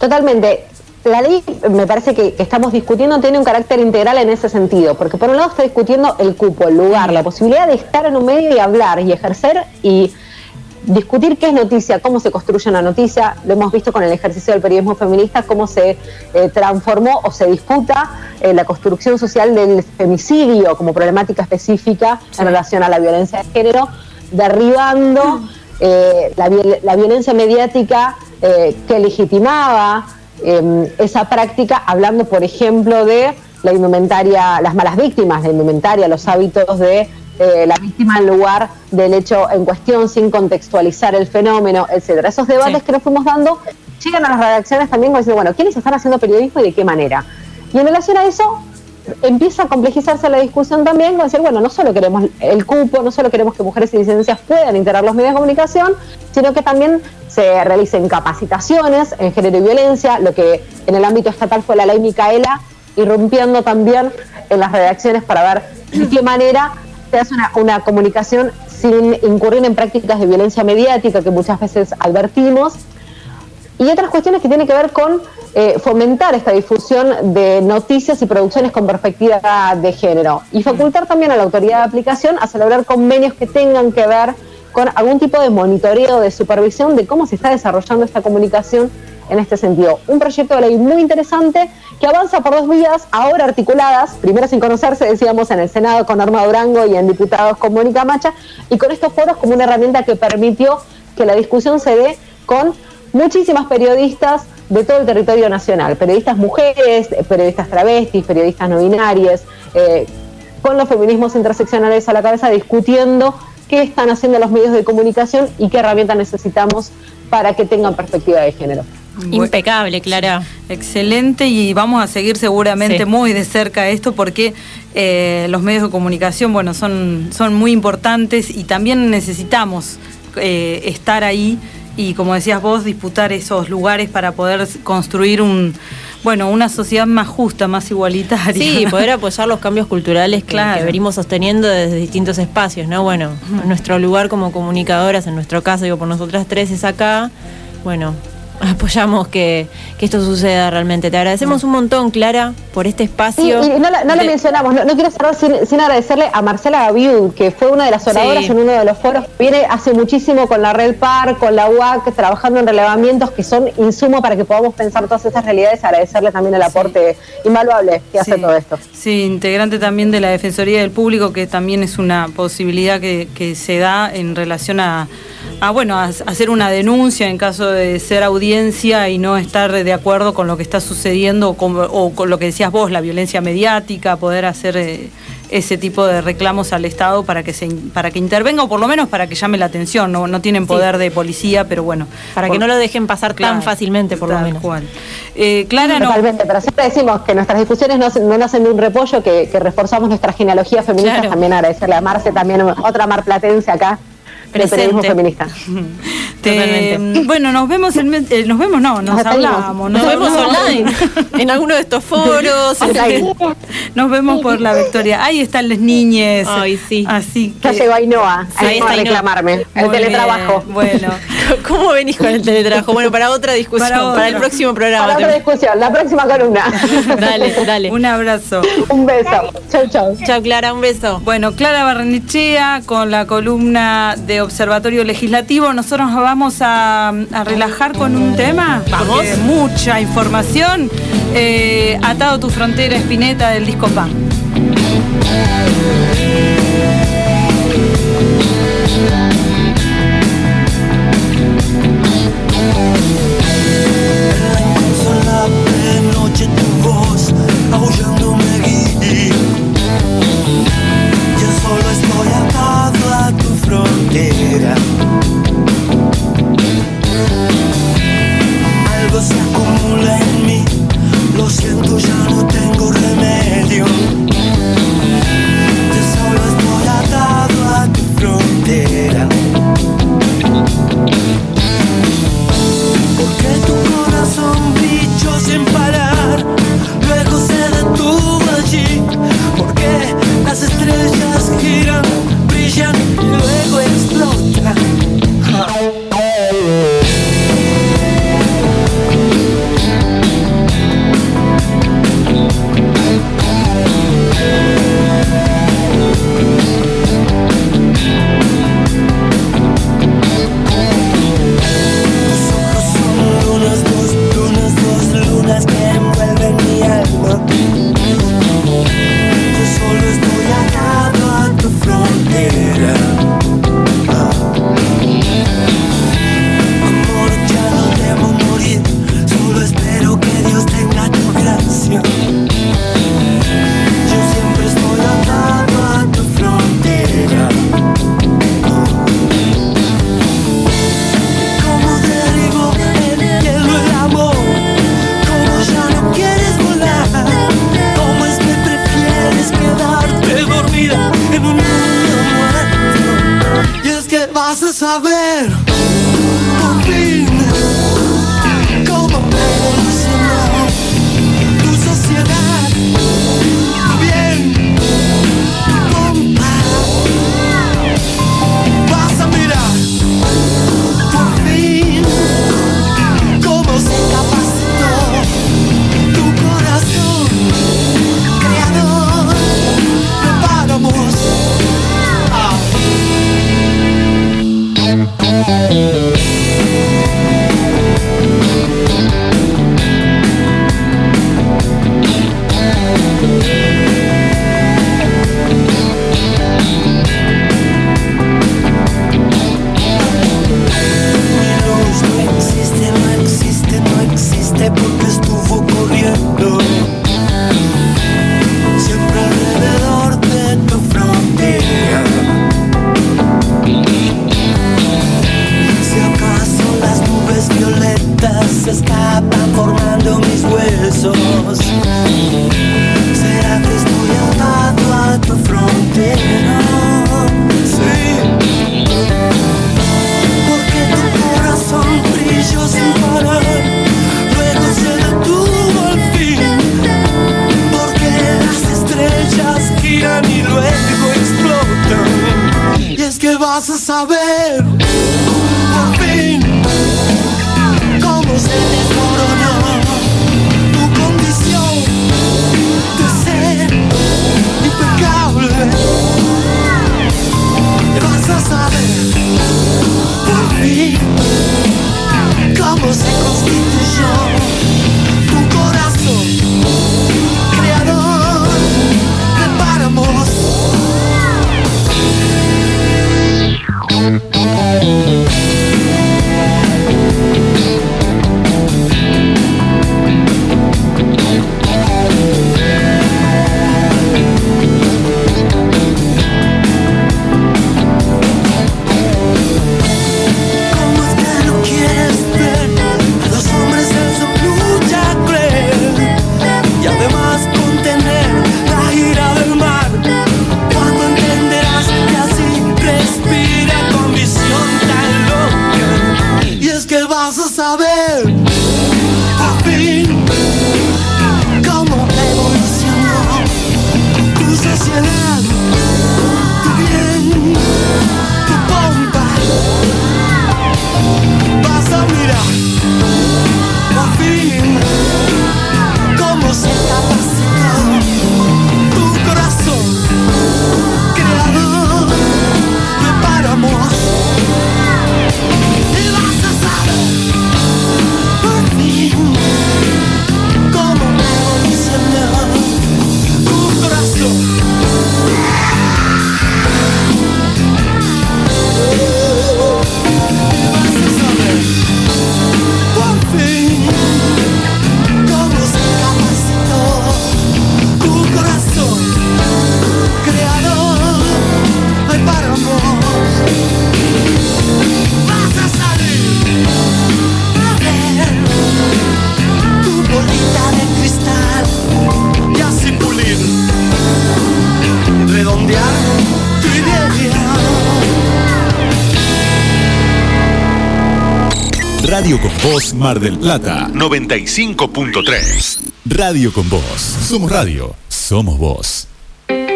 [0.00, 0.73] Totalmente
[1.04, 5.18] la ley, me parece que, estamos discutiendo, tiene un carácter integral en ese sentido, porque
[5.18, 8.24] por un lado está discutiendo el cupo, el lugar, la posibilidad de estar en un
[8.24, 10.12] medio y hablar y ejercer y
[10.86, 13.36] discutir qué es noticia, cómo se construye una noticia.
[13.46, 15.96] Lo hemos visto con el ejercicio del periodismo feminista, cómo se
[16.34, 18.10] eh, transformó o se disputa
[18.40, 23.50] eh, la construcción social del femicidio como problemática específica en relación a la violencia de
[23.50, 23.88] género,
[24.30, 25.40] derribando
[25.80, 26.50] eh, la,
[26.82, 28.16] la, violencia mediática
[28.86, 30.06] que legitimaba
[30.46, 36.28] Em, esa práctica, hablando, por ejemplo, de la indumentaria, las malas víctimas, la indumentaria, los
[36.28, 37.08] hábitos de
[37.38, 42.28] eh, la víctima en lugar del hecho en cuestión, sin contextualizar el fenómeno, etcétera.
[42.28, 43.58] Esos debates que nos fuimos dando
[44.04, 46.84] llegan a las redacciones también con decir, bueno, ¿quiénes están haciendo periodismo y de qué
[46.84, 47.24] manera?
[47.72, 48.60] Y en relación a eso,
[49.22, 53.10] empieza a complejizarse la discusión también con decir, bueno, no solo queremos el cupo, no
[53.10, 55.94] solo queremos que mujeres y disidencias puedan integrar los medios de comunicación,
[56.32, 61.30] sino que también se realicen capacitaciones en género y violencia, lo que en el ámbito
[61.30, 62.60] estatal fue la ley Micaela,
[62.96, 64.12] irrumpiendo también
[64.50, 65.62] en las redacciones para ver
[65.92, 66.72] de qué manera
[67.10, 71.94] se hace una, una comunicación sin incurrir en prácticas de violencia mediática que muchas veces
[71.98, 72.74] advertimos,
[73.78, 75.20] y otras cuestiones que tienen que ver con
[75.56, 79.40] eh, fomentar esta difusión de noticias y producciones con perspectiva
[79.80, 83.92] de género y facultar también a la autoridad de aplicación a celebrar convenios que tengan
[83.92, 84.34] que ver
[84.72, 88.90] con algún tipo de monitoreo, de supervisión de cómo se está desarrollando esta comunicación
[89.30, 90.00] en este sentido.
[90.08, 91.70] Un proyecto de ley muy interesante
[92.00, 96.18] que avanza por dos vías, ahora articuladas, primero sin conocerse, decíamos, en el Senado con
[96.18, 98.34] Norma Durango y en diputados con Mónica Macha,
[98.70, 100.78] y con estos foros como una herramienta que permitió
[101.16, 102.74] que la discusión se dé con
[103.12, 109.42] muchísimas periodistas de todo el territorio nacional, periodistas mujeres, periodistas travestis, periodistas no binarias,
[109.74, 110.06] eh,
[110.62, 113.34] con los feminismos interseccionales a la cabeza discutiendo
[113.68, 116.90] qué están haciendo los medios de comunicación y qué herramientas necesitamos
[117.30, 118.84] para que tengan perspectiva de género.
[119.30, 120.42] Impecable, Clara.
[120.68, 124.54] Excelente y vamos a seguir seguramente muy de cerca esto porque
[124.94, 129.98] eh, los medios de comunicación, bueno, son, son muy importantes y también necesitamos
[130.36, 131.58] eh, estar ahí
[131.96, 135.74] y como decías vos, disputar esos lugares para poder construir un
[136.24, 138.54] bueno, una sociedad más justa, más igualitaria.
[138.54, 143.02] Sí, poder apoyar los cambios culturales que, venimos sosteniendo desde distintos espacios, ¿no?
[143.02, 143.30] Bueno,
[143.66, 147.30] nuestro lugar como comunicadoras, en nuestro caso, digo, por nosotras tres es acá.
[147.84, 148.14] Bueno,
[148.60, 149.66] apoyamos que,
[150.04, 151.10] esto suceda realmente.
[151.10, 153.64] Te agradecemos un montón, Clara, por este espacio.
[153.64, 157.68] y no, la, no mencionamos, no, quiero cerrar sin, agradecerle a Marcela Gaviud, que fue
[157.68, 159.24] una de las oradoras en uno de los foros.
[159.38, 163.70] Viene hace muchísimo con la Red Par, con la UAC, trabajando en relevamientos que son
[163.78, 165.82] insumo para que podamos pensar todas estas realidades.
[165.82, 167.16] Agradecerle también el aporte
[167.46, 168.78] invaluable que hace todo esto.
[168.92, 173.54] Sí, integrante también de la Defensoría del Público, que también es una posibilidad que, que
[173.54, 175.08] se da en relación a
[175.60, 180.34] a bueno, hacer una denuncia en caso de ser audiencia y no estar de acuerdo
[180.34, 184.44] con lo que está sucediendo o con, lo que decías vos, la violencia mediática, poder
[184.44, 185.08] hacer eh,
[185.50, 188.88] ese tipo de reclamos al Estado para que se para que intervenga o por lo
[188.88, 190.10] menos para que llame la atención.
[190.12, 192.06] No, no tienen poder de policía, pero bueno.
[192.34, 194.60] Para por- que no lo dejen pasar Claro, tan fácilmente, por lo menos.
[194.62, 194.82] cual.
[195.34, 196.06] Eh, Clara, no.
[196.06, 199.58] Totalmente, pero siempre decimos que nuestras discusiones no, no nacen de un repollo, que, que
[199.60, 201.14] reforzamos nuestra genealogía feminista.
[201.20, 201.30] Claro.
[201.30, 203.98] También agradecerle a Marce, también otra marplatense acá,
[204.54, 205.08] Presente.
[205.08, 205.46] feminista.
[206.42, 209.54] Te- bueno, nos vemos el eh, nos vemos, no, nos, Nos despedimos.
[209.54, 209.90] hablamos.
[209.90, 210.92] Nos vemos online,
[211.38, 212.78] en alguno de estos foros.
[213.94, 215.24] Nos vemos por la Victoria.
[215.24, 216.46] Ahí están las niñes.
[216.48, 217.04] Ay, sí.
[217.08, 217.78] Así Ya que.
[217.78, 219.66] llegó Ainhoa, Sí, Ainhoa a reclamarme.
[219.74, 220.60] El teletrabajo.
[220.62, 221.08] bien, Bueno,
[221.68, 222.92] ¿Cómo venís con el teletrabajo?
[222.92, 225.06] Bueno, para otra discusión, Para el próximo programa.
[225.06, 226.64] Para otra discusión, la próxima columna.
[227.20, 227.90] Dale, dale.
[227.90, 228.62] un abrazo.
[228.88, 229.52] un beso.
[229.70, 230.16] Chau, chau.
[230.26, 231.20] Chao, Clara, un beso.
[231.20, 235.72] Bueno, Clara Barrenechea con la columna de Observatorio Legislativo.
[235.72, 238.82] Nosotros nos vamos a, a relajar con un tema.
[238.90, 239.24] Vamos.
[239.44, 240.90] Mucha información.
[241.34, 244.43] Eh, Atado tu frontera, Espineta del disco PAN.
[583.20, 585.78] Del Plata 95.3.
[586.06, 586.82] Radio con Voz.
[587.28, 587.94] Somos radio.
[588.08, 589.08] Somos voz.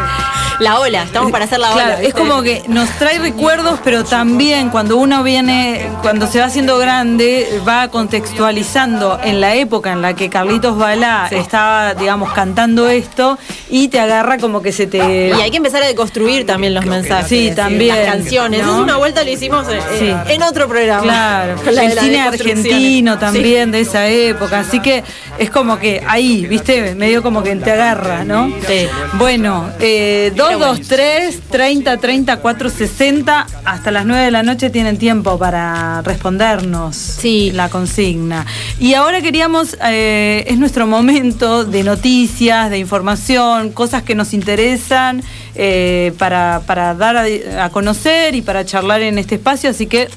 [0.59, 1.83] La ola, estamos para hacer la ola.
[1.83, 2.19] Claro, es ¿viste?
[2.19, 7.61] como que nos trae recuerdos, pero también cuando uno viene, cuando se va haciendo grande,
[7.67, 13.37] va contextualizando en la época en la que Carlitos Balá estaba, digamos, cantando esto
[13.69, 15.29] y te agarra como que se te...
[15.29, 17.27] Y hay que empezar a deconstruir también los mensajes.
[17.27, 18.65] Sí, también, Las canciones.
[18.65, 18.75] ¿no?
[18.75, 20.33] Es una vuelta lo hicimos eh, Sí.
[20.33, 21.03] en otro programa.
[21.03, 25.03] Claro, Con la de el cine argentino también de esa época, así que
[25.37, 28.47] es como que ahí, viste, medio como que te agarra, ¿no?
[28.67, 28.87] Sí.
[29.13, 36.01] Bueno, eh, 223 30 30 460 hasta las 9 de la noche tienen tiempo para
[36.01, 37.19] respondernos
[37.53, 38.45] la consigna.
[38.79, 45.23] Y ahora queríamos, eh, es nuestro momento de noticias, de información, cosas que nos interesan
[45.55, 47.25] eh, para, para dar a,
[47.65, 50.07] a conocer y para charlar en este espacio, así que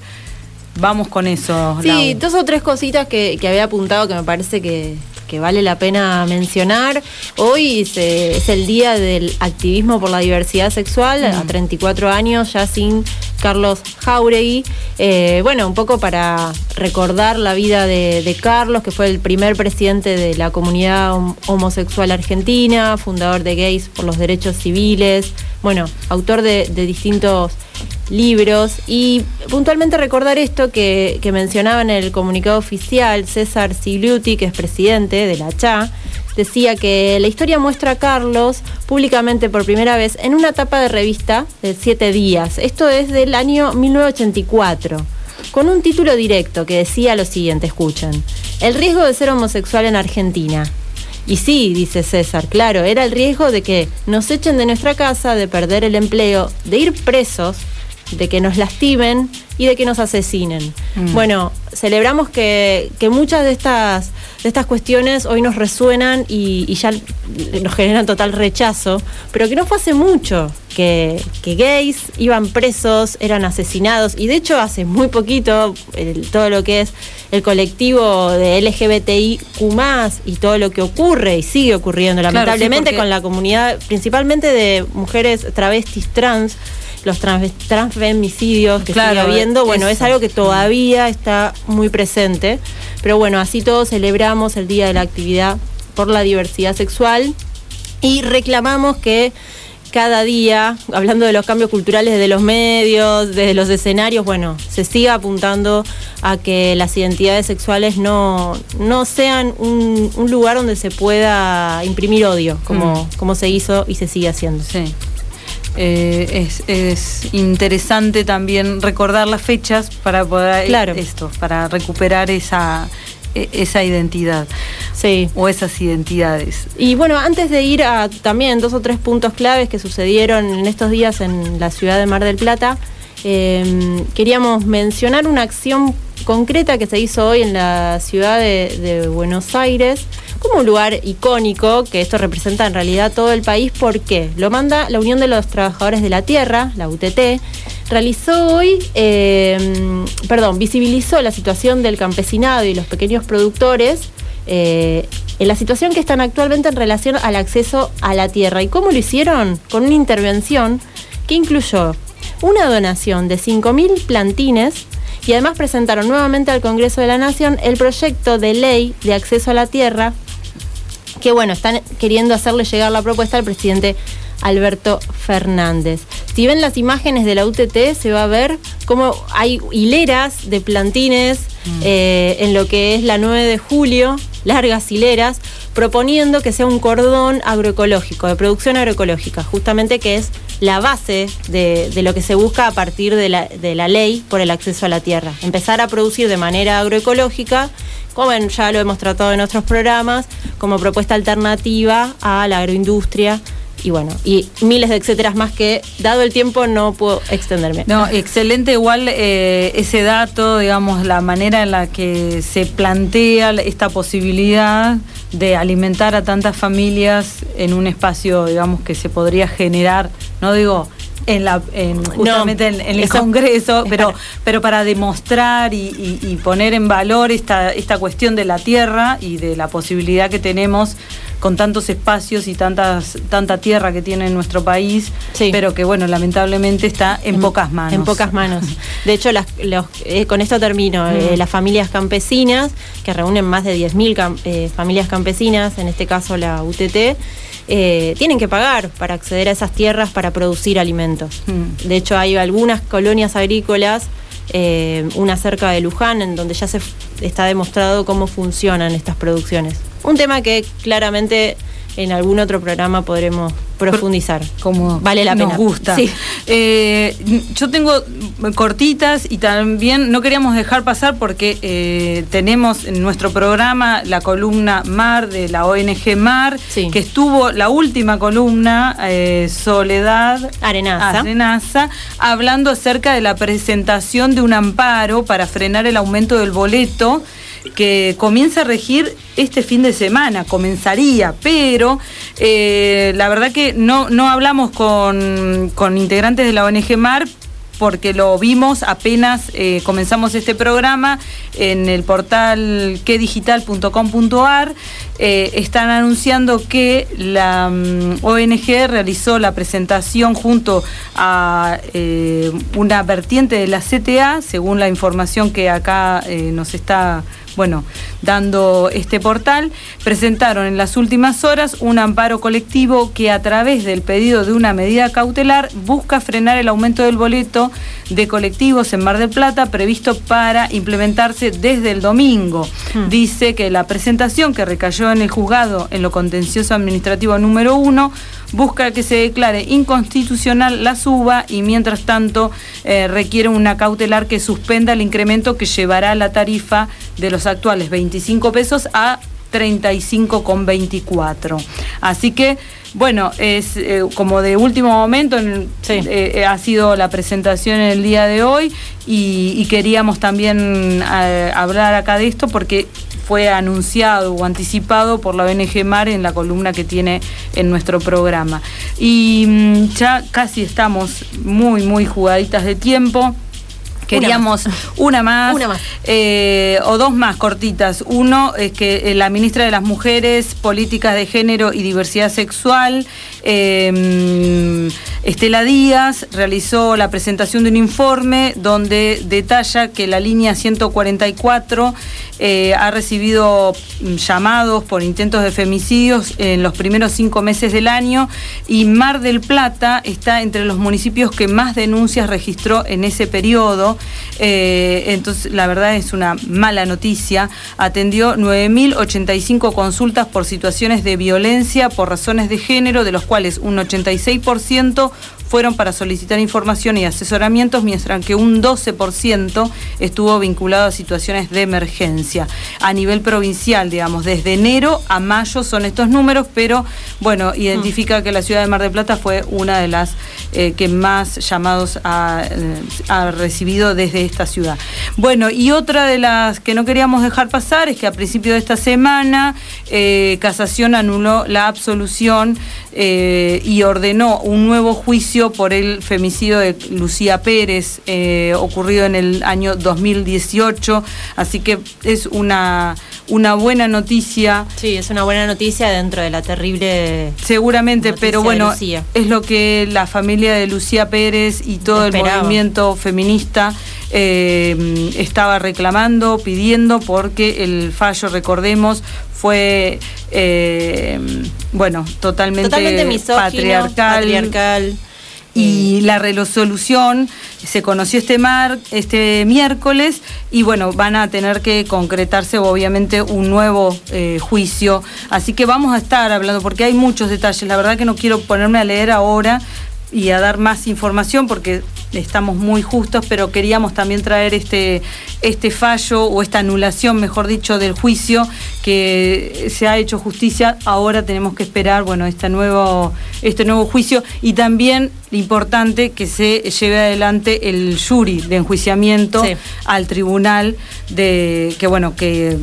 [0.78, 1.78] vamos con eso.
[1.82, 2.18] Sí, Lau.
[2.18, 4.96] dos o tres cositas que, que había apuntado que me parece que,
[5.28, 7.00] que vale la pena mencionar.
[7.36, 12.66] Hoy se- es el día del activismo por la diversidad sexual, a 34 años, ya
[12.66, 13.05] sin
[13.40, 14.65] Carlos Jauregui.
[14.98, 20.16] Eh, bueno, un poco para recordar la vida de, Carlos, que fue el primer presidente
[20.16, 25.32] de la comunidad hom- homosexual argentina, fundador de Gays por los Derechos Civiles,
[25.62, 27.52] bueno, autor de, distintos
[28.10, 34.52] libros y puntualmente recordar esto que, mencionaba en el comunicado oficial César Sigliuti, que es
[34.52, 35.90] presidente de la CHA,
[36.39, 40.86] decía que la historia muestra a Carlos públicamente por primera vez en una etapa de
[40.86, 42.59] revista de siete días.
[42.59, 45.05] Esto es del año 1984
[45.51, 48.23] con un título directo que decía lo siguiente, escuchen,
[48.60, 50.65] el riesgo de ser homosexual en Argentina.
[51.27, 55.35] Y sí, dice César, claro, era el riesgo de que nos echen de nuestra casa,
[55.35, 57.56] de perder el empleo, de ir presos,
[58.12, 59.28] de que nos lastimen
[59.59, 60.72] y de que nos asesinen.
[60.94, 61.12] Mm.
[61.12, 64.10] Bueno, celebramos que, que muchas de estas,
[64.43, 66.90] de estas cuestiones hoy nos resuenan y, y ya
[67.62, 69.02] nos generan total rechazo,
[69.32, 74.36] pero que no fue hace mucho que, que gays iban presos, eran asesinados y de
[74.36, 76.93] hecho hace muy poquito el- todo lo que es
[77.32, 79.43] el colectivo de LGBTIQ
[80.24, 84.47] y todo lo que ocurre y sigue ocurriendo Claro, lamentablemente sí, con la comunidad principalmente
[84.47, 86.56] de mujeres travestis trans
[87.09, 89.94] los trans- transfemicidios que Claro, sigue habiendo, bueno, eso.
[89.94, 92.60] es algo que todavía está muy presente,
[93.02, 95.56] pero bueno, así todos celebramos el Día de la Actividad
[95.94, 97.35] por la Diversidad Sexual
[98.01, 99.32] y reclamamos que
[99.90, 104.85] cada día, hablando de los cambios culturales de los medios, desde los escenarios, bueno, se
[104.85, 105.82] siga apuntando
[106.20, 112.26] a que las identidades sexuales no, no sean un, un lugar donde se pueda imprimir
[112.26, 113.16] odio, como, Mm.
[113.16, 114.62] como se hizo y se sigue haciendo.
[114.62, 114.85] Sí.
[115.80, 120.92] Eh, es, es interesante también recordar las fechas para poder Claro.
[120.94, 122.88] esto, para recuperar esa,
[123.36, 124.48] e- esa identidad.
[124.92, 125.30] Sí.
[125.36, 126.66] O esas identidades.
[126.76, 130.66] Y bueno, antes de ir a también dos o tres puntos claves que sucedieron en
[130.66, 132.76] estos días en la ciudad de Mar del Plata,
[133.22, 135.94] eh, queríamos mencionar una acción
[136.24, 140.06] concreta que se hizo hoy en la ciudad de, de Buenos Aires
[140.39, 143.73] como un lugar icónico, que esto representa en realidad todo el país.
[143.73, 144.31] ¿Por qué?
[144.36, 147.40] Lo manda la Unión de los Trabajadores de la Tierra, la UTT,
[147.89, 154.10] realizó hoy, eh, perdón, visibilizó la situación del campesinado y los pequeños productores
[154.47, 155.09] eh,
[155.39, 158.62] en la situación que están actualmente en relación al acceso a la tierra.
[158.62, 159.59] ¿Y cómo lo hicieron?
[159.70, 160.81] Con una intervención
[161.27, 161.94] que incluyó
[162.43, 164.86] una donación de 5.000 plantines
[165.27, 169.51] y además presentaron nuevamente al Congreso de la Nación el proyecto de ley de acceso
[169.51, 170.15] a la tierra
[171.19, 173.97] que bueno, están queriendo hacerle llegar la propuesta al presidente
[174.43, 176.01] Alberto Fernández.
[176.35, 180.60] Si ven las imágenes de la UTT, se va a ver cómo hay hileras de
[180.60, 181.81] plantines Mm.
[181.82, 185.40] eh, en lo que es la 9 de julio, largas hileras,
[185.74, 191.90] proponiendo que sea un cordón agroecológico, de producción agroecológica, justamente que es la base de,
[191.90, 194.86] de lo que se busca a partir de la, de la ley por el acceso
[194.86, 195.32] a la tierra.
[195.43, 197.69] Empezar a producir de manera agroecológica,
[198.15, 200.27] como ya lo hemos tratado en otros programas,
[200.59, 203.40] como propuesta alternativa a la agroindustria
[203.82, 207.84] y bueno, y miles de etcéteras más que, dado el tiempo, no puedo extenderme.
[207.86, 213.88] No, excelente igual eh, ese dato, digamos, la manera en la que se plantea esta
[213.88, 214.96] posibilidad
[215.32, 220.10] de alimentar a tantas familias en un espacio, digamos, que se podría generar,
[220.40, 220.88] no digo
[221.28, 224.12] en la en, justamente en, en el eso- Congreso, pero,
[224.44, 229.18] pero para demostrar y, y- y poner en valor esta, esta cuestión de la tierra
[229.20, 230.96] y de la posibilidad que tenemos
[231.40, 235.12] con tantos espacios y tantas, tanta tierra que tiene nuestro país,
[235.52, 237.92] pero que bueno, lamentablemente está en, pocas manos.
[237.92, 238.64] En pocas manos.
[239.05, 241.09] De hecho, las- los- eh, con esto termino.
[241.10, 242.72] Eh, las familias campesinas,
[243.05, 247.16] que reúnen más de 10.000 cam- eh, familias campesinas, en este caso la UTT,
[247.69, 251.43] eh, tienen que pagar para acceder a esas tierras para producir alimentos.
[251.47, 251.86] Mm.
[251.86, 254.07] De hecho, hay algunas colonias agrícolas,
[254.55, 256.81] eh, una cerca de Luján, en donde ya se
[257.20, 259.78] está demostrado cómo funcionan estas producciones.
[260.03, 261.59] Un tema que claramente
[261.99, 264.41] en algún otro programa podremos profundizar.
[264.61, 265.57] Como vale la nos pena.
[265.57, 265.97] gusta.
[265.97, 266.11] Sí.
[266.47, 267.16] Eh,
[267.55, 267.93] yo tengo
[268.55, 274.85] cortitas y también no queríamos dejar pasar porque eh, tenemos en nuestro programa la columna
[274.87, 281.20] Mar de la ONG Mar, que estuvo la última columna, eh, Soledad Arenaza.
[281.20, 287.23] Arenaza, hablando acerca de la presentación de un amparo para frenar el aumento del boleto
[287.74, 291.98] que comienza a regir este fin de semana, comenzaría, pero
[292.39, 297.26] eh, la verdad que no, no hablamos con, con integrantes de la ONG Mar
[297.78, 301.18] porque lo vimos apenas eh, comenzamos este programa
[301.55, 304.74] en el portal quedigital.com.ar.
[305.20, 310.82] Eh, están anunciando que la mm, ONG realizó la presentación junto
[311.14, 311.78] a
[312.74, 317.22] una vertiente de la CTA, según la información que acá nos está
[317.59, 317.82] bueno,
[318.22, 319.72] dando este portal,
[320.05, 324.72] presentaron en las últimas horas un amparo colectivo que a través del pedido de una
[324.74, 327.72] medida cautelar busca frenar el aumento del boleto
[328.10, 332.68] de colectivos en Mar del Plata previsto para implementarse desde el domingo.
[333.10, 338.12] Dice que la presentación que recayó en el juzgado en lo contencioso administrativo número uno
[338.53, 342.51] busca que se declare inconstitucional la suba y mientras tanto
[342.85, 346.89] eh, requiere una cautelar que suspenda el incremento que llevará la tarifa
[347.19, 349.20] de los actuales 25 pesos a
[349.53, 351.62] 35,24.
[352.01, 352.59] Así que,
[352.95, 358.03] bueno, es eh, como de último momento, en- eh, ha sido la presentación en el
[358.03, 358.73] día de hoy
[359.07, 362.87] y, y queríamos también eh, hablar acá de esto porque
[363.28, 367.20] fue anunciado o anticipado por la ONG Mar en la columna que tiene
[367.55, 368.62] en nuestro programa.
[368.98, 373.36] Y mm, ya casi estamos muy, muy jugaditas de tiempo.
[374.06, 375.80] Queríamos una más, Una más.
[376.05, 378.02] eh, o dos más cortitas.
[378.06, 383.06] Uno es que eh, la ministra de las Mujeres, Políticas de Género y Diversidad Sexual,
[383.43, 384.89] eh,
[385.23, 391.94] Estela Díaz, realizó la presentación de un informe donde detalla que la línea 144
[392.40, 397.89] eh, ha recibido mm, llamados por intentos de femicidios en los primeros cinco meses del
[397.89, 398.28] año
[398.69, 403.98] y Mar del Plata está entre los municipios que más denuncias registró en ese periodo.
[404.39, 407.51] Eh, entonces, la verdad es una mala noticia.
[407.77, 413.76] Atendió 9.085 consultas por situaciones de violencia por razones de género, de los cuales un
[413.76, 415.12] 86%
[415.49, 421.62] fueron para solicitar información y asesoramientos, mientras que un 12% estuvo vinculado a situaciones de
[421.62, 422.47] emergencia.
[422.81, 426.85] A nivel provincial, digamos, desde enero a mayo son estos números, pero
[427.20, 430.12] bueno, identifica que la ciudad de Mar del Plata fue una de las
[430.53, 434.79] eh, que más llamados ha, eh, ha recibido desde esta ciudad.
[435.16, 438.59] Bueno, y otra de las que no queríamos dejar pasar es que a principio de
[438.59, 439.55] esta semana
[439.91, 442.59] eh, Casación anuló la absolución
[442.93, 449.05] eh, y ordenó un nuevo juicio juicio por el femicidio de Lucía Pérez, eh, ocurrido
[449.05, 451.05] en el año 2018.
[451.36, 452.97] Así que es una,
[453.28, 454.66] una buena noticia.
[454.77, 457.32] Sí, es una buena noticia dentro de la terrible.
[457.43, 458.73] Seguramente, pero bueno,
[459.15, 463.74] es lo que la familia de Lucía Pérez y todo el movimiento feminista
[464.10, 469.02] eh, estaba reclamando, pidiendo, porque el fallo, recordemos,
[469.32, 470.01] fue
[470.31, 471.20] eh,
[471.73, 474.15] bueno, totalmente, Totalmente misógino, patriarcal.
[474.20, 474.97] patriarcal.
[475.55, 477.29] Y la resolución
[477.65, 483.51] se conoció este mar, este miércoles, y bueno, van a tener que concretarse obviamente un
[483.51, 485.03] nuevo eh, juicio.
[485.31, 487.62] Así que vamos a estar hablando, porque hay muchos detalles.
[487.69, 489.61] La verdad que no quiero ponerme a leer ahora
[490.11, 495.03] y a dar más información porque estamos muy justos, pero queríamos también traer este,
[495.43, 498.49] este fallo o esta anulación, mejor dicho, del juicio
[498.83, 500.79] que se ha hecho justicia.
[500.85, 503.12] Ahora tenemos que esperar, bueno, este nuevo,
[503.43, 509.56] este nuevo juicio y también importante que se lleve adelante el jury de enjuiciamiento Sí.
[509.84, 510.76] al tribunal
[511.10, 512.56] de que bueno que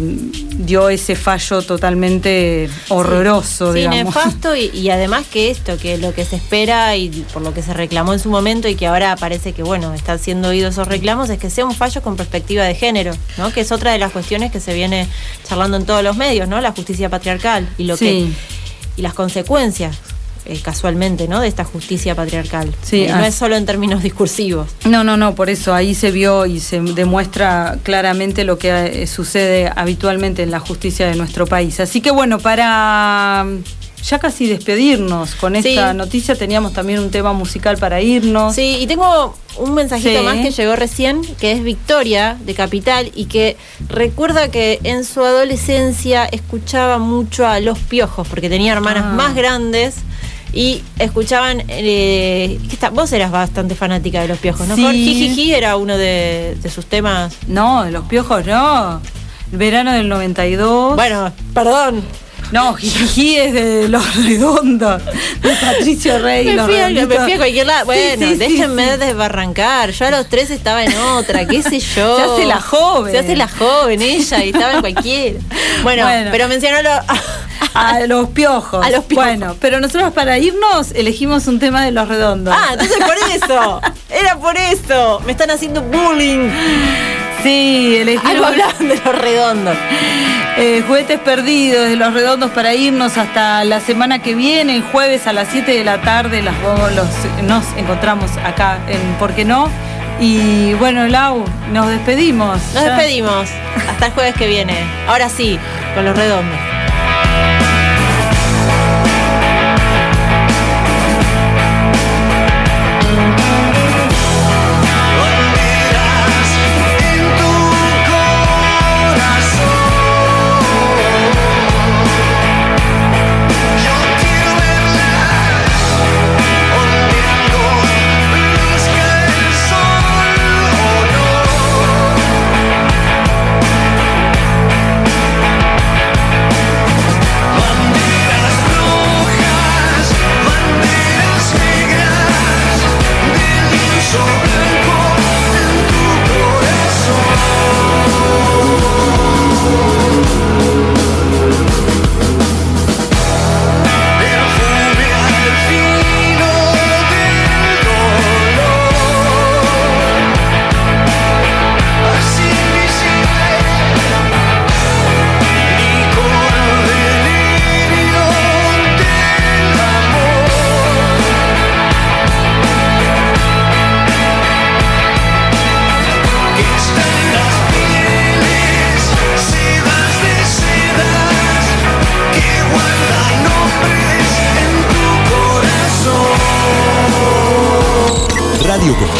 [0.58, 4.06] dio ese fallo totalmente horroroso, Sí, digamos.
[4.16, 7.62] nefasto y, y además que esto, que lo que se espera y por lo que
[7.62, 10.88] se reclamó en su momento y que ahora parece que bueno, están siendo oídos esos
[10.88, 13.52] reclamos, es que sea un fallo con perspectiva de género, ¿no?
[13.54, 15.08] Que es otra de las cuestiones que se viene
[15.48, 16.60] charlando en todos los medios, ¿no?
[16.62, 18.06] La justicia patriarcal y lo Sí.
[18.06, 18.56] que
[18.98, 19.98] y las consecuencias
[20.46, 21.40] eh, casualmente, ¿no?
[21.42, 22.74] De esta justicia patriarcal.
[22.84, 24.68] Sí, Eh, no es solo en términos discursivos.
[24.86, 29.08] No, no, no, por eso ahí se vio y se demuestra claramente lo que eh,
[29.08, 31.80] sucede habitualmente en la justicia de nuestro país.
[31.80, 33.64] Así que bueno, para mm,
[34.04, 35.98] ya casi despedirnos con esta Sí.
[35.98, 38.54] noticia, teníamos también un tema musical para irnos.
[38.54, 40.26] Sí, y tengo un mensajito Sí.
[40.26, 43.58] más que llegó recién, que es Victoria, de Capital, y que
[43.88, 49.14] recuerda que en su adolescencia escuchaba mucho a Los Piojos, porque tenía hermanas Ah.
[49.14, 49.96] más grandes.
[50.56, 54.76] Y escuchaban, eh, está- vos eras bastante fanática de Los Piojos, ¿no?
[54.76, 54.82] Sí.
[55.06, 57.36] Jijiji era uno de, de sus temas.
[57.48, 59.02] No, de los piojos no.
[59.52, 60.96] El verano del 92.
[60.96, 62.02] Bueno, perdón.
[62.52, 65.02] No, Jijiji es de los redondos,
[65.42, 66.46] de Patricio Rey.
[66.46, 67.86] Me fui, a, me fui a cualquier lado.
[67.86, 68.98] Bueno, sí, sí, déjenme sí.
[69.00, 69.92] desbarrancar.
[69.92, 72.18] Yo a los tres estaba en otra, qué sé yo.
[72.18, 73.12] Se hace la joven.
[73.12, 75.40] Se hace la joven ella y estaba en cualquiera.
[75.84, 76.30] Bueno, Bueno.
[76.32, 76.90] pero mencionalo.
[77.74, 78.86] A los piojos.
[78.86, 79.26] A los piojos.
[79.26, 82.56] Bueno, pero nosotros para irnos elegimos un tema de los redondos.
[82.58, 83.82] Ah, entonces por eso.
[84.10, 85.20] Era por eso.
[85.26, 86.50] Me están haciendo bullying.
[87.46, 89.78] Sí, elegimos Algo hablaban de los redondos.
[90.58, 95.28] eh, juguetes perdidos de los redondos para irnos hasta la semana que viene, el jueves
[95.28, 96.56] a las 7 de la tarde las,
[96.96, 97.08] los,
[97.44, 99.70] nos encontramos acá en ¿Por qué no?
[100.20, 102.58] Y bueno, Lau, nos despedimos.
[102.74, 102.96] Nos Ya.
[102.96, 103.48] despedimos.
[103.90, 104.78] Hasta el jueves que viene.
[105.08, 105.60] Ahora sí,
[105.94, 106.58] con los redondos.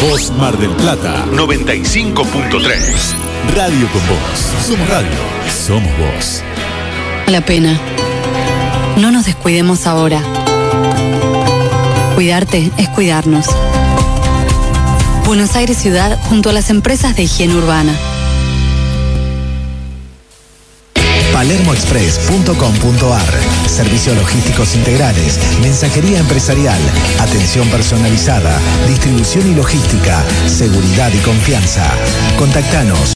[0.02, 2.26] Voz Mar del Plata 95.3.
[3.54, 4.66] Radio con Voz.
[4.66, 5.08] Somos radio.
[5.66, 6.42] Somos voz.
[7.26, 7.80] La pena.
[8.98, 10.22] No nos descuidemos ahora.
[12.14, 13.46] Cuidarte es cuidarnos.
[15.24, 17.92] Buenos Aires Ciudad junto a las empresas de higiene urbana.
[21.36, 26.80] palermoexpress.com.ar Servicios logísticos integrales, mensajería empresarial,
[27.20, 28.58] atención personalizada,
[28.88, 31.84] distribución y logística, seguridad y confianza.
[32.38, 32.98] Contactanos